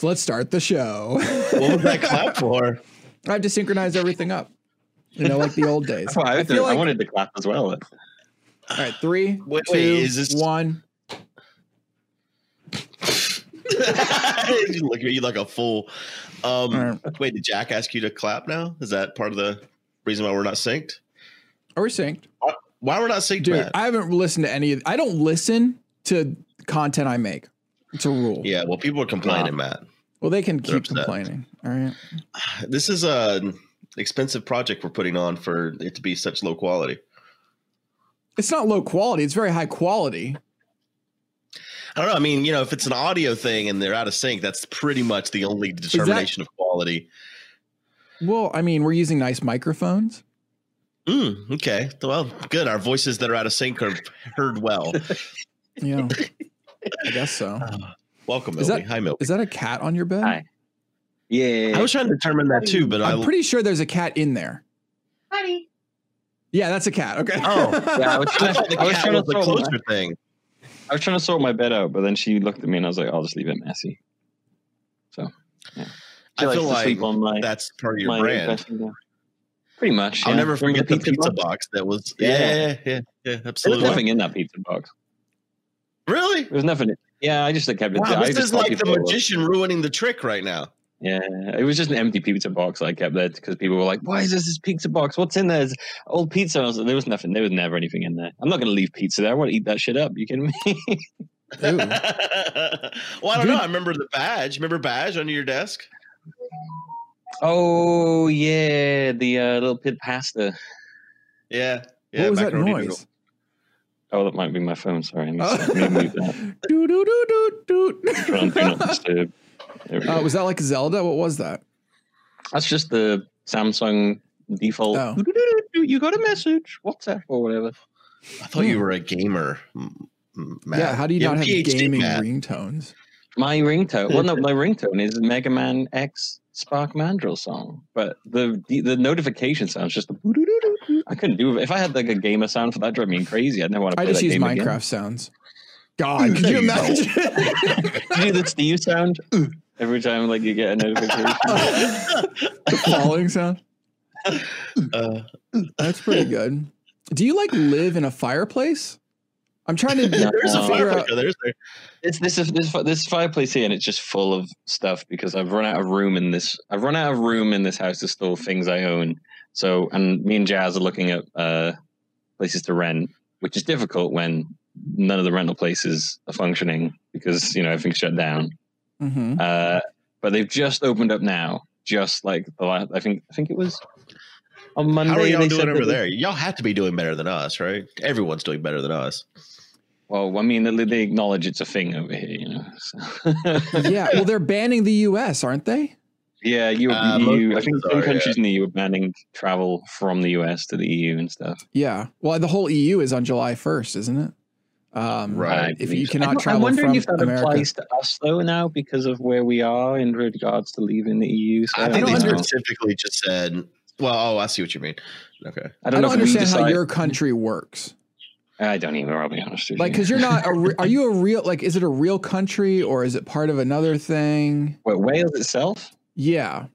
[0.00, 1.18] So let's start the show.
[1.52, 2.80] What was that clap for?
[3.28, 4.50] I have to synchronize everything up.
[5.10, 6.06] You know, like the old days.
[6.14, 7.72] That's I, I feel I like- wanted to clap as well.
[7.72, 7.78] All
[8.78, 10.82] right, three, Wait, two, wait, is this- one.
[12.72, 12.78] you
[14.80, 15.86] look at you like a fool.
[16.44, 17.20] Um, Alright.
[17.20, 18.74] Wait, did Jack ask you to clap now?
[18.80, 19.60] Is that part of the
[20.06, 21.00] reason why we're not synced?
[21.76, 22.22] Are we synced?
[22.78, 23.72] Why we're not synced, Dude, Matt?
[23.74, 27.48] I haven't listened to any of I don't listen to content I make.
[27.92, 28.42] It's a rule.
[28.44, 29.82] yeah, well, people are complaining, Matt.
[30.20, 31.04] Well, they can They're keep upset.
[31.04, 31.46] complaining.
[31.64, 31.94] All right.
[32.68, 33.52] This is a
[33.96, 36.98] expensive project we're putting on for it to be such low quality.
[38.38, 40.36] It's not low quality, it's very high quality.
[41.96, 42.14] I don't know.
[42.16, 44.64] I mean, you know, if it's an audio thing and they're out of sync, that's
[44.66, 47.08] pretty much the only determination of quality.
[48.22, 50.22] Well, I mean, we're using nice microphones.
[51.06, 51.90] Mm, okay.
[52.00, 52.68] Well, good.
[52.68, 53.94] Our voices that are out of sync are
[54.36, 54.92] heard well.
[55.82, 56.08] Yeah.
[56.84, 57.60] I guess so.
[57.70, 57.94] Uh,
[58.26, 58.82] welcome, Is Milby.
[58.82, 59.18] that- Hi, Milby.
[59.20, 60.22] Is that a cat on your bed?
[60.22, 60.44] Hi.
[61.28, 61.74] Yeah.
[61.76, 64.16] I was trying to determine that too, but I I'm pretty sure there's a cat
[64.16, 64.64] in there.
[65.30, 65.68] Honey.
[66.52, 67.18] Yeah, that's a cat.
[67.18, 67.40] Okay.
[67.42, 67.70] Oh.
[67.98, 70.16] yeah, I was trying, thought the I was trying to the closer my, thing.
[70.90, 72.86] I was trying to sort my bed out, but then she looked at me and
[72.86, 74.00] I was like, I'll just leave it messy.
[75.12, 75.28] So,
[75.76, 75.84] yeah.
[76.38, 78.64] She I feel like on my, that's part of your my brand.
[79.78, 80.26] Pretty much.
[80.26, 80.36] I'll yeah.
[80.36, 81.42] never forget the pizza box?
[81.42, 81.68] box?
[81.72, 82.14] that was.
[82.18, 82.28] Yeah.
[82.28, 83.88] Yeah, yeah, yeah, yeah, There was absolutely.
[83.88, 84.90] nothing in that pizza box.
[86.10, 86.42] Really?
[86.44, 86.90] There was nothing.
[87.20, 88.00] Yeah, I just kept it.
[88.00, 90.68] Wow, I this just is like the people were- magician ruining the trick right now.
[91.02, 91.20] Yeah,
[91.56, 94.20] it was just an empty pizza box I kept there because people were like, "Why
[94.20, 95.16] is this this pizza box?
[95.16, 95.62] What's in there?
[95.62, 95.74] It's
[96.06, 97.32] old pizza." And I was like, there was nothing.
[97.32, 98.30] There was never anything in there.
[98.42, 99.30] I'm not going to leave pizza there.
[99.30, 100.12] I want to eat that shit up.
[100.14, 100.76] You kidding me?
[103.22, 103.48] Well, I don't Dude.
[103.48, 103.56] know.
[103.56, 104.58] I remember the badge.
[104.58, 105.82] Remember badge under your desk?
[107.42, 110.52] oh yeah, the uh, little pit pasta.
[111.48, 111.84] Yeah.
[112.12, 112.22] Yeah.
[112.24, 112.66] what was that noise?
[112.88, 112.98] noodle.
[114.12, 115.02] Oh, that might be my phone.
[115.02, 115.66] Sorry, let me, Oh.
[115.74, 116.56] let me mute that.
[116.68, 117.62] Doo, doo, doo, doo,
[118.02, 118.12] doo.
[118.24, 119.32] Try and do not disturb.
[119.86, 120.16] There we go.
[120.18, 121.02] Uh, was that like Zelda?
[121.04, 121.62] What was that?
[122.52, 124.20] That's just the Samsung
[124.56, 124.96] default.
[124.98, 125.16] Oh.
[125.74, 127.70] You got a message, WhatsApp or whatever.
[128.42, 129.58] I thought you were a gamer.
[129.76, 130.80] m- m- Matt.
[130.80, 132.22] Yeah, how do you, not have have PhD, gaming Matt.
[132.22, 132.94] ringtones?
[133.36, 134.12] My ringtone.
[134.12, 138.96] Well, no, my ringtone is Mega Man X Spark Mandrill song, but the the, the
[138.96, 140.10] notification sounds just.
[141.06, 142.94] I couldn't do it if I had like a gamer sound for that.
[142.94, 143.62] Drive me crazy.
[143.62, 144.80] I'd never want to I play just that use game Minecraft again.
[144.80, 145.30] sounds.
[145.96, 146.74] God, could you There you go.
[146.74, 147.04] imagine?
[148.14, 149.18] Do you do the Steve sound
[149.78, 151.24] every time like you get a notification?
[152.66, 153.62] the falling sound.
[154.92, 155.20] Uh,
[155.78, 156.66] That's pretty good.
[157.14, 158.98] Do you like live in a fireplace?
[159.70, 160.30] I'm trying to No.
[160.42, 161.10] there's a Uh, fireplace.
[161.10, 161.16] out.
[161.16, 161.54] There's there.
[162.02, 165.52] It's this is this this fireplace here, and it's just full of stuff because I've
[165.52, 166.58] run out of room in this.
[166.70, 169.20] I've run out of room in this house to store things I own.
[169.52, 171.72] So, and me and Jazz are looking at uh,
[172.38, 173.10] places to rent,
[173.40, 174.44] which is difficult when
[174.96, 178.50] none of the rental places are functioning because you know everything's shut down.
[179.00, 179.40] Mhm.
[179.40, 179.80] Uh,
[180.20, 182.90] but they've just opened up now, just like the last.
[182.92, 183.80] I think I think it was
[184.76, 185.12] on Monday.
[185.12, 186.06] How are y'all doing over there?
[186.06, 187.84] Y'all have to be doing better than us, right?
[188.02, 189.24] Everyone's doing better than us.
[190.10, 192.64] Well, I mean, they- they acknowledge it's a thing over here, you know.
[192.78, 193.80] so.
[193.88, 195.96] Yeah, well, they're banning the U.S., aren't they?
[196.42, 197.56] Yeah, you, Uh, most EU.
[197.56, 200.76] I think some are, countries in the EU are banning travel from the US to
[200.76, 201.64] the EU and stuff.
[201.72, 202.08] Yeah.
[202.22, 204.32] Well, the whole EU is on July 1st, isn't it?
[204.98, 205.76] Um, Right.
[205.78, 206.12] If I you believe so.
[206.12, 207.42] cannot I'm, travel I'm wondering from if that America.
[207.42, 211.28] applies to us though now because of where we are in regards to leaving the
[211.28, 211.66] EU.
[211.68, 213.62] So I I, think don't they specifically just said,
[214.00, 214.96] "Well, oh, I see what you mean."
[215.46, 215.60] Okay.
[215.84, 217.94] I I don't, don't know understand how your country works.
[218.60, 219.14] I don't even.
[219.14, 220.52] I'll be honest with Like, because you're not a.
[220.52, 221.42] Re- are you a real?
[221.44, 224.78] Like, is it a real country or is it part of another thing?
[224.82, 225.92] What, Wales itself.
[226.14, 226.66] Yeah.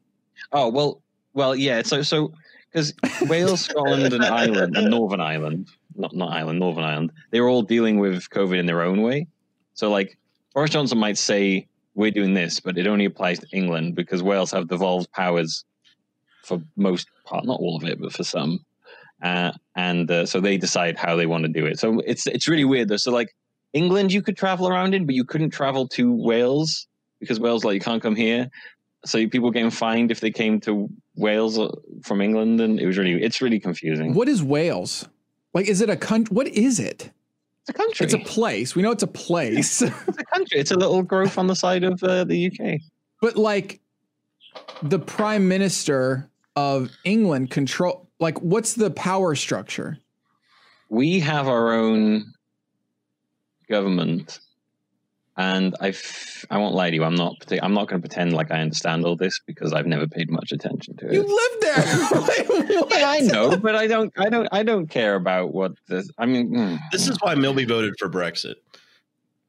[0.51, 1.01] Oh well,
[1.33, 1.83] well yeah.
[1.83, 2.33] So so
[2.71, 2.93] because
[3.23, 7.99] Wales, Scotland, and Ireland, and Northern Ireland, not not Ireland, Northern Ireland, they're all dealing
[7.99, 9.27] with COVID in their own way.
[9.75, 10.17] So like
[10.53, 14.51] Boris Johnson might say we're doing this, but it only applies to England because Wales
[14.51, 15.63] have devolved powers
[16.43, 18.63] for most part, not all of it, but for some.
[19.21, 21.79] Uh, and uh, so they decide how they want to do it.
[21.79, 22.97] So it's it's really weird though.
[22.97, 23.35] So like
[23.73, 26.87] England, you could travel around in, but you couldn't travel to Wales
[27.19, 28.49] because Wales like you can't come here.
[29.05, 31.69] So people getting fined if they came to Wales uh,
[32.03, 34.13] from England, and it was really it's really confusing.
[34.13, 35.07] What is Wales?
[35.55, 36.33] Like, is it a country?
[36.33, 37.11] What is it?
[37.61, 38.05] It's a country.
[38.05, 38.75] It's a place.
[38.75, 40.59] We know it's a place, It's a country.
[40.59, 42.81] It's a little growth on the side of uh, the UK.
[43.21, 43.79] but like,
[44.83, 48.04] the prime minister of England control.
[48.19, 49.97] Like, what's the power structure?
[50.89, 52.33] We have our own
[53.69, 54.39] government,
[55.37, 57.03] and I f- I won't lie to you.
[57.03, 57.33] I'm not.
[57.41, 60.29] partic- I'm not going to pretend like I understand all this because I've never paid
[60.29, 61.13] much attention to it.
[61.13, 61.75] You live there.
[62.85, 64.13] Like, yeah, I know, but I don't.
[64.17, 64.47] I don't.
[64.51, 66.09] I don't care about what this.
[66.17, 68.55] I mean, mm, This is why Milby voted for Brexit.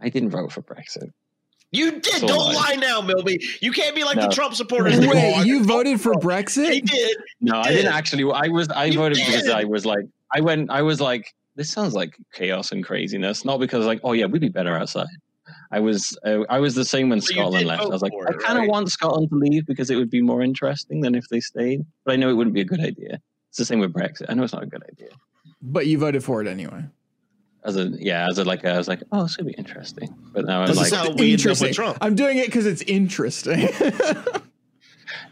[0.00, 1.10] I didn't vote for Brexit.
[1.72, 2.04] You did.
[2.20, 3.40] So Don't I- lie now, Milby.
[3.60, 4.22] You can't be like No.
[4.28, 4.98] the Trump supporters.
[4.98, 5.66] that go, "Oh, Wait, you voted
[5.98, 6.86] voted for Trump." He Brexit?
[6.86, 7.16] did.
[7.40, 7.76] No, I did.
[7.76, 8.22] didn't actually.
[8.32, 8.68] I was.
[8.70, 9.48] I You voted because.
[9.48, 10.04] I was like.
[10.32, 10.70] I went.
[10.70, 11.34] I was like.
[11.56, 13.44] This sounds like chaos and craziness.
[13.44, 15.06] Not because like, oh yeah, we'd be better outside.
[15.72, 16.16] I was.
[16.24, 17.82] Uh, I was the same when But Scotland left.
[17.82, 18.70] I was like, for I kind of right?
[18.70, 21.84] want Scotland to leave because it would be more interesting than if they stayed.
[22.04, 23.20] But I know it wouldn't be a good idea.
[23.48, 24.26] It's the same with Brexit.
[24.28, 25.08] I know it's not a good idea.
[25.62, 26.84] But you voted for it anyway.
[27.66, 30.08] As a yeah, as a like, I was like, oh, this would be interesting.
[30.32, 31.72] But now I'm This like, how we Interesting.
[31.74, 31.98] Trump.
[32.00, 33.68] I'm doing it because it's interesting.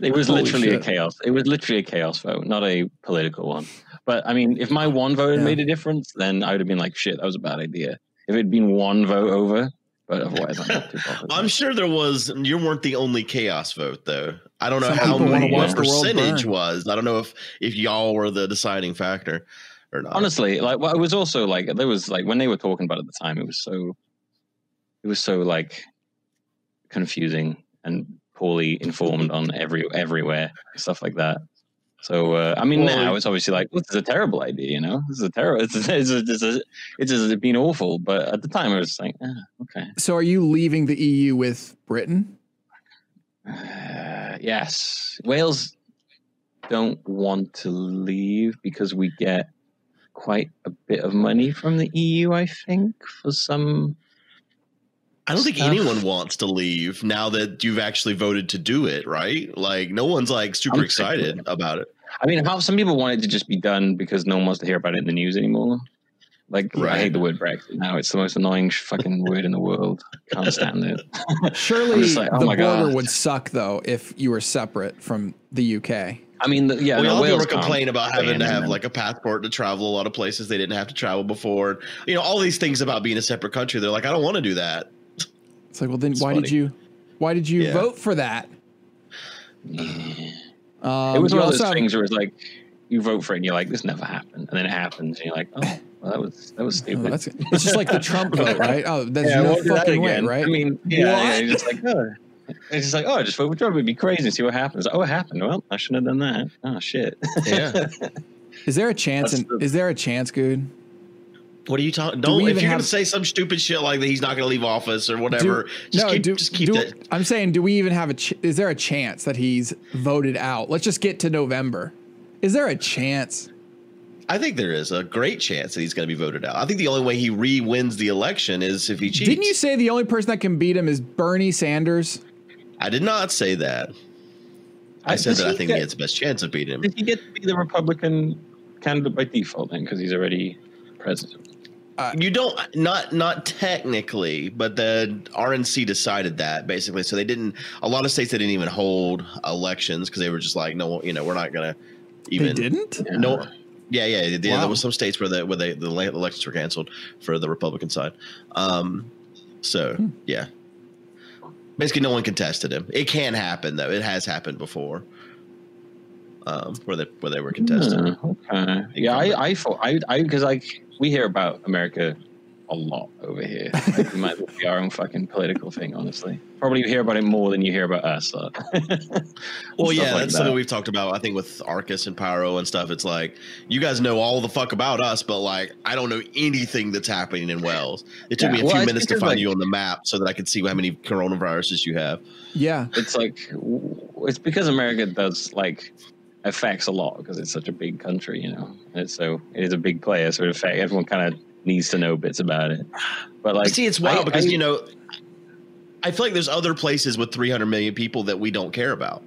[0.01, 0.81] It was Holy literally shit.
[0.81, 1.17] a chaos.
[1.25, 3.67] It was literally a chaos vote, not a political one.
[4.07, 5.45] But I mean, if my one vote had Yeah.
[5.45, 7.99] made a difference, then I would have been like, shit, that was a bad idea.
[8.29, 9.71] If it had been one vote over,
[10.09, 10.99] but otherwise, I'm not too.
[11.31, 12.33] I'm sure there was.
[12.37, 14.39] You weren't the only chaos vote, though.
[14.61, 16.87] I don't know Some how people many what the percentage was.
[16.89, 19.47] I don't know if if y'all were the deciding factor
[19.95, 20.13] or not.
[20.13, 22.99] Honestly, like, well, it was also like there was like when they were talking about
[22.99, 23.97] it at the time, it was so,
[25.03, 25.83] it was so like
[26.89, 31.39] confusing and poorly informed on every everywhere stuff like that.
[32.03, 34.73] So uh, I mean, Well, now it's obviously like well, this is a terrible idea,
[34.73, 35.03] you know.
[35.09, 35.63] This is a terrible.
[35.65, 36.61] It's a, it's a, it's a,
[36.99, 37.99] it's just been awful.
[37.99, 39.27] But at the time, I was like, ah,
[39.63, 42.37] okay, so are you leaving the EU with Britain?
[43.49, 45.77] Uh, yes, Wales
[46.69, 49.49] don't want to leave because we get
[50.15, 52.33] quite a bit of money from the EU.
[52.33, 53.97] I think for some
[55.27, 55.69] I don't think stuff.
[55.69, 59.57] anyone wants to leave now that you've actually voted to do it, right?
[59.57, 61.89] Like no one's like super I'm excited about it.
[62.21, 64.61] I mean, how some people want it to just be done because no one wants
[64.61, 65.79] to hear about it in the news anymore.
[66.51, 67.97] Like, I hate the word Brexit now.
[67.97, 70.05] It's the most annoying fucking word in the world.
[70.31, 71.01] Can't stand it.
[71.57, 72.95] Surely like, oh the my border God.
[72.95, 76.19] would suck though if you were separate from the UK.
[76.45, 78.39] I mean, the, yeah, well, a no, lot of people Wales were complaining about having
[78.39, 80.95] to have like a passport to travel a lot of places they didn't have to
[80.95, 81.79] travel before.
[82.07, 83.81] You know, all these things about being a separate country.
[83.81, 84.91] They're like, I don't want to do that.
[85.71, 86.71] It's like, well, then It's why did you,
[87.19, 87.73] why did you Yeah.
[87.73, 88.49] vote for that?
[89.65, 89.83] Yeah.
[90.83, 92.35] Um, it was you one of also those have- things where it's like
[92.91, 95.27] you vote for it and you're like, this never happened, and then it happens, and
[95.27, 95.61] you're like, oh,
[96.03, 97.13] well, that was that was Oh, stupid.
[97.13, 98.85] that's, it's just like the Trump vote, right?
[98.87, 100.45] Oh, there's Yeah, no we'll that fucking way, right?
[100.45, 102.11] I mean, yeah, yeah you're just like, oh.
[102.49, 103.75] It's just like, oh, just vote for Trump.
[103.75, 104.25] It'd be crazy.
[104.25, 104.87] To see what happens.
[104.91, 105.43] Oh, it happened.
[105.43, 106.51] Well, I shouldn't have done that.
[106.65, 107.19] Oh shit.
[107.47, 107.87] Yeah.
[108.67, 109.33] is there a chance?
[109.33, 110.69] In, the- is there a chance, good?
[111.67, 112.21] What are you talking?
[112.21, 114.49] Do Don't we if you're gonna say some stupid shit like that, he's not gonna
[114.49, 115.67] leave office or whatever.
[115.91, 117.09] just no, keep, do, just keep do- that.
[117.11, 118.15] I'm saying, do we even have a?
[118.15, 120.69] Ch- is there a chance that he's voted out?
[120.69, 121.95] Let's just get to November.
[122.43, 123.49] Is there a chance?
[124.29, 126.57] I think there is a great chance that he's going to be voted out.
[126.57, 129.29] I think the only way he re-wins the election is if he cheats.
[129.29, 132.23] Didn't you say the only person that can beat him is Bernie Sanders?
[132.85, 133.91] I did not say that.
[135.07, 136.81] I said Does that I think get- he has the best chance of beating him.
[136.83, 138.39] Did he get to be the Republican
[138.83, 139.85] candidate by default then?
[139.85, 140.59] Because he's already
[140.99, 141.49] president.
[142.19, 147.05] You don't not not technically, but the RNC decided that basically.
[147.05, 147.55] So they didn't.
[147.83, 151.01] A lot of states they didn't even hold elections because they were just like, no,
[151.03, 151.75] you know, we're not gonna
[152.31, 152.49] even.
[152.49, 153.01] they didn't.
[153.13, 153.47] No.
[153.91, 154.55] Yeah, yeah, yeah.
[154.55, 154.61] Wow.
[154.61, 156.91] There was some states where the where they the elections were canceled
[157.21, 158.13] for the Republican side.
[158.57, 159.09] Um,
[159.61, 160.09] so Hmm.
[160.27, 160.47] yeah,
[161.79, 162.89] basically no one contested him.
[162.93, 163.91] It can happen though.
[163.91, 165.05] It has happened before.
[166.47, 168.01] Um, where they where they were contested.
[168.01, 168.83] Hmm, okay.
[168.95, 170.63] Yeah, I I I I because like
[171.01, 172.17] we hear about America
[172.71, 173.71] a lot over here.
[173.97, 176.41] Like, we might be our own fucking political thing, honestly.
[176.59, 178.29] Probably you hear about it more than you hear about us.
[178.29, 178.51] so.
[179.79, 180.39] Well, yeah, like that's that.
[180.39, 181.15] something we've talked about.
[181.15, 182.91] I think with Arcus and Pyro and stuff.
[182.91, 183.37] It's like
[183.69, 187.09] you guys know all the fuck about us, but like I don't know anything that's
[187.09, 188.05] happening in Wells.
[188.31, 189.67] It took Yeah, me a well, few it's minutes to find like- you on the
[189.67, 192.21] map so that I could see how many coronaviruses you have.
[192.55, 193.37] Yeah, it's like
[194.29, 195.93] it's because America does like
[196.45, 198.73] affects a lot because it's such a big country, you know.
[198.93, 201.89] And it's so it is a big player, so it affects everyone kind of needs
[201.91, 202.87] to know bits about it.
[203.43, 204.81] But like, See, it's wild I- because I- you know,
[206.03, 209.23] I feel like there's other places with 300 million people that we don't care about,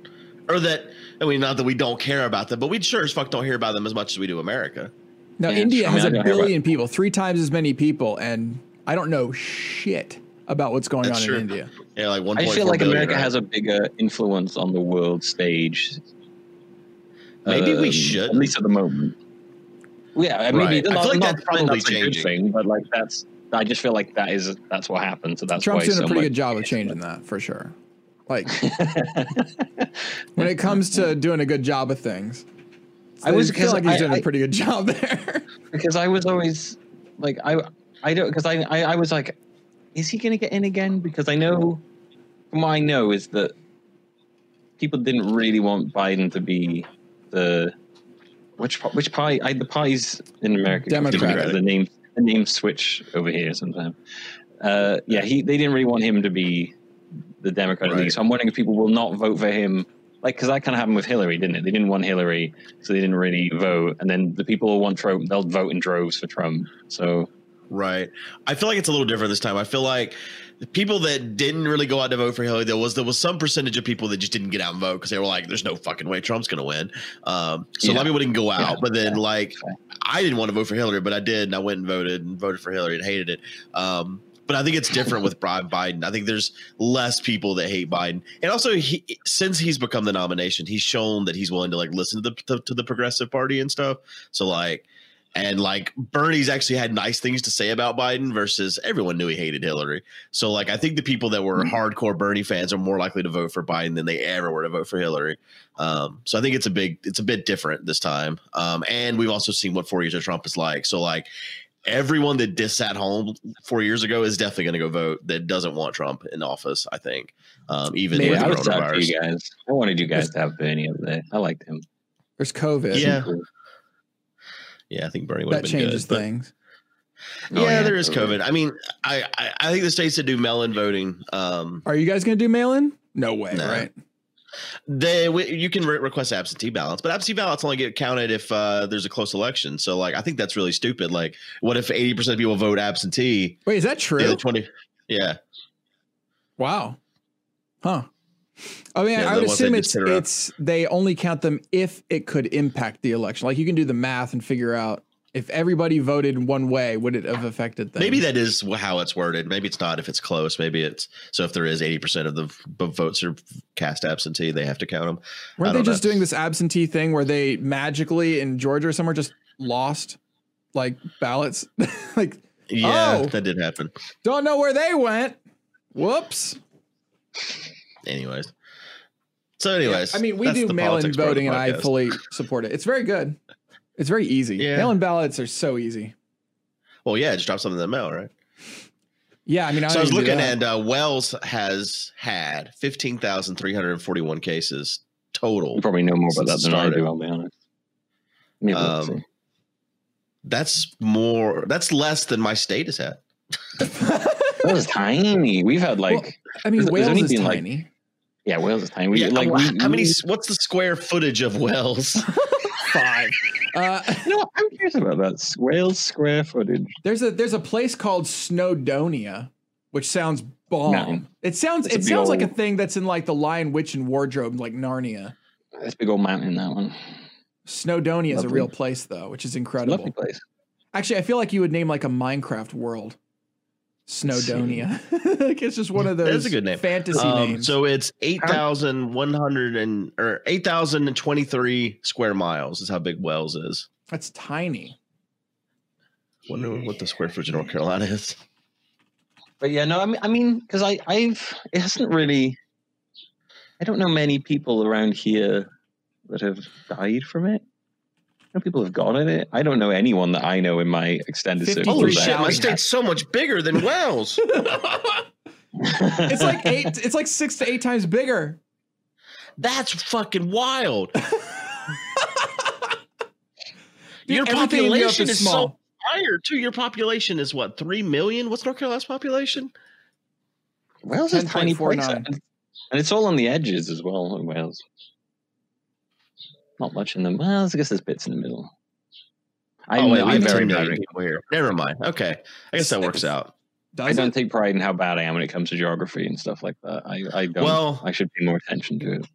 [0.47, 0.83] or that
[1.19, 3.43] I mean, not that we don't care about them, but we sure as fuck don't
[3.43, 4.91] hear about them as much as we do America.
[5.39, 7.39] now Yeah, India I mean, has I a don't hear about- billion people, three times
[7.39, 11.35] as many people, and I don't know shit about what's going That's on true.
[11.35, 11.69] in India.
[11.97, 13.21] Yeah, like 1.4 I feel like billion, America right?
[13.23, 15.95] has a bigger influence on the world stage.
[17.45, 18.29] Maybe we Um, should.
[18.29, 19.15] at least at the moment.
[20.17, 20.87] Yeah, I mean, Right.
[20.87, 22.23] I feel like not that's probably that's a good changing.
[22.23, 23.25] thing, but like that's.
[23.53, 25.39] I just feel like that is that's what happened.
[25.39, 27.71] So that's Trump's why doing a pretty good job of changing that for sure.
[28.27, 28.47] Like
[30.35, 32.45] when it comes to doing a good job of things,
[33.23, 35.43] I was- I feel 'cause like he's I- doing a I- pretty good job there.
[35.71, 36.77] because I was always
[37.19, 37.61] like I
[38.03, 39.35] I don't because I, I I was like,
[39.95, 40.99] is he gonna get in again?
[40.99, 41.79] Because I know
[42.49, 43.51] from what I know is that
[44.77, 46.85] people didn't really want Biden to be
[47.29, 47.71] the
[48.57, 51.51] which which party I, the parties in America Democratic.
[51.51, 53.95] the name the name switch over here sometimes.
[54.61, 56.73] Uh, yeah, he they didn't really want him to be
[57.41, 58.01] the Democrat Right.
[58.01, 58.11] League.
[58.11, 59.85] So I'm wondering if people will not vote for him.
[60.23, 61.63] Like, because that kind of happened with Hillary, didn't it?
[61.63, 63.97] They didn't want Hillary, so they didn't really vote.
[63.99, 66.67] And then the people who want Trump, they'll vote in droves for Trump.
[66.87, 67.29] So
[67.69, 68.09] Right.
[68.45, 69.57] I feel like it's a little different this time.
[69.57, 70.15] I feel like
[70.59, 73.19] the people that didn't really go out to vote for Hillary, there was there was
[73.19, 75.47] some percentage of people that just didn't get out and vote because they were like,
[75.47, 76.91] "There's no fucking way Trump's going to win."
[77.25, 78.59] Um, so a lot of people didn't go out.
[78.59, 78.75] Yeah.
[78.81, 79.53] But then, like,
[80.03, 82.25] I didn't want to vote for Hillary, but I did, and I went and voted
[82.25, 83.41] and voted for Hillary and hated it.
[83.73, 86.03] Um, but I think it's different with Biden.
[86.03, 90.13] I think there's less people that hate Biden, and also he, since he's become the
[90.13, 93.29] nomination, he's shown that he's willing to like listen to the to, to the Progressive
[93.29, 93.97] Party and stuff.
[94.31, 94.85] So like,
[95.35, 99.35] and like Bernie's actually had nice things to say about Biden versus everyone knew he
[99.35, 100.01] hated Hillary.
[100.31, 103.29] So like, I think the people that were hardcore Bernie fans are more likely to
[103.29, 105.37] vote for Biden than they ever were to vote for Hillary.
[105.77, 108.39] Um, so I think it's a big, it's a bit different this time.
[108.53, 110.85] Um, and we've also seen what four years of Trump is like.
[110.85, 111.27] So like,
[111.85, 115.47] everyone that dis sat home four years ago is definitely going to go vote that
[115.47, 116.85] doesn't want Trump in office.
[116.91, 117.33] I think,
[117.69, 119.07] um, even Maybe with yeah, I was sad coronavirus.
[119.07, 119.49] you guys.
[119.69, 121.21] I wanted you guys to have Bernie up there.
[121.31, 121.81] I liked him.
[122.37, 122.99] There's COVID.
[122.99, 123.23] Yeah.
[124.89, 124.97] Cool.
[124.99, 126.15] Yeah, I think Bernie would have been changes good.
[126.15, 126.53] but- things.
[127.55, 128.11] Oh, yeah, there is.
[128.11, 128.41] COVID.
[128.41, 128.71] I mean,
[129.03, 132.35] I, I I think the states that do mail-in voting, um, Are you guys gonna
[132.35, 132.91] do mail-in?
[133.15, 133.67] No way, No.
[133.67, 133.91] right?
[134.87, 138.51] they w- you can re- request absentee ballots, but absentee ballots only get counted if
[138.51, 139.77] uh, there's a close election.
[139.79, 141.09] So, like, I think that's really stupid.
[141.11, 143.57] Like, what if eighty percent of people vote absentee?
[143.65, 144.35] Wait, is that true?
[144.35, 144.67] Twenty,
[145.07, 145.37] yeah,
[146.59, 146.97] Wow.
[147.83, 148.03] Huh.
[148.95, 152.47] I mean, Yeah, I would assume it's it's they only count them if it could
[152.47, 153.45] impact the election.
[153.47, 157.15] Like you can do the math and figure out if everybody voted one way, would
[157.15, 157.99] it have affected things?
[158.01, 159.45] maybe that is how it's worded.
[159.47, 160.57] Maybe it's not if it's close.
[160.57, 162.47] Maybe it's so if there is eighty percent of the
[162.87, 163.35] votes are
[163.75, 165.19] cast absentee, they have to count them.
[165.59, 166.09] Weren't they just know.
[166.09, 170.17] doing this absentee thing where they magically in Georgia or somewhere just lost
[170.73, 171.67] like ballots?
[172.15, 172.37] like
[172.69, 173.25] Yeah, Oh.
[173.27, 173.91] that did happen.
[174.23, 175.35] don't know where they went.
[175.93, 176.57] Whoops.
[178.07, 178.51] Anyways,
[179.59, 182.09] so anyways, I mean, we do mail-in politics part of the voting, and I fully
[182.31, 182.71] support it.
[182.71, 183.35] It's very good.
[183.95, 184.57] It's very easy.
[184.57, 184.77] Yeah.
[184.77, 186.13] Mail-in ballots are so easy.
[187.05, 188.29] Well, yeah, just drop something in the mail, right?
[189.45, 190.73] Yeah, I mean, I, so I was don't even do looking, that.
[190.73, 194.99] and uh, Wells has had fifteen thousand three hundred forty-one cases
[195.33, 195.75] total.
[195.75, 196.91] You probably know more about that Since than it I do.
[196.91, 197.05] started.
[197.07, 197.55] I'll be honest.
[198.61, 199.25] Let me have a look, Um.
[200.43, 201.63] That's more.
[201.67, 203.17] That's less than my state has had.
[204.63, 205.63] That was tiny.
[205.63, 206.23] We've had like, Well,
[206.65, 207.87] I mean, there's- there's Wales only is been, like, tiny.
[208.47, 209.09] Yeah, Wales is tiny.
[209.09, 210.05] We Yeah, like, well, we, how many?
[210.23, 212.13] What's the square footage of Wells?
[212.93, 213.29] Five.
[213.75, 214.49] Uh, You know, what?
[214.55, 215.33] I'm curious about that.
[215.33, 216.87] S- Wales square footage.
[217.03, 219.51] there's a there's a place called Snowdonia,
[219.91, 220.93] which sounds bomb.
[220.93, 221.27] Mountain.
[221.41, 223.93] It sounds It's it big sounds like a thing that's in like the Lion, Witch,
[223.93, 225.35] and Wardrobe, like Narnia.
[225.81, 226.93] This big old mountain, that one.
[227.67, 229.97] Snowdonia is a real place though, which is incredible.
[229.97, 230.39] Lovely place.
[230.93, 233.17] Actually, I feel like you would name like a Minecraft world.
[234.07, 234.99] Snowdonia.
[235.41, 236.79] like it's just one of those That's a good name.
[236.79, 237.67] fantasy Um, names.
[237.67, 242.87] so it's eight thousand one hundred and or eight thousand and twenty-three square miles is
[242.89, 243.89] how big Wells is.
[244.09, 244.97] That's tiny.
[246.49, 248.35] Wonder what the square footage of North Carolina is.
[249.59, 252.57] But yeah, no, I mean, I mean, because I, I've, it hasn't really.
[253.81, 255.69] I don't know many people around here
[256.29, 256.59] that have
[256.89, 257.61] died from it.
[258.47, 259.49] I know people have gone in it.
[259.51, 261.93] I don't know anyone that I know in my extended circle.
[261.93, 262.39] Holy that shit!
[262.39, 264.39] My state's so much bigger than Wales.
[265.79, 266.97] It's like eight.
[266.97, 268.59] it's like six to eight times bigger.
[269.59, 271.11] That's fucking wild.
[274.25, 276.57] Your Dude, everything in Europe population is is so higher too.
[276.57, 278.49] Your population is what three million?
[278.49, 279.71] What's North Carolina's population?
[281.03, 282.15] Wales is a tiny place, 10.49.
[282.25, 282.41] and
[282.91, 284.35] and it's all on the edges as well.
[284.37, 284.81] In Wales,
[286.79, 287.35] not much in the.
[287.35, 288.71] Well, I guess there's bits in the middle.
[289.87, 290.97] I'm, oh wait, we I'm have very 10 bad.
[290.97, 291.41] people here.
[291.51, 291.97] Never mind.
[292.03, 292.35] Okay,
[292.73, 293.55] I guess that works out.
[293.99, 294.33] I don't it?
[294.33, 296.75] take pride in how bad I am when it comes to geography and stuff like
[296.83, 297.03] that.
[297.05, 297.63] I, I don't.
[297.63, 299.27] Well- I should pay more attention to it.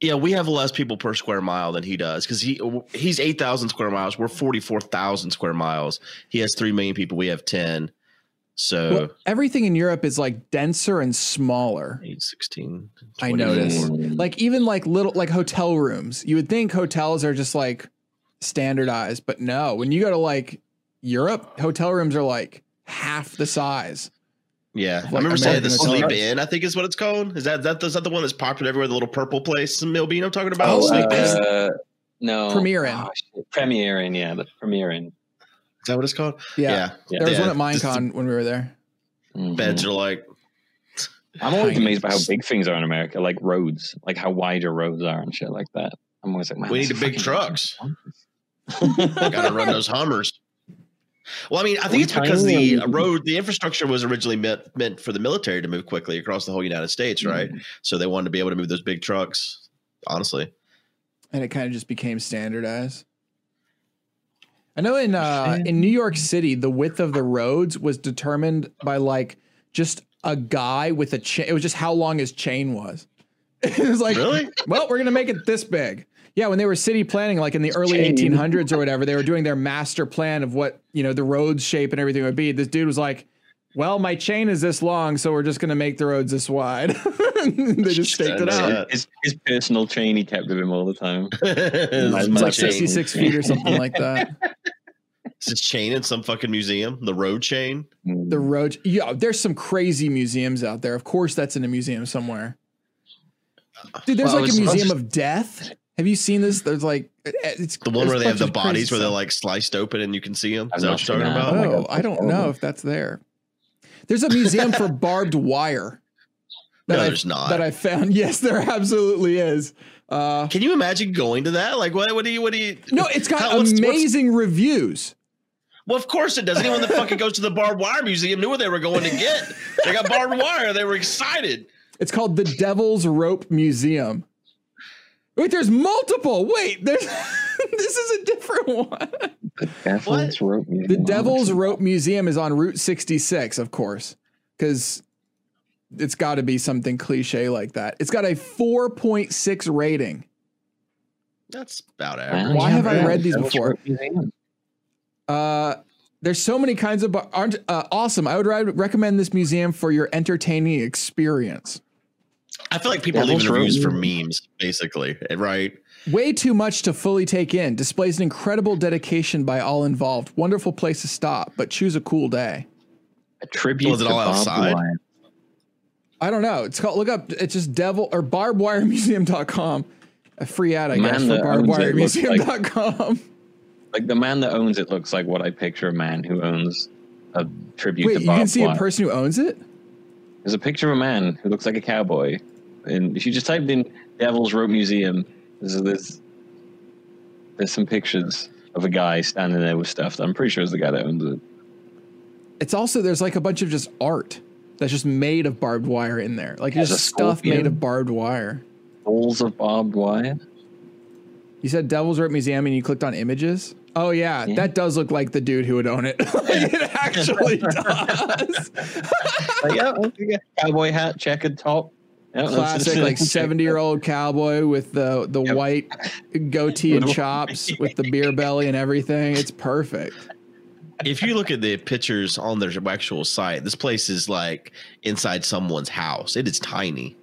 [0.00, 2.58] Yeah, we have less people per square mile than he does because he
[2.94, 4.18] he's eight thousand square miles.
[4.18, 6.00] We're forty four thousand square miles.
[6.30, 7.18] He has three million people.
[7.18, 7.90] We have ten.
[8.54, 12.00] So Well, everything in Europe is like denser and smaller.
[12.04, 12.90] eight, 16,
[13.22, 13.36] I 24.
[13.56, 13.90] noticed.
[14.18, 16.24] Like even like little like hotel rooms.
[16.26, 17.88] You would think hotels are just like
[18.40, 19.74] standardized, but no.
[19.74, 20.60] When you go to like
[21.00, 24.10] Europe, hotel rooms are like half the size.
[24.72, 26.20] Yeah, Like I remember saying the Sleep hotels.
[26.20, 26.38] In.
[26.38, 27.36] I think is what it's called.
[27.36, 28.86] Is that that is that the one that's popular everywhere?
[28.86, 30.22] The little purple place, Milbean.
[30.24, 30.68] I'm talking about.
[30.68, 31.12] Oh, Sleep In.
[31.12, 31.70] Is uh,
[32.20, 32.52] no.
[32.52, 32.94] Premier Inn.
[33.34, 33.44] Oh.
[33.50, 35.12] Premier Inn, yeah, the Premier Inn.
[35.86, 36.40] That what it's called?
[36.56, 36.70] Yeah.
[37.10, 37.18] Yeah.
[37.20, 38.76] There was Yeah, one at just the Minecon when we were there.
[39.36, 39.56] Mhm.
[39.56, 40.24] Beds are like
[41.40, 44.62] I'm always amazed by how big things are in America, like roads, like how wide
[44.62, 45.92] your roads are and shit like that.
[46.24, 47.78] I'm always like, man, We need the big trucks.
[48.80, 49.30] ridiculous.
[49.32, 50.32] got to run those Hummers.
[51.50, 54.98] Well, I mean, I think it's because the road, the infrastructure was originally meant meant
[55.00, 57.50] for the military to move quickly across the whole United States, right?
[57.82, 59.68] So they wanted to be able to move those big trucks.
[60.08, 60.52] Honestly,
[61.32, 63.04] and it kind of just became standardized.
[64.76, 68.70] I know in uh, in New York City, the width of the roads was determined
[68.84, 69.36] by like
[69.72, 71.46] just a guy with a chain.
[71.48, 73.06] It was just how long his chain was.
[73.62, 74.48] it was like, Really?
[74.66, 76.06] well, we're gonna make it this big.
[76.36, 78.16] Yeah, when they were city planning, like in the early Chain.
[78.16, 81.62] 1800s or whatever, they were doing their master plan of what you know the roads
[81.62, 82.52] shape and everything would be.
[82.52, 83.26] This dude was like,
[83.74, 86.90] "Well, my chain is this long, so we're just gonna make the roads this wide."
[87.44, 88.90] they just staked it out.
[88.90, 91.28] His, his personal chain he kept with him all the time.
[91.42, 92.70] it's It's like chain.
[92.72, 94.30] 66 feet or something like that.
[95.24, 97.86] It's a chain in some fucking museum, the road chain.
[98.04, 98.50] The mm.
[98.50, 99.14] road, yeah.
[99.14, 100.94] There's some crazy museums out there.
[100.94, 102.58] Of course, that's in a museum somewhere.
[104.04, 105.72] Dude, there's Well, like I a was- I was museum just- of death.
[105.96, 106.60] Have you seen this?
[106.60, 109.08] There's like it's The one where they have the bunch of crazy bodies where they're
[109.08, 110.68] like sliced open and you can see them.
[110.74, 111.40] I've Is that what you're talking that.
[111.48, 111.54] about?
[111.56, 113.20] Oh Oh, God, I don't that's know if that's there.
[114.06, 116.00] There's a museum for barbed wire.
[116.88, 117.50] No, I- there's not.
[117.50, 118.12] That I found.
[118.14, 119.74] Yes, there absolutely is.
[120.08, 121.78] Uh, Can you imagine going to that?
[121.78, 122.12] Like, what?
[122.14, 122.42] What do you?
[122.42, 122.78] What do you?
[122.90, 125.14] no, it's got How- what's- what's- amazing reviews.
[125.86, 126.58] Well, of course it does.
[126.58, 129.10] Anyone that fucking goes to the barbed wire museum knew what they were going to
[129.10, 129.52] get.
[129.84, 130.72] They got barbed wire.
[130.72, 131.66] They were excited.
[131.98, 134.24] It's called the Devil's Rope Museum.
[135.36, 136.46] Wait, there's multiple.
[136.54, 137.06] Wait, there's
[137.76, 139.10] this is a different one.
[139.56, 141.04] The Devil's Rope The Museum.
[141.04, 144.16] Devil's Rope Museum is on Route 66, of course,
[144.56, 145.02] because
[145.96, 147.96] it's got to be something cliche like that.
[148.00, 150.24] It's got a 4.6 rating.
[151.50, 152.56] That's about Wow, average.
[152.56, 153.78] Why have I read these Devil's before?
[155.28, 155.76] Uh,
[156.22, 158.26] there's so many kinds of bar- aren't uh, awesome.
[158.28, 161.80] I would ri- recommend this museum for your entertaining experience.
[162.70, 165.76] I feel like people are Devil's leaving reviews for memes, basically, right?
[166.10, 167.74] Way too much to fully take in.
[167.76, 170.32] Displays an incredible dedication by all involved.
[170.36, 172.66] Wonderful place to stop, but choose a cool day.
[173.42, 174.74] A tribute Was it to all barbed outside?
[174.74, 174.94] wire.
[176.20, 176.64] I don't know.
[176.64, 177.32] It's called look up.
[177.32, 179.84] It's just devil or barbedwiremuseum.com.
[180.38, 183.20] A free ad, I Man guess, for that owns it like-
[183.92, 186.88] Like the man that owns it looks like what I picture a man who owns
[187.34, 188.74] a tribute Wait, to you barbed can see wire.
[188.74, 189.58] a person who owns it?
[190.42, 192.38] There's a picture of a man who looks like a cowboy,
[192.86, 195.26] and if you just typed in Devil's Rope Museum,
[195.60, 196.20] there's there's,
[197.56, 200.16] there's some pictures of a guy standing there with stuff.
[200.16, 201.40] that I'm pretty sure it's the guy that owns it.
[202.60, 204.40] It's also there's like a bunch of just art
[204.78, 206.56] that's just made of barbed wire in there.
[206.58, 208.62] Like There's just stuff made of barbed wire.
[209.04, 210.38] Balls of barbed wire.
[211.62, 213.74] You said Devil's Rope Museum and you clicked on images?
[213.96, 214.54] Oh yeah, Yeah.
[214.54, 216.16] that does look like the dude who would own it.
[216.20, 218.70] it actually does.
[219.64, 221.92] Like, yeah, cowboy hat, checkered top.
[222.34, 225.56] Yeah, Classic like 70 year old cowboy with the the Yep.
[225.56, 225.88] white
[226.50, 229.36] goatee and chops with the beer belly and everything.
[229.36, 230.16] It's perfect.
[231.04, 235.44] If you look at the pictures on their actual site, this place is like inside
[235.44, 236.36] someone's house.
[236.36, 237.16] It is tiny.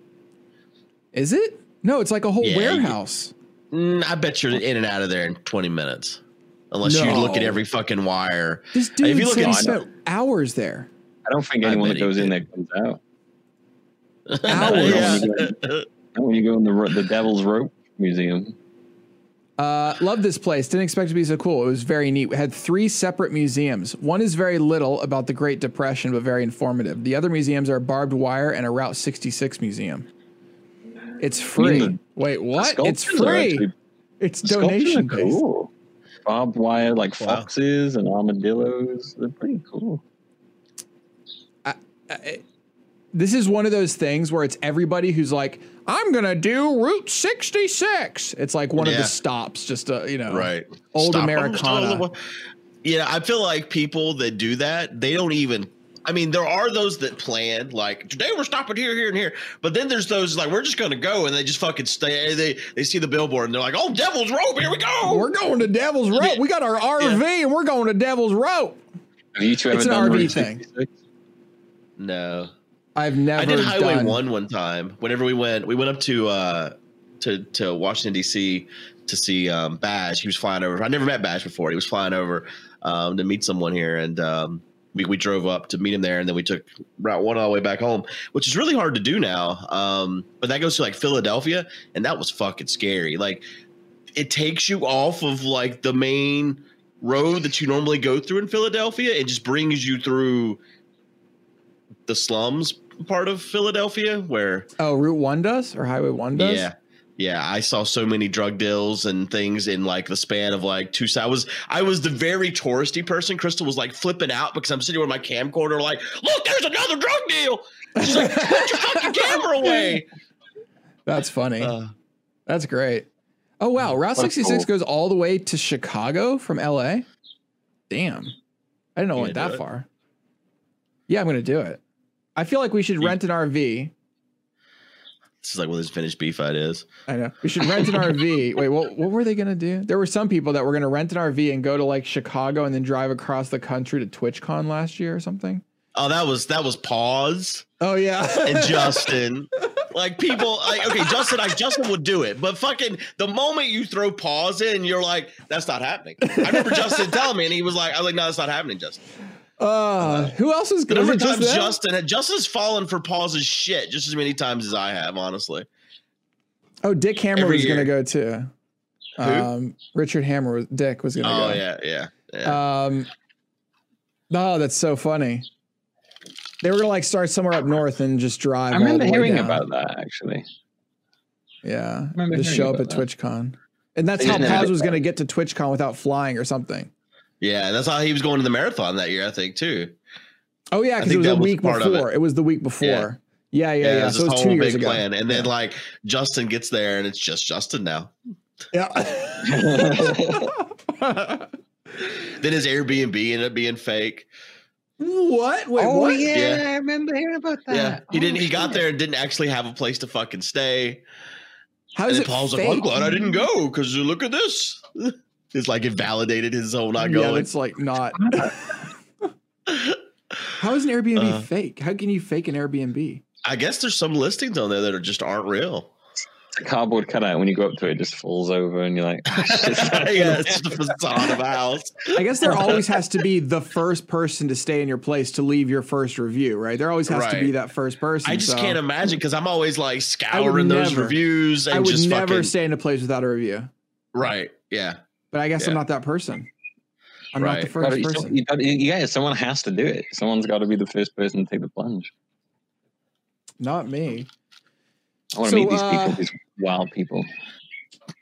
[1.14, 1.60] Is it?
[1.84, 3.34] No, it's like a whole Yeah, you- warehouse.
[3.72, 6.22] Mm, I bet you're in and out of there in 20 minutes.
[6.72, 8.62] Unless you look at every fucking wire.
[8.74, 10.90] This If dude you look said he at- spent hours there.
[11.26, 12.48] I don't think anyone that goes in did.
[12.48, 13.02] there comes out.
[14.44, 14.94] Hours.
[14.94, 15.82] Yeah.
[16.18, 18.56] When you go in the the Devil's Rope Museum,
[19.60, 20.68] Uh, love this place.
[20.68, 21.64] Didn't expect it to be so cool.
[21.64, 22.28] It was very neat.
[22.28, 23.96] We had three separate museums.
[23.98, 27.04] One is very little about the Great Depression, but very informative.
[27.04, 30.08] The other museums are barbed wire and a Route 66 museum.
[31.22, 31.80] It's free.
[31.80, 32.76] the- Wait, what?
[32.80, 33.52] It's free.
[33.54, 33.74] actually-
[34.20, 35.22] It's the sculptures donation based.
[35.40, 35.72] cool.
[36.26, 37.28] Barbed wire like Wow.
[37.28, 39.16] foxes and armadillos.
[39.18, 40.04] They're pretty cool.
[43.18, 47.10] This is one of those things where it's everybody who's like, I'm gonna do Route
[47.10, 48.34] 66.
[48.34, 50.66] It's like one of the stops, just uh, you know, right.
[50.94, 51.58] Old Stop 'em, Americana.
[51.58, 52.22] stop 'em.
[52.84, 55.68] Yeah, I feel like people that do that, they don't even.
[56.06, 59.34] I mean, there are those that plan like today we're stopping here, here, and here.
[59.62, 62.36] But then there's those like we're just gonna go and they just fucking stay.
[62.36, 65.16] They they see the billboard and they're like, oh, Devil's Rope, here we go.
[65.18, 66.38] We're going to Devil's Rope.
[66.38, 68.80] We got our RV and we're going to Devil's Rope.
[69.34, 70.60] Have you two ever It's an RV Route thing.
[70.60, 70.92] 66?
[71.98, 72.50] no,
[72.98, 74.98] I've never I did Highway done- One one time.
[75.00, 76.70] Whenever we went, we went up to uh
[77.22, 78.68] to to Washington D.C.
[79.06, 80.22] to see um, Bash.
[80.22, 80.84] He was flying over.
[80.84, 81.70] I never met Bash before.
[81.70, 82.48] He was flying over
[82.82, 84.62] um, to meet someone here, and um,
[84.96, 86.66] we we drove up to meet him there, and then we took
[87.00, 89.66] Route One all the way back home, which is really hard to do now.
[89.70, 93.16] Um, but that goes to like Philadelphia, and that was fucking scary.
[93.18, 93.44] Like
[94.16, 96.64] it takes you off of like the main
[97.04, 99.12] road that you normally go through in Philadelphia.
[99.12, 100.58] It just brings you through
[102.08, 102.74] the slums
[103.06, 106.56] part of Philadelphia where Oh, Route One does or Highway One does?
[106.58, 106.74] yeah
[107.18, 110.92] Yeah, I saw so many drug deals and things in like the span of like
[110.94, 111.06] two.
[111.20, 113.38] I was I was the very touristy person.
[113.38, 116.96] Crystal was like flipping out because I'm sitting with my camcorder, like, look, there's another
[116.98, 117.60] drug deal.
[118.04, 120.08] She's like, put your fucking camera away.
[121.06, 121.62] That's funny.
[121.62, 121.88] Uh,
[122.46, 123.08] That's great.
[123.60, 126.98] Oh wow, Route 66 cool- goes all the way to Chicago from LA.
[127.90, 128.26] Damn.
[128.96, 129.58] I didn't know it went that it?
[129.58, 129.88] far.
[131.08, 131.82] Yeah, I'm gonna do it.
[132.38, 133.90] I feel like we should rent an RV.
[135.42, 136.86] this is like what this finished beef fight is.
[137.08, 137.32] I know.
[137.44, 138.56] We should rent an RV.
[138.56, 139.84] Wait, what what were they gonna do?
[139.84, 142.64] There were some people that were gonna rent an RV and go to like Chicago
[142.66, 145.62] and then drive across the country to TwitchCon last year or something.
[145.96, 148.28] Oh, that was that was pause Oh yeah.
[148.48, 149.48] and Justin.
[149.96, 153.84] Like people, like okay, Justin, I Justin would do it, but fucking the moment you
[153.84, 156.16] throw pause in, you're like, that's not happening.
[156.22, 158.48] I remember Justin telling me, and he was like, I was like, no, that's not
[158.48, 159.04] happening, Justin.
[159.60, 161.08] Uh, who else was The going?
[161.08, 161.66] number Was of it just times?
[161.66, 165.66] Justin had Justin's fallen for pauses shit just as many times as I have, honestly.
[166.84, 168.46] Oh, Dick Hammer every was going to go too.
[169.18, 169.24] Who?
[169.24, 171.54] Um, Richard Hammer Dick was going to Oh go.
[171.56, 172.84] yeah, yeah, yeah.
[172.86, 173.08] Um,
[174.34, 175.42] oh, that's so funny.
[176.64, 178.74] They were gonna like start somewhere up north and just drive.
[178.74, 179.46] I all remember the way hearing down.
[179.46, 180.44] about that actually.
[181.64, 183.08] Yeah, remember just show up at about that.
[183.18, 183.54] TwitchCon,
[183.96, 184.72] and that's They how didn't Paz it.
[184.72, 186.92] was gonna get to TwitchCon without flying or something.
[187.40, 189.94] Yeah, that's how he was going to the marathon that year, I think, too.
[190.72, 191.92] Oh yeah, I because it was that a week part of it.
[191.94, 192.12] before.
[192.12, 192.20] It.
[192.22, 193.20] was the week before.
[193.52, 194.02] Yeah, yeah, yeah.
[194.02, 194.88] it was So it this was two whole years big ago.
[194.92, 195.14] plan.
[195.14, 195.50] And then Yeah.
[195.50, 195.74] like
[196.06, 198.10] Justin gets there and it's just Justin now.
[198.74, 198.88] Yeah.
[202.42, 204.28] Then his Airbnb ended up being fake.
[204.98, 205.68] what?
[205.68, 206.20] Wait, oh what?
[206.20, 206.70] yeah, Yeah.
[206.72, 207.76] I remember hearing about that.
[207.76, 208.00] Yeah.
[208.12, 211.02] He Oh, didn't he got there and didn't actually have a place to fucking stay.
[211.96, 212.68] How is And it Paul's fake?
[212.68, 214.82] like, I'm glad I didn't go because look at this.
[215.54, 217.34] It's like it validated his whole not going.
[217.34, 218.14] yeah, it's like not.
[220.30, 221.80] How is an Airbnb Uh, fake?
[221.80, 223.22] How can you fake an Airbnb?
[223.46, 225.92] I guess there's some listings on there that are just aren't real.
[226.12, 226.28] It's
[226.60, 227.40] a cardboard cutout.
[227.40, 229.92] When you go up to it, it just falls over, and you're like, shit, it's
[229.92, 231.84] not yeah, it's the facade of a house.
[232.18, 235.32] I guess there always has to be the first person to stay in your place
[235.34, 236.78] to leave your first review, right?
[236.78, 238.32] There always has to be that first person.
[238.32, 241.80] I just so can't imagine because I'm always like scouring those never- reviews and I
[241.80, 243.70] would just never fucking stay in a place without a review.
[244.14, 244.52] right.
[244.70, 244.96] Yeah.
[245.32, 246.48] But I guess I'm not that person.
[247.34, 247.72] I'm not the Right.
[247.72, 248.36] first Gotta- person.
[248.36, 250.06] you gotta- you- yeah, someone has to do it.
[250.14, 252.14] Someone's got to be the first person to take the plunge.
[253.60, 254.26] Not me.
[255.36, 257.26] I want to So, meet these uh, people, these wild people.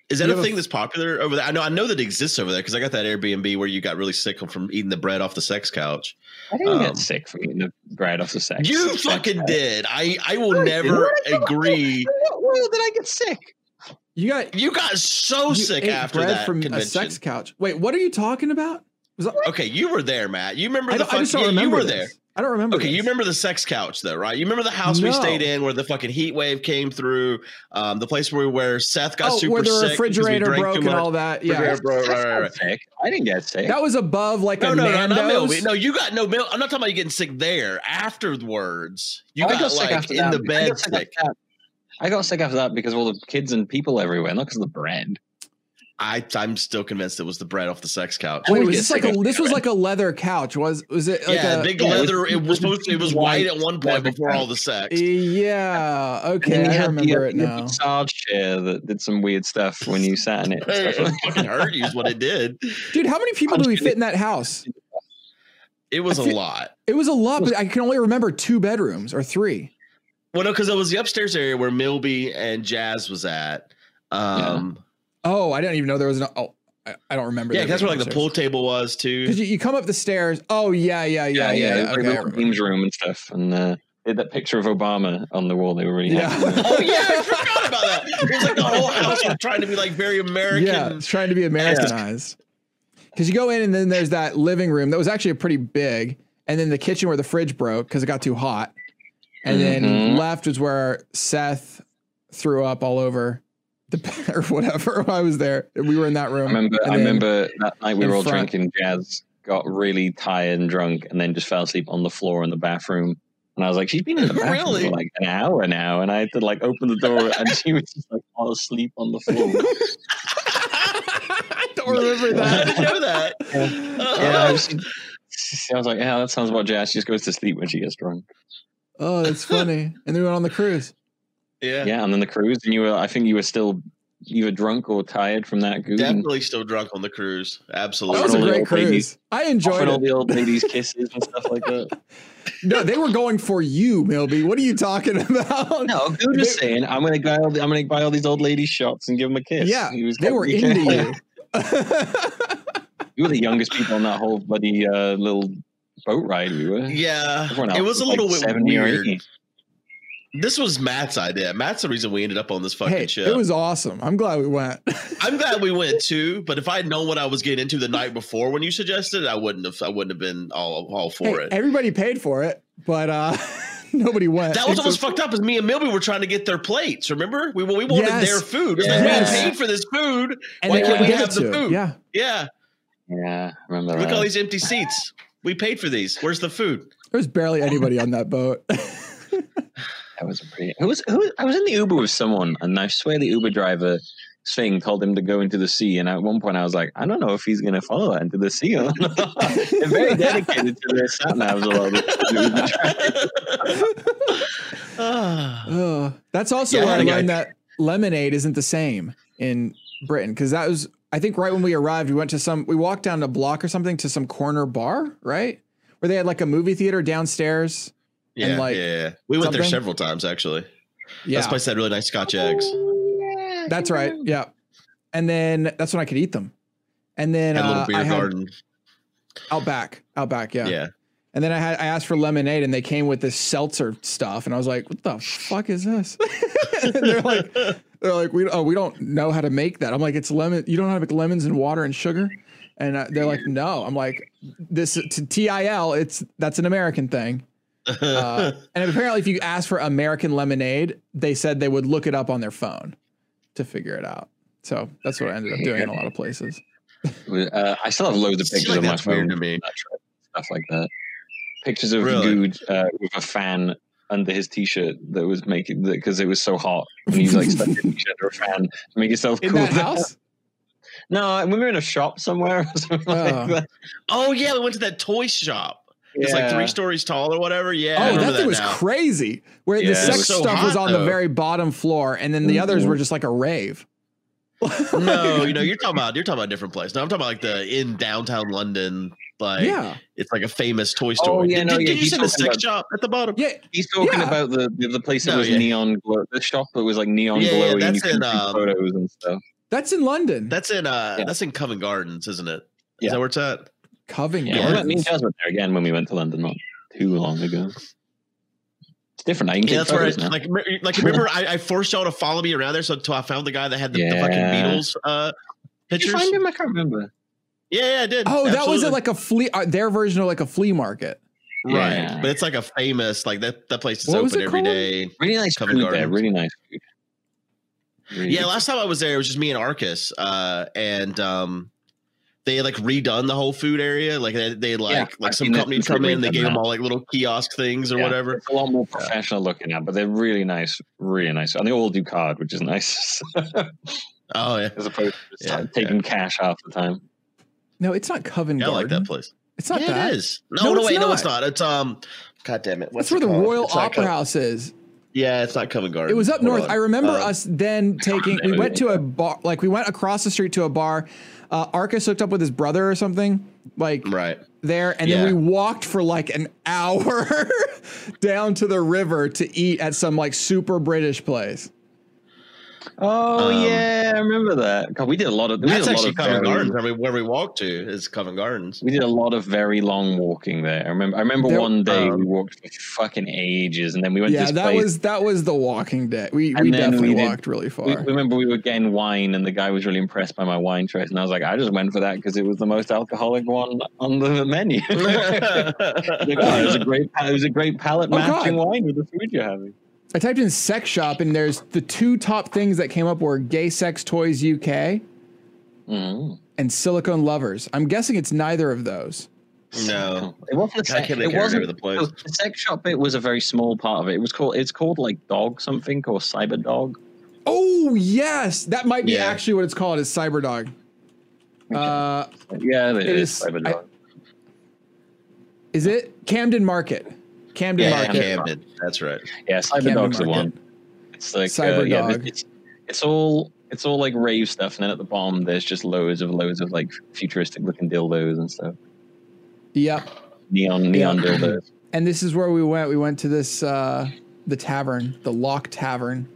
[0.09, 1.45] Is that a have a thing that's popular over there?
[1.45, 3.67] I know I know that it exists over there because I got that Airbnb where
[3.67, 6.15] you got really sick from eating the bread off the sex couch.
[6.51, 8.67] I didn't um, get sick from eating the bread off the sex.
[8.69, 9.47] You sex fucking couch.
[9.47, 9.85] did.
[9.89, 12.01] I I will I never agree.
[12.01, 13.55] In what world did I get sick?
[14.15, 16.87] You got You got so you sick ate after bread that from convention.
[16.87, 17.53] a sex couch.
[17.59, 18.83] Wait, what are you talking about?
[19.17, 20.57] Was that, Okay, you were there, Matt.
[20.57, 21.91] You remember I, the don't, I just don't yeah, you remember were this.
[21.93, 22.07] there.
[22.37, 22.75] I don't remember.
[22.75, 24.37] Okay, you remember the sex couch though, right?
[24.37, 27.39] You remember the house we stayed in where the fucking heat wave came through,
[27.71, 30.83] um, the place where where Seth got oh, super where the sick refrigerator broke and
[30.85, 30.95] much.
[30.95, 31.45] all that.
[31.45, 32.53] Yeah, Refrigerator broke, right, right, right.
[32.53, 32.81] sick.
[33.01, 33.69] I didn't get sick.
[33.69, 35.49] that was above like No, a no, no, not Nando's.
[35.49, 35.61] Milby.
[35.61, 36.49] No, you got no milk.
[36.51, 37.79] I'm not talking about you getting sick there.
[37.87, 41.13] Afterwards, you I got, sick like in the bed sick after sick.
[41.23, 41.35] that.
[41.99, 44.57] I got sick after that because of all the kids and people everywhere, not because
[44.57, 45.17] of the bread.
[45.97, 48.43] I I'm still convinced it was the bread off the sex couch.
[48.49, 50.57] Wait, was this like a this was like a leather couch?
[50.57, 52.25] Was was it like yeah, a big yeah, it was- leather.
[52.25, 52.91] It was supposed to.
[52.91, 54.99] It was white at one point leather before all the sex.
[54.99, 56.21] Yeah.
[56.25, 57.61] Okay, then I had remember the, it the now.
[57.61, 60.63] massage chair that did some weird stuff when you sat in it.
[60.67, 61.13] and It stuff.
[61.23, 62.59] fucking hurt you is what it did.
[62.91, 64.65] Dude, how many people do we fit in that house?
[65.91, 66.71] It was I a feel- lot.
[66.87, 69.74] It was a lot, but I can only remember two bedrooms or three.
[70.35, 73.73] Well, no, because it was the upstairs area where Milby and Jazz was at.
[74.11, 74.77] Um,
[75.23, 76.27] Oh, I didn't even know there was an.
[76.35, 76.53] Oh,
[76.85, 77.55] I, I don't remember.
[77.55, 79.23] yeah, there that's where like being the pool table was too.
[79.23, 80.39] Because you, you come up the stairs.
[80.51, 81.75] Oh yeah, yeah, yeah, yeah.
[81.77, 84.31] it was like Okay, I the games room and stuff, and uh, they had that
[84.31, 85.73] picture of Obama on the wall.
[85.73, 86.29] They were really Yeah.
[86.29, 86.61] happy.
[86.65, 88.03] Oh yeah, I forgot about that.
[88.05, 90.67] It was like the whole house was trying to be like very American.
[90.67, 92.39] Yeah, it's trying to be Americanized.
[93.09, 96.17] Because you go in and then there's that living room that was actually pretty big,
[96.45, 98.75] and then the kitchen where the fridge broke because it got too hot,
[99.45, 100.17] and then Mhm.
[100.17, 101.81] left was where Seth
[102.33, 103.41] threw up all over
[103.89, 103.99] the
[104.35, 105.05] or whatever.
[105.09, 105.69] I was there.
[105.75, 106.47] We were in that I room.
[106.47, 106.77] remember.
[106.85, 108.71] I remember that night we were all front- drinking.
[108.81, 112.49] Jazz got really tired and drunk, and then just fell asleep on the floor in
[112.49, 113.15] the bathroom.
[113.55, 114.83] And I was like, "She's been in the bathroom Really?
[114.85, 117.71] for like an hour now," and I had to like open the door, and she
[117.71, 119.53] was just like fall asleep on the floor.
[120.37, 122.61] I don't remember that.
[122.61, 123.35] I didn't know that.
[124.19, 124.67] yeah, I was,
[125.73, 126.89] I was like, "Yeah, that sounds about Jazz.
[126.91, 128.25] She just goes to sleep when she gets drunk."
[128.99, 129.93] Oh, that's funny.
[130.05, 130.93] And then we went on the cruise.
[131.61, 131.83] yeah.
[131.85, 132.93] Yeah, and then the cruise, and you were.
[132.93, 133.81] I think you were still
[134.27, 135.97] either drunk or tired from that goon.
[135.97, 137.59] Definitely still drunk on the cruise.
[137.73, 138.19] Absolutely.
[138.19, 138.47] That Absolutely.
[138.51, 139.17] was a great old ladies- cruise.
[139.31, 141.99] I enjoyed Offering all the old ladies kisses and stuff like that.
[142.63, 144.43] no, they were going for you, Milby.
[144.43, 145.85] What are you talking about?
[145.87, 148.25] No, he was just saying, I'm gonna buy all the, I'm gonna buy all these
[148.25, 149.69] old ladies shots and give them a kiss.
[149.69, 151.13] Yeah, He was they were into you.
[153.17, 155.49] We were the youngest people on that whole bloody uh, little
[156.05, 156.51] boat ride.
[156.51, 156.79] We were.
[156.87, 159.21] Yeah, else it was a little like bit weird.
[160.41, 161.53] This was Matt's idea.
[161.53, 163.25] Matt's the reason we ended up on this fucking hey, ship.
[163.27, 163.99] it was awesome.
[164.03, 164.81] I'm glad we went.
[165.21, 167.77] I'm glad we went too, but if I had known what I was getting into
[167.77, 169.81] the night before when you suggested, it, I wouldn't have.
[169.81, 171.53] I wouldn't have been all all for Hey, it.
[171.53, 173.37] everybody paid for it, but uh,
[173.93, 174.55] nobody went.
[174.55, 175.31] That was Except- almost fucked up.
[175.31, 177.09] As me and Milby were trying to get their plates.
[177.09, 178.27] Remember, we we wanted Yes.
[178.29, 178.79] their food.
[178.79, 179.31] It's like Yes.
[179.31, 180.37] we paid for this food.
[180.61, 181.53] and Why can't we give have the to.
[181.53, 181.71] food?
[181.71, 182.47] Yeah, Yeah,
[183.07, 185.13] Yeah, remember look at all these empty seats.
[185.45, 186.17] We paid for these.
[186.21, 186.81] Where's the food?
[187.11, 188.65] there was barely anybody on that boat.
[190.17, 190.73] That was a pretty.
[190.79, 191.29] Who was who?
[191.37, 193.99] I was in the Uber with someone, and I swear the Uber driver
[194.55, 195.97] thing told him to go into the sea.
[195.97, 198.13] And at one point, I was like, I don't know if he's going to follow
[198.13, 199.15] that into the sea or not.
[199.71, 201.63] They're very dedicated to their sat navs.
[201.63, 202.67] A lot of the Uber
[203.67, 204.45] drivers.
[204.99, 205.57] Ugh.
[205.67, 209.75] Oh, that's also Yeah, I where I learned guy- that lemonade isn't the same in
[210.07, 212.75] Britain because that was I think right when we arrived we went to some we
[212.75, 215.61] walked down a block or something to some corner bar right
[215.99, 217.93] where they had like a movie theater downstairs
[218.35, 219.09] yeah, And, like, yeah, yeah.
[219.29, 220.65] We went there several times actually.
[221.25, 222.69] yeah This place had really nice Scotch eggs.
[223.69, 224.49] that's right yeah
[225.13, 226.51] and then that's when I could eat them
[227.15, 228.49] and then Had a little uh, beer I had garden.
[229.51, 230.67] out back out back yeah.
[230.67, 230.87] Yeah.
[231.35, 234.45] And then I had I asked for lemonade and they came with this seltzer stuff.
[234.45, 236.17] And I was like what the fuck is this?
[236.83, 239.93] And they're like they're like we oh we don't know how to make that.
[239.93, 242.29] I'm like it's lemon you don't know how to make lemons and water and sugar?
[242.77, 243.83] And uh, they're like no.
[243.83, 247.43] I'm like this to TIL it's that's an American thing.
[248.01, 252.15] Uh, and apparently if you ask for American lemonade they said they would look it
[252.15, 252.95] up on their phone
[253.53, 254.29] to figure it out.
[254.63, 256.59] So that's what I ended up doing in a lot of places.
[257.05, 259.29] Uh, I still have loads of pictures like on my that's weird phone.
[259.29, 259.59] to me.
[260.31, 260.89] Stuff like that.
[261.65, 262.27] Pictures of Really?
[262.49, 263.75] dude uh, with a fan
[264.11, 267.67] under his t-shirt that was making because it was so hot and he's like stuck
[267.67, 269.59] in under a fan to make himself in cool.
[269.59, 270.15] that house
[271.09, 273.13] No, we were in a shop somewhere or something Oh.
[273.23, 273.67] like that.
[274.09, 275.81] oh yeah, we went to that toy shop.
[276.17, 277.73] It's like three stories tall or whatever.
[277.73, 277.97] Yeah.
[277.99, 278.71] Oh, remember that thing was now.
[278.73, 279.43] crazy.
[279.65, 282.33] Where Yeah, the sex was so stuff was hot, on the very bottom floor, and
[282.33, 283.85] then the others were just like a rave.
[284.93, 286.95] no, you know, you're talking about you're talking about a different place.
[286.95, 289.11] No, I'm talking about like the in downtown London.
[289.39, 291.41] Like yeah, it's like a famous toy store.
[291.41, 293.01] Oh, yeah, did, no, did yeah, you he's see the talking sex about- shop at
[293.01, 293.35] the bottom?
[293.37, 293.49] yeah.
[293.73, 294.27] He's talking Yeah.
[294.27, 295.57] about the, the the place that No, was yeah.
[295.57, 296.23] neon glow.
[296.31, 297.71] The shop that was like neon Yeah, yeah, glowy.
[297.73, 299.41] and you that's in, um, photos and stuff.
[299.71, 300.47] That's in London.
[300.47, 301.25] That's in uh Yeah.
[301.25, 302.61] that's in Covent Gardens, isn't it?
[302.61, 302.67] Is
[303.01, 303.09] Yeah.
[303.11, 303.69] that where it's at?
[304.07, 305.05] Covent Yeah, we went- me and Gardens.
[305.05, 306.55] Jazz went there again when we went to London not
[306.97, 307.71] too long ago.
[309.15, 309.47] It's different.
[309.49, 309.55] now.
[309.55, 310.29] You can Yeah, that's where I, now.
[310.29, 310.45] like
[310.81, 313.45] like remember I, I forced y'all to follow me around there so until I found
[313.45, 315.31] the guy that had the, the fucking Beatles uh
[315.89, 316.47] Did you find him?
[316.47, 317.11] I can't remember.
[317.75, 318.27] Yeah, yeah, I did.
[318.29, 318.85] Oh, that was Absolutely.
[318.87, 319.49] at like a flea.
[319.53, 321.19] Uh, their version of like a flea market.
[321.65, 321.97] right.
[321.97, 322.19] Yeah.
[322.21, 324.73] But it's like a famous like that that place is What open it every called?
[324.73, 325.09] day.
[325.19, 326.07] Really nice Covent food there.
[326.07, 326.79] Really nice food.
[328.11, 330.67] Really Yeah, good last time I was there, it was just me and Arcus, uh,
[330.75, 331.69] and um,
[332.45, 334.19] they like redone the whole food area.
[334.19, 336.29] Like they, they like Yeah, like I've some seen that company since come in, they
[336.29, 338.03] gave them all like little kiosk things or Yeah.
[338.03, 338.33] whatever.
[338.35, 341.71] It's a lot more professional looking now, but they're really nice, really nice, and they
[341.73, 343.21] all do card, which is nice,
[344.33, 347.01] Oh yeah, as opposed to just Yeah, like, taking cash half the time.
[347.79, 349.33] No, it's not Covent yeah I like that place.
[349.57, 350.13] It's not yeah, that.
[350.13, 350.41] it is.
[350.51, 351.41] No, No, no, wait, no, it's not.
[351.41, 351.43] not.
[351.49, 351.99] It's um,
[352.43, 353.43] God damn it, what's That's where the called?
[353.47, 354.73] Royal It's Opera Co- House is.
[355.13, 356.13] Yeah, it's not Covent Garden.
[356.13, 356.63] It was up Hold north.
[356.63, 356.71] on.
[356.71, 358.37] I remember Uh, us then taking.
[358.43, 359.39] We went to a bar.
[359.43, 361.07] Like we went across the street to a bar.
[361.49, 363.45] Uh, Arcus hooked up with his brother or something.
[363.77, 364.39] Like Right.
[364.61, 365.23] there, and Yeah.
[365.23, 367.49] then we walked for like an hour
[368.19, 371.71] down to the river to eat at some like super British place.
[372.99, 374.93] Oh Um, yeah, I remember that.
[374.93, 375.59] God, we did a lot of.
[375.61, 376.73] We That's did a lot actually of Covent very- Gardens.
[376.73, 378.81] Where we, where we walked to is Covent Gardens.
[378.83, 380.83] We did a lot of very long walking there.
[380.85, 381.17] I remember.
[381.17, 382.69] I remember There- one day um, we walked for
[383.03, 384.83] fucking ages, and then we went to Yeah, this that place.
[384.83, 386.29] was that was the Walking day.
[386.33, 387.85] We we definitely we did- walked really far.
[387.85, 390.57] we, we remember we were getting wine, and the guy was really impressed by my
[390.57, 392.65] wine choice, and I was like, I just went for that because it was the
[392.65, 394.79] most alcoholic one on the menu.
[394.89, 394.89] Like,
[395.43, 395.71] oh,
[396.27, 398.67] it was a great, it was a great palate Oh, matching God.
[398.67, 399.73] wine with the food you're having.
[400.15, 403.37] I typed in sex shop, and there's the two top things that came up were
[403.37, 405.01] gay sex toys UK
[405.89, 406.39] Mm.
[406.57, 407.69] and silicone lovers.
[407.73, 409.27] I'm guessing it's neither of those.
[409.87, 411.09] no, It wasn't a I sex.
[411.11, 411.99] It wasn't the place.
[411.99, 414.13] so the sex shop bit was a very small part of it.
[414.13, 414.55] It was called.
[414.55, 416.97] It's called like dog something or cyber dog.
[417.45, 419.25] Oh yes, that might be Yeah.
[419.25, 419.99] actually what it's called.
[419.99, 420.69] Is Cyberdog.
[421.73, 422.25] Uh,
[422.57, 423.85] Yeah, it, It is, is- cyber I- dog.
[425.73, 427.11] is it Camden Market?
[427.55, 428.21] Camden yeah, Market.
[428.21, 428.65] Camden.
[428.81, 429.19] That's right.
[429.47, 430.53] yeah, cyber Camden dog's the one.
[431.13, 432.45] It's like Cyber uh, yeah, it's
[432.87, 436.21] it's all it's all like rave stuff, and then at the bottom there's just loads
[436.21, 438.75] of loads of like futuristic looking dildos and stuff.
[439.73, 440.07] Yep.
[440.51, 441.23] Neon neon Yeah.
[441.23, 441.71] dildos.
[441.93, 442.89] and this is where we went.
[442.89, 444.09] We went to this uh,
[444.47, 446.27] the tavern, the Lock Tavern.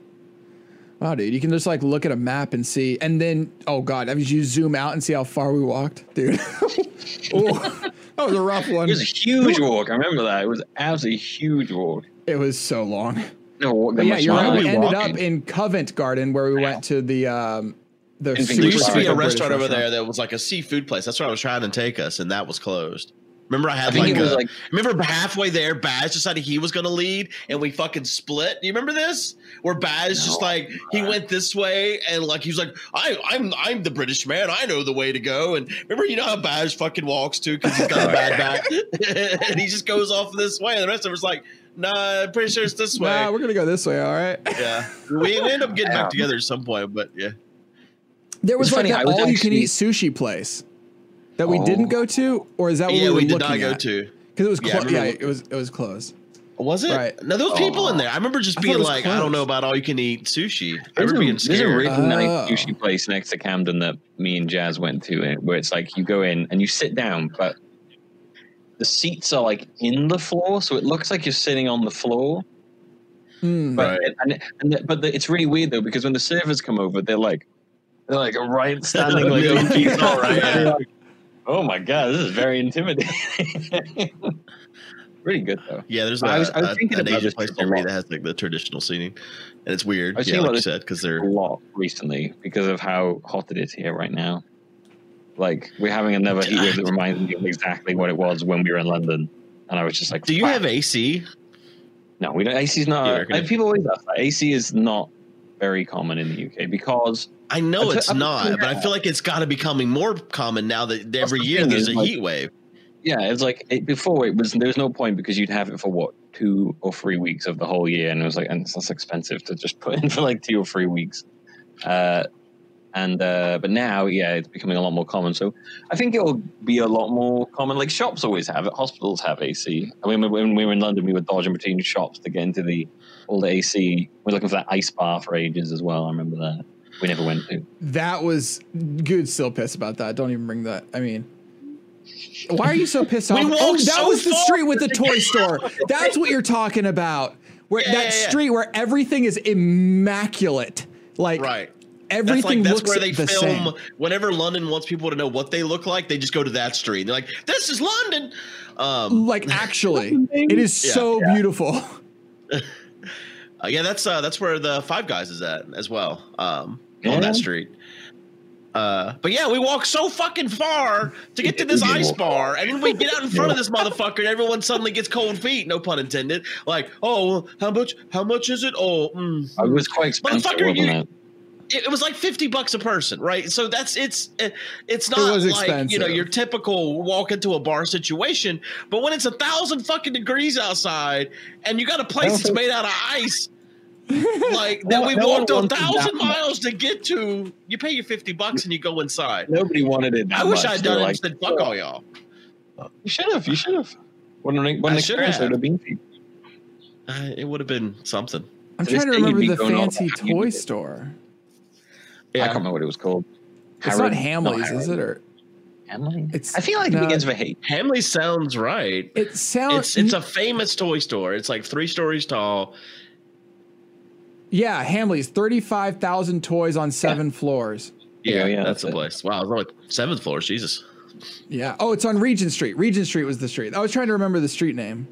[0.99, 3.81] Wow, dude, you can just like look at a map and see, and then oh
[3.81, 6.33] god, if you zoom out and see how far we walked, dude.
[7.33, 8.89] Ooh, that was a rough one.
[8.89, 9.89] It was a huge walk.
[9.89, 10.43] I remember that.
[10.43, 12.05] It was absolutely huge walk.
[12.27, 13.23] It was so long.
[13.59, 14.51] No walk But that yeah, much you're right.
[14.53, 15.11] We we ended walking?
[15.13, 17.75] up in Covent Garden where we went to the um
[18.19, 20.39] the There used to be a typical British restaurant over there that was like a
[20.39, 21.05] seafood place.
[21.05, 23.13] That's where I was trying to take us, and that was closed.
[23.49, 26.71] Remember, I I had think like, a, like remember halfway there, Baz decided he was
[26.71, 28.59] going to lead, and we fucking split.
[28.61, 29.35] Do you remember this?
[29.63, 30.47] Where Baz just No.
[30.47, 34.27] like he went this way, and like he was like, I, I'm I'm the British
[34.27, 35.55] man, I know the way to go.
[35.55, 38.65] And remember, you know how Baz fucking walks too because he's got a bad back,
[39.49, 41.43] and he just goes off this way, and the rest of us like,
[41.75, 43.09] Nah, I'm pretty sure it's this way.
[43.09, 43.99] Nah, we're gonna go this way.
[44.01, 44.37] All right.
[44.59, 46.03] yeah, we, we end up getting Yeah.
[46.03, 47.29] back together at some point, but yeah.
[48.43, 50.63] There was It's like funny, that I was all you can eat sushi place
[51.39, 51.65] that we Oh.
[51.65, 53.71] didn't go to, or is that what yeah, we were we did looking not go
[53.71, 53.79] at?
[53.79, 54.09] to.
[54.35, 56.13] Because it was Yeah, clo- yeah, remember- it was it was closed.
[56.57, 56.93] Was it?
[56.93, 57.23] Right.
[57.23, 58.09] No, there was people in there.
[58.09, 59.97] I remember just I being it was like, I don't know about all you can
[59.97, 60.73] eat sushi.
[60.77, 62.05] I There's remember a, being there's a really Oh.
[62.05, 65.71] nice sushi place next to Camden that me and Jazz went to, eh, where it's
[65.71, 67.55] like you go in and you sit down, but
[68.77, 71.91] the seats are like in the floor, so it looks like you're sitting on the
[71.91, 72.41] floor.
[73.39, 73.75] Hmm.
[73.77, 74.11] But Right.
[74.25, 77.01] and, and the, but the, it's really weird though because when the servers come over,
[77.01, 77.47] they're like
[78.09, 80.43] they're like right standing like Million OPs all right.
[80.43, 80.73] yeah.
[81.49, 84.11] And you're like, oh my god, this is very intimidating.
[85.23, 85.83] Pretty good though.
[85.87, 87.67] yeah, there's a, I was- I was a- thinking an about Asian place a near
[87.75, 89.13] me that has like the traditional seating,
[89.65, 90.15] and it's weird.
[90.15, 92.79] I was Yeah, thinking like you this said, because a they're lot recently because of
[92.79, 94.43] how hot it is here right now.
[95.35, 98.63] Like we're having another heat wave that reminds me of exactly what it was when
[98.63, 99.29] we were in London,
[99.69, 101.23] and I was just like, Do you "Fuck." have AC?
[102.21, 102.55] No, we don't.
[102.55, 103.27] AC is Yeah, not.
[103.29, 104.19] we're like, people always ask that.
[104.19, 105.09] AC is not
[105.59, 109.05] very common in the UK because I know Until- it's not, but I feel like
[109.05, 111.93] it's got to be becoming more common now that every the year there's is, a
[111.93, 112.49] like- heat wave.
[113.03, 115.79] yeah, it's like it, before it was there was no point because you'd have it
[115.79, 118.61] for what two or three weeks of the whole year, and it was like and
[118.61, 121.23] it's that's expensive to just put in for like two or three weeks.
[121.83, 122.23] Uh,
[122.95, 125.33] and uh, but now, yeah, it's becoming a lot more common.
[125.35, 125.53] So
[125.91, 127.77] I think it'll be a lot more common.
[127.77, 128.73] Like shops always have it.
[128.73, 129.91] Hospitals have AC.
[130.03, 132.63] I mean, when we were in London, we were dodging between shops to get into
[132.63, 132.87] the
[133.29, 134.09] all the AC.
[134.23, 136.05] We are looking for that ice bar for ages as well.
[136.05, 136.65] I remember that.
[137.01, 137.65] We never went to.
[137.79, 138.59] That was
[139.03, 139.29] good.
[139.29, 140.15] Still pissed about that.
[140.15, 140.83] Don't even bring that.
[140.93, 141.25] I mean,
[142.49, 143.39] why are you so pissed off?
[143.41, 145.59] Oh, that so was the street with the toy store.
[145.87, 147.35] That's what you're talking about.
[147.69, 148.29] Where Yeah, that yeah, yeah.
[148.29, 150.87] street where everything is immaculate.
[151.17, 151.69] Like Right.
[152.09, 153.41] That's everything like that's looks where they the film.
[153.65, 153.73] same.
[153.97, 156.75] Whenever London wants people to know what they look like, they just go to that
[156.75, 157.01] street.
[157.01, 158.31] And they're like, "This is London."
[158.77, 160.91] Um, Like actually, it is Yeah.
[160.93, 161.79] so beautiful.
[163.63, 166.23] Uh, yeah, that's uh, that's where the Five Guys is at as well.
[166.37, 167.69] Um, on that street.
[168.75, 172.69] Uh, but yeah, we walk so fucking far to get to this ice bar, and
[172.69, 175.67] then we get out in front of this motherfucker, and everyone suddenly gets cold feet.
[175.67, 176.45] No pun intended.
[176.67, 177.95] Like, oh, well, how much?
[178.13, 178.75] How much is it?
[178.77, 181.07] Oh, mm, It was quite expensive, Motherfucker, you-
[181.69, 181.75] it?
[181.75, 184.53] it, it was like 50 bucks a person right so that's it's it,
[184.87, 189.13] it's not was like you know your typical walk into a bar situation but when
[189.13, 191.31] it's a thousand fucking degrees outside
[191.63, 193.49] and you got a place that's made out of ice
[194.09, 196.37] like that No- we no walked a thousand that much.
[196.37, 200.15] miles to get to you pay your 50 bucks and you go inside Nobody wanted
[200.15, 200.29] it.
[200.29, 200.79] That i wish much.
[200.79, 202.03] i'd They were done it like, and said fuck all y'all
[203.03, 203.47] You should have.
[203.47, 203.95] You should have.
[204.41, 205.99] What an, what an experience it would have been
[207.07, 208.43] uh, it would have been something
[208.79, 210.53] I'm To trying to remember the fancy about how you toy did
[212.33, 212.37] it.
[212.37, 212.43] store.
[212.43, 213.25] I can't remember what it was called.
[213.83, 214.99] It's not Hamley's, is it?
[214.99, 215.21] Or
[215.87, 216.23] Hamley?
[216.33, 216.99] It's- I feel like no.
[216.99, 217.57] it begins with H.
[217.61, 219.95] hamley sounds right it sounds.
[219.95, 222.75] it's it's a famous toy store it's like three stories tall
[224.51, 227.91] yeah, Hamley's thirty-five thousand toys on seven floors.
[228.23, 230.83] yeah, Yeah, yeah, that's that's the place wow it's like seventh floor jesus
[231.49, 231.75] Yeah.
[231.79, 232.77] Oh, it's on Regent Street.
[232.77, 233.73] Regent Street was the street.
[233.75, 235.07] I was trying to remember the street name.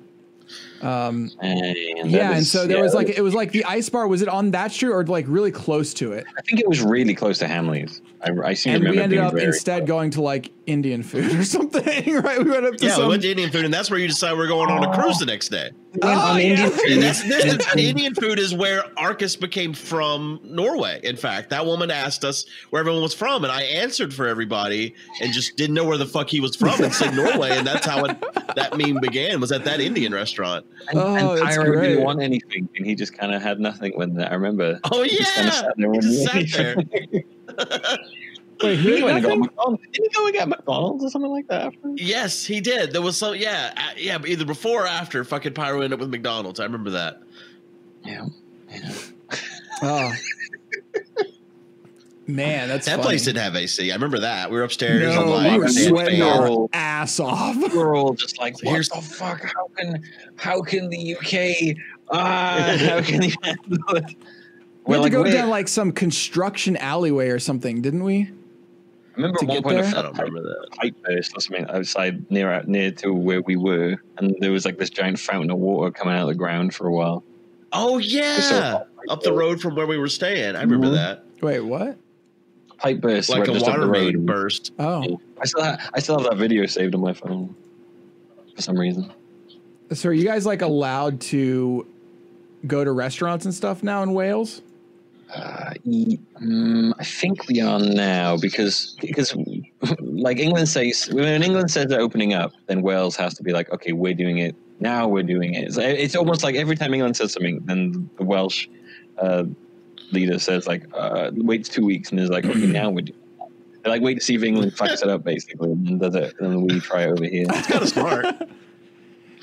[0.81, 3.89] Um, And yeah, that and so there yeah, was like it was like the ice
[3.89, 4.07] bar.
[4.07, 6.25] Was it on that street or like really close to it?
[6.37, 8.01] I think it was really close to Hamley's.
[8.21, 11.33] I, I seem And to we ended up very instead going to like Indian food
[11.35, 12.43] or something, right?
[12.43, 13.03] We went up to Yeah, some.
[13.03, 15.17] we went to Indian food, and that's where you decide we're going on a cruise
[15.19, 15.69] the next day.
[15.93, 16.43] We went Oh, on yeah.
[16.47, 16.91] Indian food.
[16.91, 20.99] And that's this is, Indian food is where Arcus became from Norway.
[21.03, 24.95] In fact, that woman asked us where everyone was from, and I answered for everybody
[25.21, 27.85] and just didn't know where the fuck he was from and said Norway, and that's
[27.85, 28.17] how it
[28.55, 29.39] that meme began.
[29.39, 30.65] Was at that Indian restaurant.
[30.89, 34.13] And, Oh, and that's didn't want anything, and he just kind of had nothing when
[34.15, 34.31] that.
[34.31, 34.79] I remember.
[34.91, 37.19] Oh He just kinda yeah, sat there he when just he- sat there.
[38.63, 39.37] Wait, He who went and got?
[39.39, 39.83] McDonald's.
[39.91, 41.61] Didn't he go and get McDonald's or something like that?
[41.67, 41.89] After?
[41.95, 42.91] yes, he did.
[42.91, 43.35] There was some.
[43.35, 44.17] Yeah, uh, yeah.
[44.17, 46.59] But either before or after, fucking Pyro ended up with McDonald's.
[46.59, 47.21] I remember that.
[48.03, 48.25] Yeah.
[48.71, 48.91] yeah.
[49.83, 50.11] Oh.
[52.29, 53.03] Man, that's That funny.
[53.03, 53.89] place didn't have AC.
[53.89, 54.51] I remember that.
[54.51, 55.01] We were upstairs.
[55.15, 57.55] No, I'm like, we were sweating our ass off.
[57.73, 59.41] We're all just like, what Here's- the fuck?
[59.43, 60.03] How can
[60.35, 61.77] how can the UK
[62.11, 64.05] ah how can you handle it?
[64.07, 64.15] We
[64.85, 65.31] We're had like, to go wait.
[65.31, 68.23] down like some construction alleyway or something, didn't we?
[68.23, 69.95] I remember to at one point there?
[69.95, 70.67] a I don't remember that.
[70.77, 74.77] pipe burst or something outside near near to where we were, and there was like
[74.77, 77.23] this giant fountain of water coming out of the ground for a while.
[77.71, 80.55] Oh yeah, so- up the road from where we were staying.
[80.57, 80.93] I remember Mhm.
[80.95, 81.23] that.
[81.41, 81.97] Wait, what?
[82.77, 84.73] Pipe burst, Like a just water main burst.
[84.79, 87.55] Oh, I still have, I still have that video saved on my phone
[88.55, 89.11] for some reason.
[89.93, 91.87] so are you guys like allowed to
[92.65, 94.61] go to restaurants and stuff now in Wales?
[95.33, 99.35] Uh, mm, I think we are now because because
[99.99, 103.71] like England says when England says they're opening up, then Wales has to be like,
[103.73, 105.07] okay, we're doing it now.
[105.07, 105.65] We're doing it.
[105.65, 108.67] It's, it's almost like every time England says something, then the Welsh
[109.17, 109.43] uh,
[110.11, 113.05] leader says like, uh, waits two weeks and is like, okay, now we're
[113.83, 116.35] They like wait to see if England fucks it up basically, and then does it,
[116.39, 117.45] and we try it over here.
[117.49, 118.25] It's kind of smart.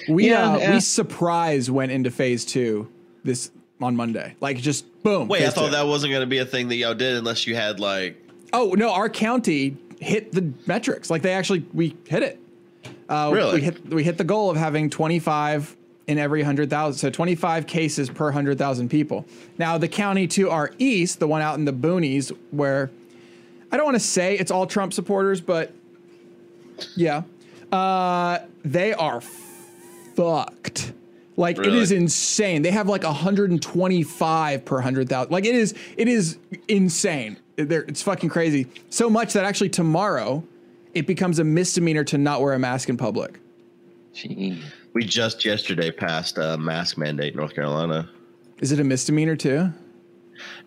[0.07, 0.75] We Yeah, uh, yeah.
[0.75, 2.91] we surprise went into phase two
[3.23, 3.51] this
[3.81, 4.37] on Monday.
[4.41, 5.29] Like just boom.
[5.29, 5.71] Wait, I thought two.
[5.73, 8.21] that wasn't going to be a thing that y'all did unless you had like.
[8.53, 11.09] Oh no, our county hit the metrics.
[11.09, 12.39] Like they actually we hit it.
[13.09, 13.55] Uh, Really?
[13.55, 15.75] We hit we hit the goal of having 25
[16.07, 16.99] in every hundred thousand.
[16.99, 19.25] So 25 cases per hundred thousand people.
[19.59, 22.91] Now the county to our east, the one out in the boonies, where
[23.73, 25.73] I don't want to say it's all Trump supporters, but
[26.97, 27.23] yeah,
[27.73, 30.93] uh, they are fucked.
[31.37, 31.79] Like it Really?
[31.81, 32.63] is insane.
[32.63, 35.33] They have like 125 per hundred thousand.
[35.33, 36.39] Like it is, it is
[36.69, 37.39] insane.
[37.57, 38.67] They're, it's fucking crazy.
[38.91, 40.45] So much that actually tomorrow,
[40.93, 43.41] it becomes a misdemeanor to not wear a mask in public.
[44.13, 44.63] Gee.
[44.95, 48.09] We just yesterday passed a mask mandate in North Carolina.
[48.61, 49.71] Is it a misdemeanor too?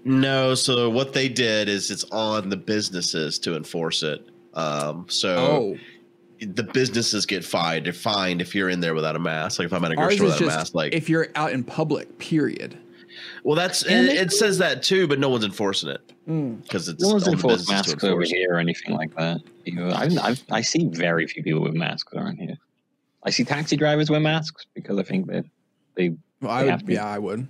[0.04, 4.28] No, so what they did is it's on the businesses to enforce it.
[4.54, 5.78] Um, so Oh,
[6.40, 7.86] the businesses get fined.
[7.86, 9.60] They're fined if you're in there without a mask.
[9.60, 10.76] Like if I'm at a grocery store without a mask.
[10.76, 12.18] Like, if you're out in public.
[12.20, 12.78] Period.
[13.44, 16.62] well, that's it, And they- it says that too, but no one's enforcing it Mm.
[16.64, 19.40] because it's No one's on the enforced masks over here or anything like that.
[19.66, 22.56] You know, I've, I've, I see very few people with masks around here.
[23.28, 25.44] I see taxi drivers wear masks because I think that
[25.96, 26.72] they, Well, I They would.
[26.72, 26.94] have to.
[26.94, 27.46] Yeah, I would.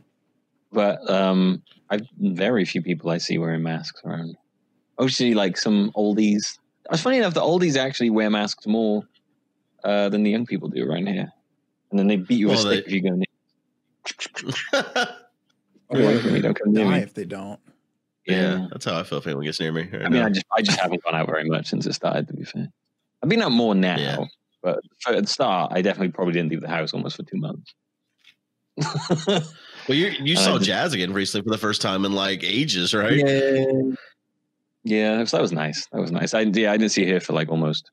[0.71, 1.61] but um,
[1.91, 4.35] I've very few people I see wearing masks around.
[4.99, 6.57] Mostly like some oldies.
[6.91, 9.03] It's funny enough, the oldies actually wear masks more
[9.83, 11.31] uh, than the young people do around here,
[11.91, 13.25] and then they beat you Well, a stick they- if you go near.
[15.89, 16.97] Or Yeah, like, don't come near me.
[16.97, 17.59] if they don't.
[18.25, 19.83] yeah, that's how I feel if anyone gets near me.
[19.83, 20.25] right I mean, now.
[20.25, 22.27] I just I just haven't gone out very much since it started.
[22.27, 22.67] To be fair,
[23.23, 24.25] I've been out more now, Yeah.
[24.61, 27.37] But for, at the start, I definitely probably didn't leave the house almost for two
[27.37, 27.73] months.
[29.27, 32.93] well, you you saw just- Jazz again recently for the first time in like ages,
[32.93, 33.13] right?
[33.15, 33.65] Yeah,
[34.83, 35.87] yeah, so that was nice.
[35.91, 36.33] That was nice.
[36.33, 37.89] I yeah, I didn't see her for like almost.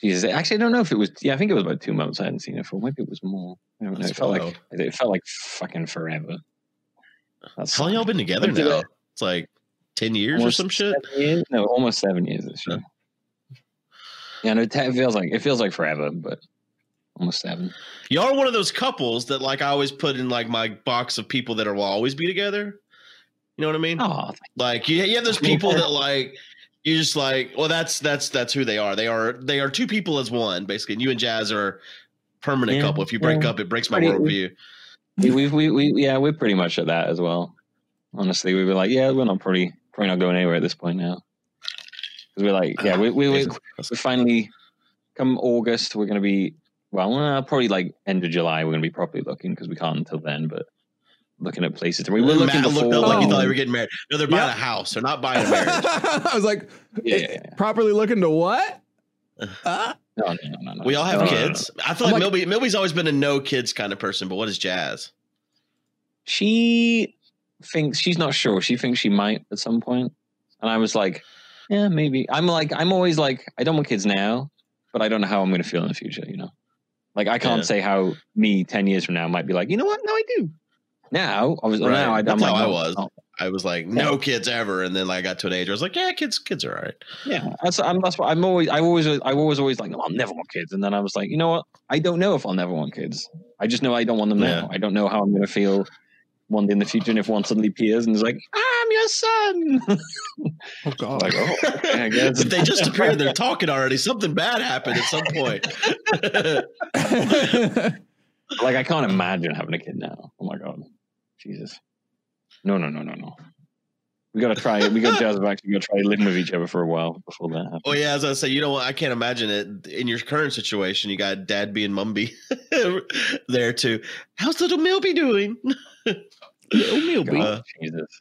[0.00, 1.10] Jesus, actually, I don't know if it was.
[1.22, 2.20] Yeah, I think it was about two months.
[2.20, 2.80] I hadn't seen her for.
[2.80, 3.56] Maybe it was more.
[3.80, 3.98] I don't know.
[4.00, 4.44] That's It felt wild.
[4.70, 6.36] like it felt like fucking forever.
[7.56, 8.82] That's How long y'all been together now?
[9.12, 9.48] It's like
[9.96, 10.94] ten years or some shit.
[11.16, 11.42] years?
[11.50, 12.80] No, almost seven years this year.
[14.42, 16.40] Yeah, no, it it feels like it feels like forever, but
[17.18, 17.72] almost seven.
[18.10, 21.18] Y'all are one of those couples that like I always put in like my box
[21.18, 22.80] of people that are, will always be together.
[23.56, 24.00] You know what I mean?
[24.00, 26.36] Oh, Like you, you have those people that like
[26.84, 27.50] you just like.
[27.58, 28.94] Well, that's that's that's who they are.
[28.94, 30.94] They are they are two people as one basically.
[30.94, 31.80] And you and Jazz are
[32.40, 33.02] permanent Yeah, couple.
[33.02, 33.50] If you break yeah.
[33.50, 34.54] up, it breaks my Pretty- worldview.
[35.16, 37.52] we, we, we, we, yeah, we're pretty much at that as well.
[38.14, 40.98] Honestly, we were like, yeah, we're not probably probably not going anywhere at this point
[40.98, 41.20] now.
[42.38, 43.46] Because we're like, yeah, we, we, we,
[43.90, 44.48] we finally
[45.16, 46.54] come August, we're going to be
[46.92, 49.74] well, uh, probably like end of July, we're going to be properly looking because we
[49.74, 50.46] can't until then.
[50.46, 50.66] But
[51.40, 53.54] looking at places, to, we were looking Matt looked up like you thought they were
[53.54, 53.88] getting married.
[54.12, 54.56] No, they're buying Yep.
[54.56, 54.92] a house.
[54.94, 55.84] They're not buying a marriage.
[55.84, 56.70] I was like,
[57.02, 57.54] Yeah, yeah, yeah.
[57.56, 58.80] properly looking to what?
[59.64, 60.84] Uh, No, no, no, no, no.
[60.84, 61.46] we all have No, no, no, no.
[61.48, 61.70] kids.
[61.84, 64.28] I feel I'm like, like- Milby Milby's always been a no kids kind of person.
[64.28, 65.10] But what is Jazz?
[66.24, 67.16] She
[67.64, 68.60] thinks she's not sure.
[68.60, 70.12] She thinks she might at some point.
[70.60, 71.24] And I was like,
[71.68, 72.28] yeah, maybe.
[72.30, 74.50] I'm like, I'm always like, I don't want kids now,
[74.92, 76.50] but I don't know how I'm going to feel in the future, you know?
[77.14, 77.64] Like, I can't Yeah.
[77.64, 80.00] say how me 10 years from now might be like, you know what?
[80.04, 80.50] No, I do.
[81.10, 81.90] Now, I was, Right.
[81.90, 82.94] now I, That's I'm how like, I no, was.
[82.96, 83.08] no.
[83.40, 85.72] I was like, no kids ever, and then like, I got to an age where
[85.72, 86.94] I was like, yeah, kids, kids are all right.
[87.24, 88.68] Yeah, that's I'm, that's what I'm always.
[88.68, 90.72] I always I was always like, no, I'll never want kids.
[90.72, 91.64] And then I was like, you know what?
[91.88, 93.30] I don't know if I'll never want kids.
[93.60, 94.62] I just know I don't want them Yeah.
[94.62, 94.68] now.
[94.72, 95.86] I don't know how I'm going to feel
[96.48, 97.10] one day in the future.
[97.10, 99.80] And if one suddenly appears and is like, I'm your son,
[100.86, 101.22] oh god.
[101.22, 101.56] like, oh,
[101.94, 102.40] I guess.
[102.40, 103.96] if they just appeared, they're talking already.
[103.96, 105.66] Something bad happened at some point.
[108.62, 110.32] like I can't imagine having a kid now.
[110.40, 110.82] Oh my god,
[111.38, 111.78] Jesus,
[112.64, 113.36] no, no, no, no, no.
[114.38, 114.92] We gotta try it.
[114.92, 115.58] We got Jazz back.
[115.64, 117.82] We gotta try living with each other for a while before that happens.
[117.84, 118.84] Oh yeah, as I say, you know what?
[118.86, 121.10] I can't imagine it in your current situation.
[121.10, 122.30] You got Dad being Mumby
[123.48, 124.00] there too.
[124.36, 125.56] How's little Milby doing?
[126.72, 127.40] Little Milby.
[127.40, 128.20] Uh, Jesus.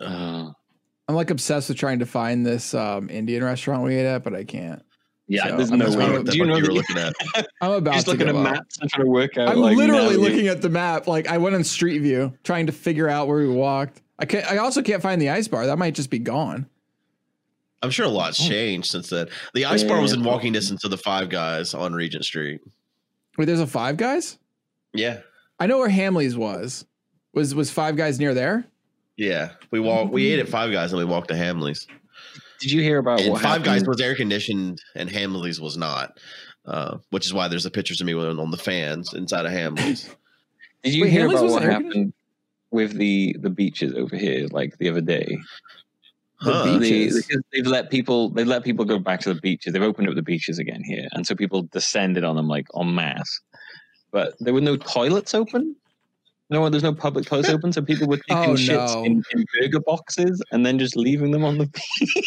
[0.00, 0.50] Uh,
[1.08, 4.34] I'm like obsessed with trying to find this um, Indian restaurant we ate at, but
[4.34, 4.82] I can't.
[5.26, 5.96] yeah, So, there's I'm no way.
[5.96, 7.14] wondering what the Do you fuck know you were that looking at?
[7.60, 8.42] I'm you're about just to looking at up.
[8.42, 9.48] maps and trying to work out?
[9.48, 11.06] I'm like, literally navigate- looking at the map.
[11.06, 14.00] Like I went on Street View trying to figure out where we walked.
[14.18, 14.46] I can't.
[14.46, 15.66] I also can't find the ice bar.
[15.66, 16.68] That might just be gone.
[17.82, 19.28] I'm sure a lot's changed since then.
[19.52, 22.60] The ice bar was in walking distance of the Five Guys on Regent Street.
[23.36, 24.38] Wait, there's a Five Guys.
[24.94, 25.20] Yeah,
[25.58, 26.86] I know where Hamley's was.
[27.34, 28.64] Was was Five Guys near there?
[29.16, 29.50] yeah.
[29.70, 30.12] We walked.
[30.12, 31.86] We ate at Five Guys and we walked to Hamley's.
[32.60, 36.18] Did you hear about And what Five Guys was air conditioned and Hamley's was not.
[36.64, 39.52] Uh, which is why there's the pictures of me on on the fans inside of
[39.52, 40.08] Hamley's.
[40.82, 42.12] Did you Wait, hear Hamleys about was what air happened
[42.74, 45.38] with the the beaches over here, like the other day?
[46.42, 46.64] The Huh.
[46.64, 47.26] beach- They, Beaches.
[47.26, 49.72] because they've let people they let people go back to the beaches.
[49.72, 52.94] They've opened up the beaches again here, and so people descended on them like en
[52.94, 53.40] masse.
[54.12, 55.76] But there were no toilets open.
[56.50, 59.04] No, there's no public toilets open, so people were oh, taking Oh, shits no.
[59.04, 61.66] in, in burger boxes and then just leaving them on the
[62.00, 62.24] beach.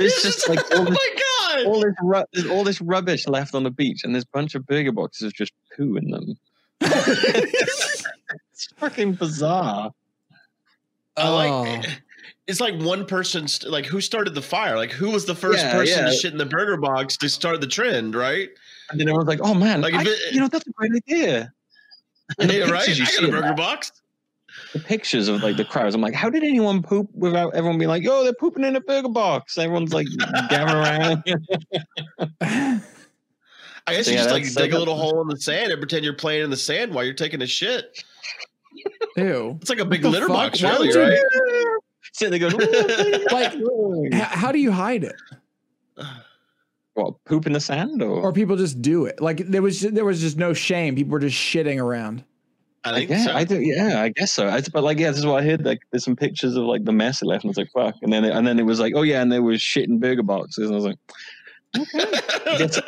[0.00, 1.66] it's just like all oh this, my god!
[1.66, 4.64] all this ru- all this rubbish left on the beach, and there's a bunch of
[4.66, 6.34] burger boxes with just poo in them.
[6.84, 9.92] It's fucking bizarre.
[11.16, 11.50] I like.
[11.50, 11.82] Oh.
[12.48, 14.76] It's like one person, st- like who started the fire?
[14.76, 16.10] Like who was the first Yeah, person yeah.
[16.10, 18.50] to shit in the burger box to start the trend, right?
[18.90, 20.92] And then everyone's like, "Oh man, Like, if I- it- you know that's a great
[20.92, 21.52] idea."
[22.38, 22.72] And the Yeah, right?
[22.82, 23.92] I pictures you got see a of burger that- box.
[24.74, 25.94] the pictures of like the crowds.
[25.94, 28.80] I'm like, how did anyone poop without everyone being like, "Yo, they're pooping in a
[28.80, 29.56] burger box"?
[29.56, 30.06] Everyone's like
[30.50, 31.22] gathering
[32.42, 32.82] around.
[33.86, 35.72] I guess So, you yeah, just like that's- dig a little hole in the sand
[35.72, 38.02] and pretend you're playing in the sand while you're taking a shit.
[39.16, 39.58] Ew.
[39.60, 40.52] It's like a big litter fuck?
[40.52, 41.18] box, really, right?
[42.12, 45.16] Sitting there going, Like, how do you hide it?
[46.94, 49.18] Well, Poop in the sand, or, Or people just do it?
[49.18, 50.94] Like there was there was just no shame.
[50.94, 52.22] People were just shitting around.
[52.84, 53.32] I I think guess, so.
[53.32, 54.46] I do, yeah, I guess so.
[54.46, 55.64] I, but like, yeah, this is what I heard.
[55.64, 57.94] Like, there's some pictures of like the mess it left, and I was like, fuck.
[58.02, 60.22] And then, and then it was like, oh yeah, and there was shit in burger
[60.22, 60.98] boxes, and I was like,
[62.58, 62.80] guess-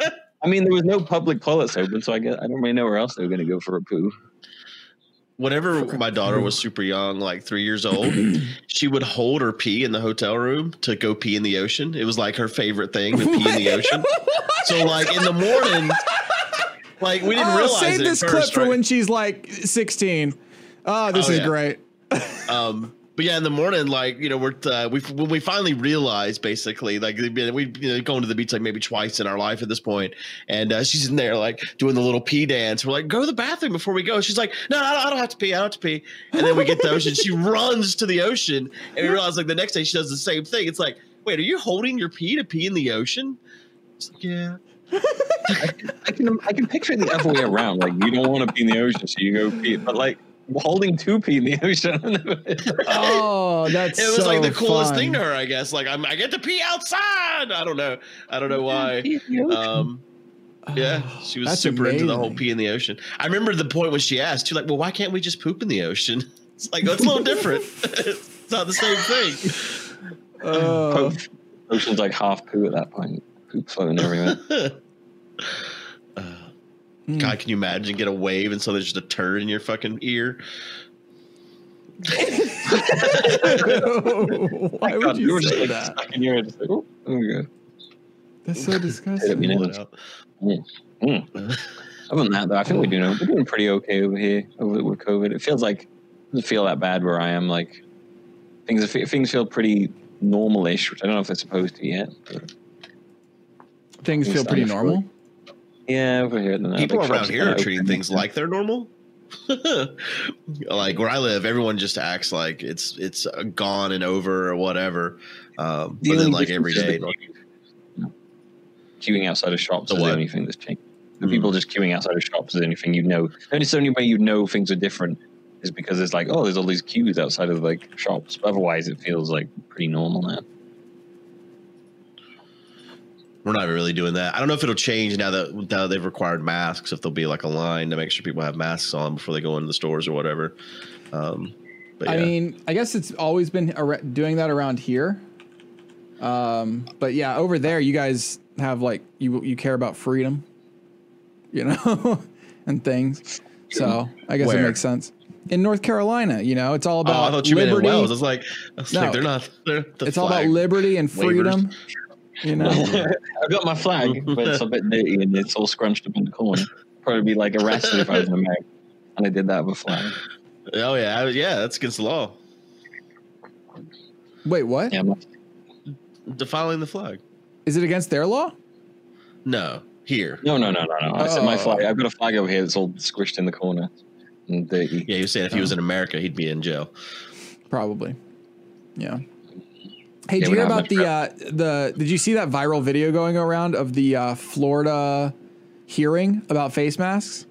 [0.45, 2.85] I mean, there was no public toilets open, so I guess I don't really know
[2.85, 4.13] where else they were going to go for a poo.
[5.37, 8.15] Whenever my daughter was super young, like three years old,
[8.69, 11.95] she would hold her pee in the hotel room to go pee in the ocean.
[11.95, 14.05] It was like her favorite thing to pee in the ocean.
[14.67, 15.91] So like in the morning,
[17.03, 18.69] like we didn't oh, realize save it this first, clip for right?
[18.71, 20.33] when she's like 16.
[20.87, 21.45] Oh, this Oh, is yeah.
[21.47, 21.79] great.
[22.49, 25.73] Um, but yeah, in the morning, like you know, we're uh, we when we finally
[25.73, 29.27] realized, basically, like we've been you know going to the beach like maybe twice in
[29.29, 30.15] our life at this point,
[30.49, 32.85] and uh, she's in there like doing the little pee dance.
[32.85, 34.21] We're like, go to the bathroom before we go.
[34.21, 35.55] She's like, no, I don't, I don't have to pee.
[35.55, 36.03] I don't have to pee.
[36.33, 37.15] And then we get to the ocean.
[37.15, 40.17] She runs to the ocean, and we realize like the next day she does the
[40.17, 40.67] same thing.
[40.67, 43.39] It's like, wait, are you holding your pee to pee in the ocean?
[43.97, 44.57] It's like, yeah.
[45.49, 47.79] I can I can picture it the other way around.
[47.79, 49.77] Like you don't want to pee in the ocean, so you go pee.
[49.77, 50.19] But like
[50.57, 52.01] holding two pee in the ocean.
[52.89, 54.99] Oh, that's It was so like the coolest fun.
[54.99, 55.73] thing to her, I guess.
[55.73, 57.51] Like I'm, I get to pee outside.
[57.53, 57.97] I don't know.
[58.29, 59.03] I don't know why.
[59.55, 60.01] Um,
[60.75, 62.37] Yeah, she was That's super into the whole amazing.
[62.39, 62.97] pee in the ocean.
[63.19, 65.63] I remember the point when she asked, "She's like, well, why can't we just poop
[65.63, 66.23] in the ocean?"
[66.57, 67.65] It's like that's a little different.
[67.83, 70.15] it's not the same thing.
[70.45, 71.11] Oh.
[71.71, 73.25] Ocean's like half poo at that point.
[73.51, 74.39] Poop floating everywhere.
[77.07, 77.19] Hmm.
[77.19, 79.61] God, can you imagine get a wave and so there's just a turd in your
[79.61, 80.39] fucking ear?
[84.79, 85.99] Why would God, you were say like that?
[85.99, 86.47] stuck in your head.
[86.47, 87.47] Just like, oh, there we.
[88.45, 89.39] That's so disgusting.
[89.39, 89.59] me know.
[90.41, 90.61] Blow it.
[91.03, 91.59] Mm.
[92.11, 94.83] Other than that, though, I think we're doing we're doing pretty okay over here over
[94.83, 95.33] with COVID.
[95.35, 95.89] It feels like it
[96.33, 97.49] doesn't feel that bad where I am.
[97.49, 97.83] Like
[98.67, 99.91] things things feel pretty
[100.21, 102.11] normal-ish, which I don't know if they're supposed to yet.
[102.31, 102.53] but-
[104.05, 105.03] Things feel pretty normal.
[105.89, 106.59] Yeah, over here.
[106.59, 107.87] People Like, around here are treating open.
[107.89, 108.89] things like they're normal.
[110.69, 115.19] like where I live, everyone just acts like it's it's gone and over or whatever.
[115.59, 117.13] Um, The but then like every day, the
[119.01, 119.27] queuing.
[119.29, 120.13] outside of shops The is the what?
[120.13, 120.83] only thing that's changed.
[121.21, 121.33] The Hmm.
[121.33, 123.29] people just queuing outside of shops is anything you know.
[123.53, 125.19] And it's the only way you know things are different
[125.63, 128.37] is because it's like, oh, there's all these queues outside of like shops.
[128.37, 130.41] But otherwise, it feels like pretty normal now.
[133.45, 134.35] We're not really doing that.
[134.35, 136.93] I don't know if it'll change now that now they've required masks.
[136.93, 139.41] If there'll be like a line to make sure people have masks on before they
[139.41, 140.55] go into the stores or whatever.
[141.13, 141.55] Um,
[141.99, 143.67] but I mean, I guess it's always been
[144.15, 145.21] doing that around here.
[146.21, 150.43] Um, but yeah, over there, you guys have like you you care about freedom,
[151.53, 152.21] you know,
[152.67, 153.41] and things.
[153.71, 155.13] So I guess it makes sense.
[155.51, 156.41] in North Carolina.
[156.41, 157.89] You know, it's all Oh, about I thought you meant in liberty.
[157.89, 158.23] Wales.
[158.23, 158.45] I like,
[158.79, 159.01] I was No.
[159.01, 159.51] like they're not.
[159.67, 161.75] They're the it's all about liberty and Waivers.
[162.41, 162.61] Freedom.
[162.61, 163.07] You know,
[163.43, 166.25] I've got my flag, but it's a bit dirty and it's all scrunched up in
[166.25, 166.63] the corner.
[167.03, 168.65] Probably be like arrested if I was in America.
[169.17, 170.13] And I did that with a flag.
[170.73, 171.57] Oh yeah, I- yeah.
[171.57, 172.33] That's against the law.
[174.47, 174.93] wait, what?
[174.93, 175.15] Yeah, my,
[176.37, 177.21] Defiling the flag.
[177.67, 178.53] Is it against their law?
[179.45, 180.41] No, here.
[180.43, 181.15] no, no, no, no, no.
[181.15, 181.59] I said my Oh.
[181.59, 181.83] flag.
[181.83, 183.91] I've got a flag over here that's all squished in the corner
[184.49, 185.05] and dirty.
[185.07, 185.75] Yeah, he was saying if he was oh.
[185.75, 186.91] in America, he'd be in jail.
[187.69, 188.17] Probably.
[188.97, 189.19] Yeah.
[190.31, 191.95] Hey, Yeah, did you hear about the uh, the?
[191.97, 195.35] Did you see that viral video going around of the uh, Florida
[195.87, 197.47] hearing about face masks?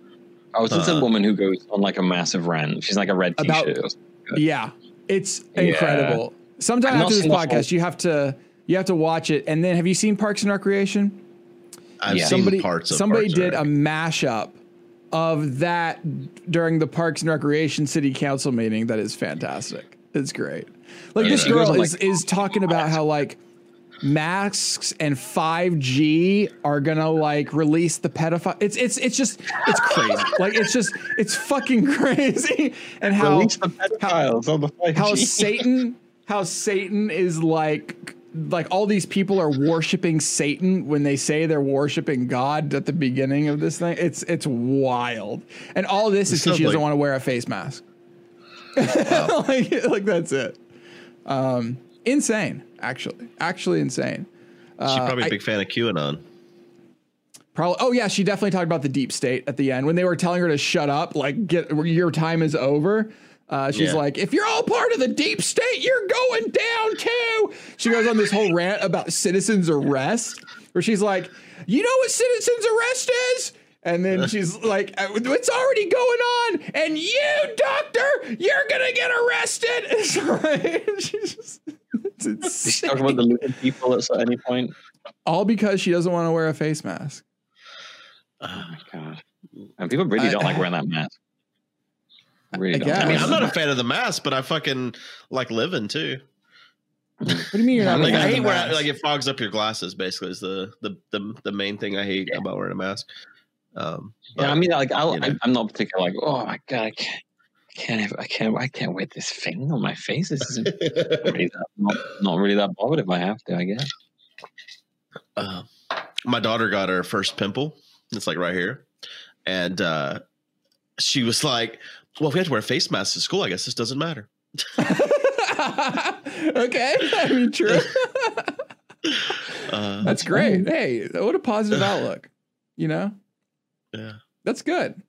[0.56, 2.84] Oh, it's Uh, a woman who goes on like a massive rant.
[2.84, 3.96] She's like a red About- t-shirt.
[4.38, 4.72] Yeah,
[5.08, 5.62] it's Yeah.
[5.62, 6.34] incredible.
[6.60, 9.30] Sometime I've after this seen the whole- podcast, you have to you have to watch
[9.30, 9.44] it.
[9.48, 11.12] And then, have you seen Parks and Recreation?
[12.00, 12.26] I've Yeah.
[12.26, 14.50] seen somebody parts of somebody Parks did a mashup
[15.12, 16.00] of that
[16.52, 18.88] during the Parks and Recreation City Council meeting.
[18.88, 19.98] That is fantastic.
[20.14, 20.68] It's great.
[21.16, 23.38] Like Yeah, this girl is is talking about how like
[24.02, 28.58] masks and 5G are gonna like release the pedophile.
[28.60, 30.24] It's it's it's just it's crazy.
[30.40, 32.74] like it's just it's fucking crazy.
[33.02, 34.98] And how Release the pedophiles on the 5G.
[34.98, 38.16] how Satan how Satan is like
[38.50, 42.94] like all these people are worshiping Satan when they say they're worshiping God at the
[42.94, 43.96] beginning of this thing.
[44.00, 45.44] It's it's wild.
[45.76, 47.84] And all this is because she doesn't like- want to wear a face mask.
[48.76, 50.58] like, like that's it.
[51.26, 53.28] Um insane, actually.
[53.40, 54.26] Actually insane.
[54.80, 56.20] She's probably a big fan of QAnon.
[57.54, 57.78] Probably.
[57.80, 60.16] Oh yeah, she definitely talked about the deep state at the end when they were
[60.16, 61.16] telling her to shut up.
[61.16, 63.12] Like, get your time is over.
[63.50, 63.94] Uh, she's Yeah.
[63.94, 67.54] like, if you're all part of the deep state, you're going down too.
[67.78, 71.30] She goes on this whole rant about citizens arrest, where she's like,
[71.68, 73.54] you know what citizens arrest is?
[73.86, 79.12] And then she's like, "Uh, it's already going on, and you, doctor, you're gonna get
[79.12, 79.70] arrested.
[79.90, 81.62] It's she's just,
[81.94, 82.90] it's Did she insane.
[82.90, 84.72] talk about the looting people at any point?
[85.26, 87.26] all because she doesn't want to wear a face mask.
[88.40, 89.22] Oh my god!
[89.78, 91.20] And people really I- don't like wearing that mask.
[92.58, 92.90] Really I don't.
[92.92, 94.94] I mean, I'm not a fan of the mask, but I fucking
[95.30, 96.20] like living too.
[97.18, 98.00] What do you mean you're not?
[98.00, 98.74] Like a I fan of hate the where mask?
[98.76, 99.94] like it fogs up your glasses.
[99.96, 103.08] Basically, is the the the, the main thing I hate about wearing a mask.
[103.76, 105.28] Um, Yeah, I mean, like, I'll, you know.
[105.28, 107.24] I, I'm not particularly like, oh my god, I can't,
[107.70, 110.30] I can't, have, I can't, I can't wear this thing on my face.
[110.30, 110.66] This isn't
[111.26, 113.90] really that, not, not really that bothered if I have to, I guess.
[115.38, 115.64] uh,
[116.26, 117.76] my daughter got her first pimple.
[118.12, 118.86] It's like right here,
[119.46, 120.20] and uh,
[121.00, 121.80] she was like,
[122.20, 124.30] "Well, if we have to wear face masks at school, I guess this doesn't matter."
[124.80, 124.86] okay,
[127.18, 127.80] I mean, true.
[129.70, 130.66] Uh, That's great.
[130.68, 132.30] Hey, what a positive outlook.
[132.78, 133.12] You know,
[133.94, 134.14] yeah.
[134.44, 135.02] that's good.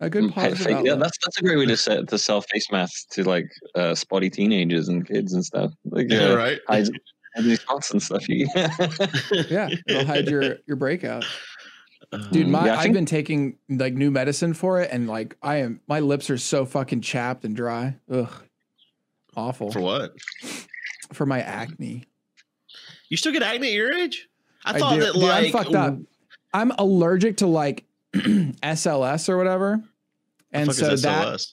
[0.00, 0.86] A good positive Fake- outlook.
[0.86, 3.94] yeah, that's that's a great way to set to sell face masks to like uh,
[3.94, 5.72] spotty teenagers and kids and stuff.
[5.84, 6.58] Like, Yeah, uh, right.
[6.68, 6.88] hide,
[7.36, 8.28] hide these spots and stuff.
[8.28, 8.48] You-
[9.48, 11.24] yeah, it'll hide your your breakout.
[12.32, 15.56] Dude, my Yeah, I I've been taking like new medicine for it, and like I
[15.58, 17.96] am, my lips are so fucking chapped and dry.
[18.10, 18.30] Ugh,
[19.36, 20.12] awful for what?
[21.12, 22.04] for my acne.
[23.08, 24.28] You still get acne at your age?
[24.64, 25.00] I I thought do.
[25.00, 25.96] that Dude, like I'm fucked up.
[26.52, 27.84] I'm allergic to like
[28.62, 29.82] SLS or whatever,
[30.52, 31.44] and so is that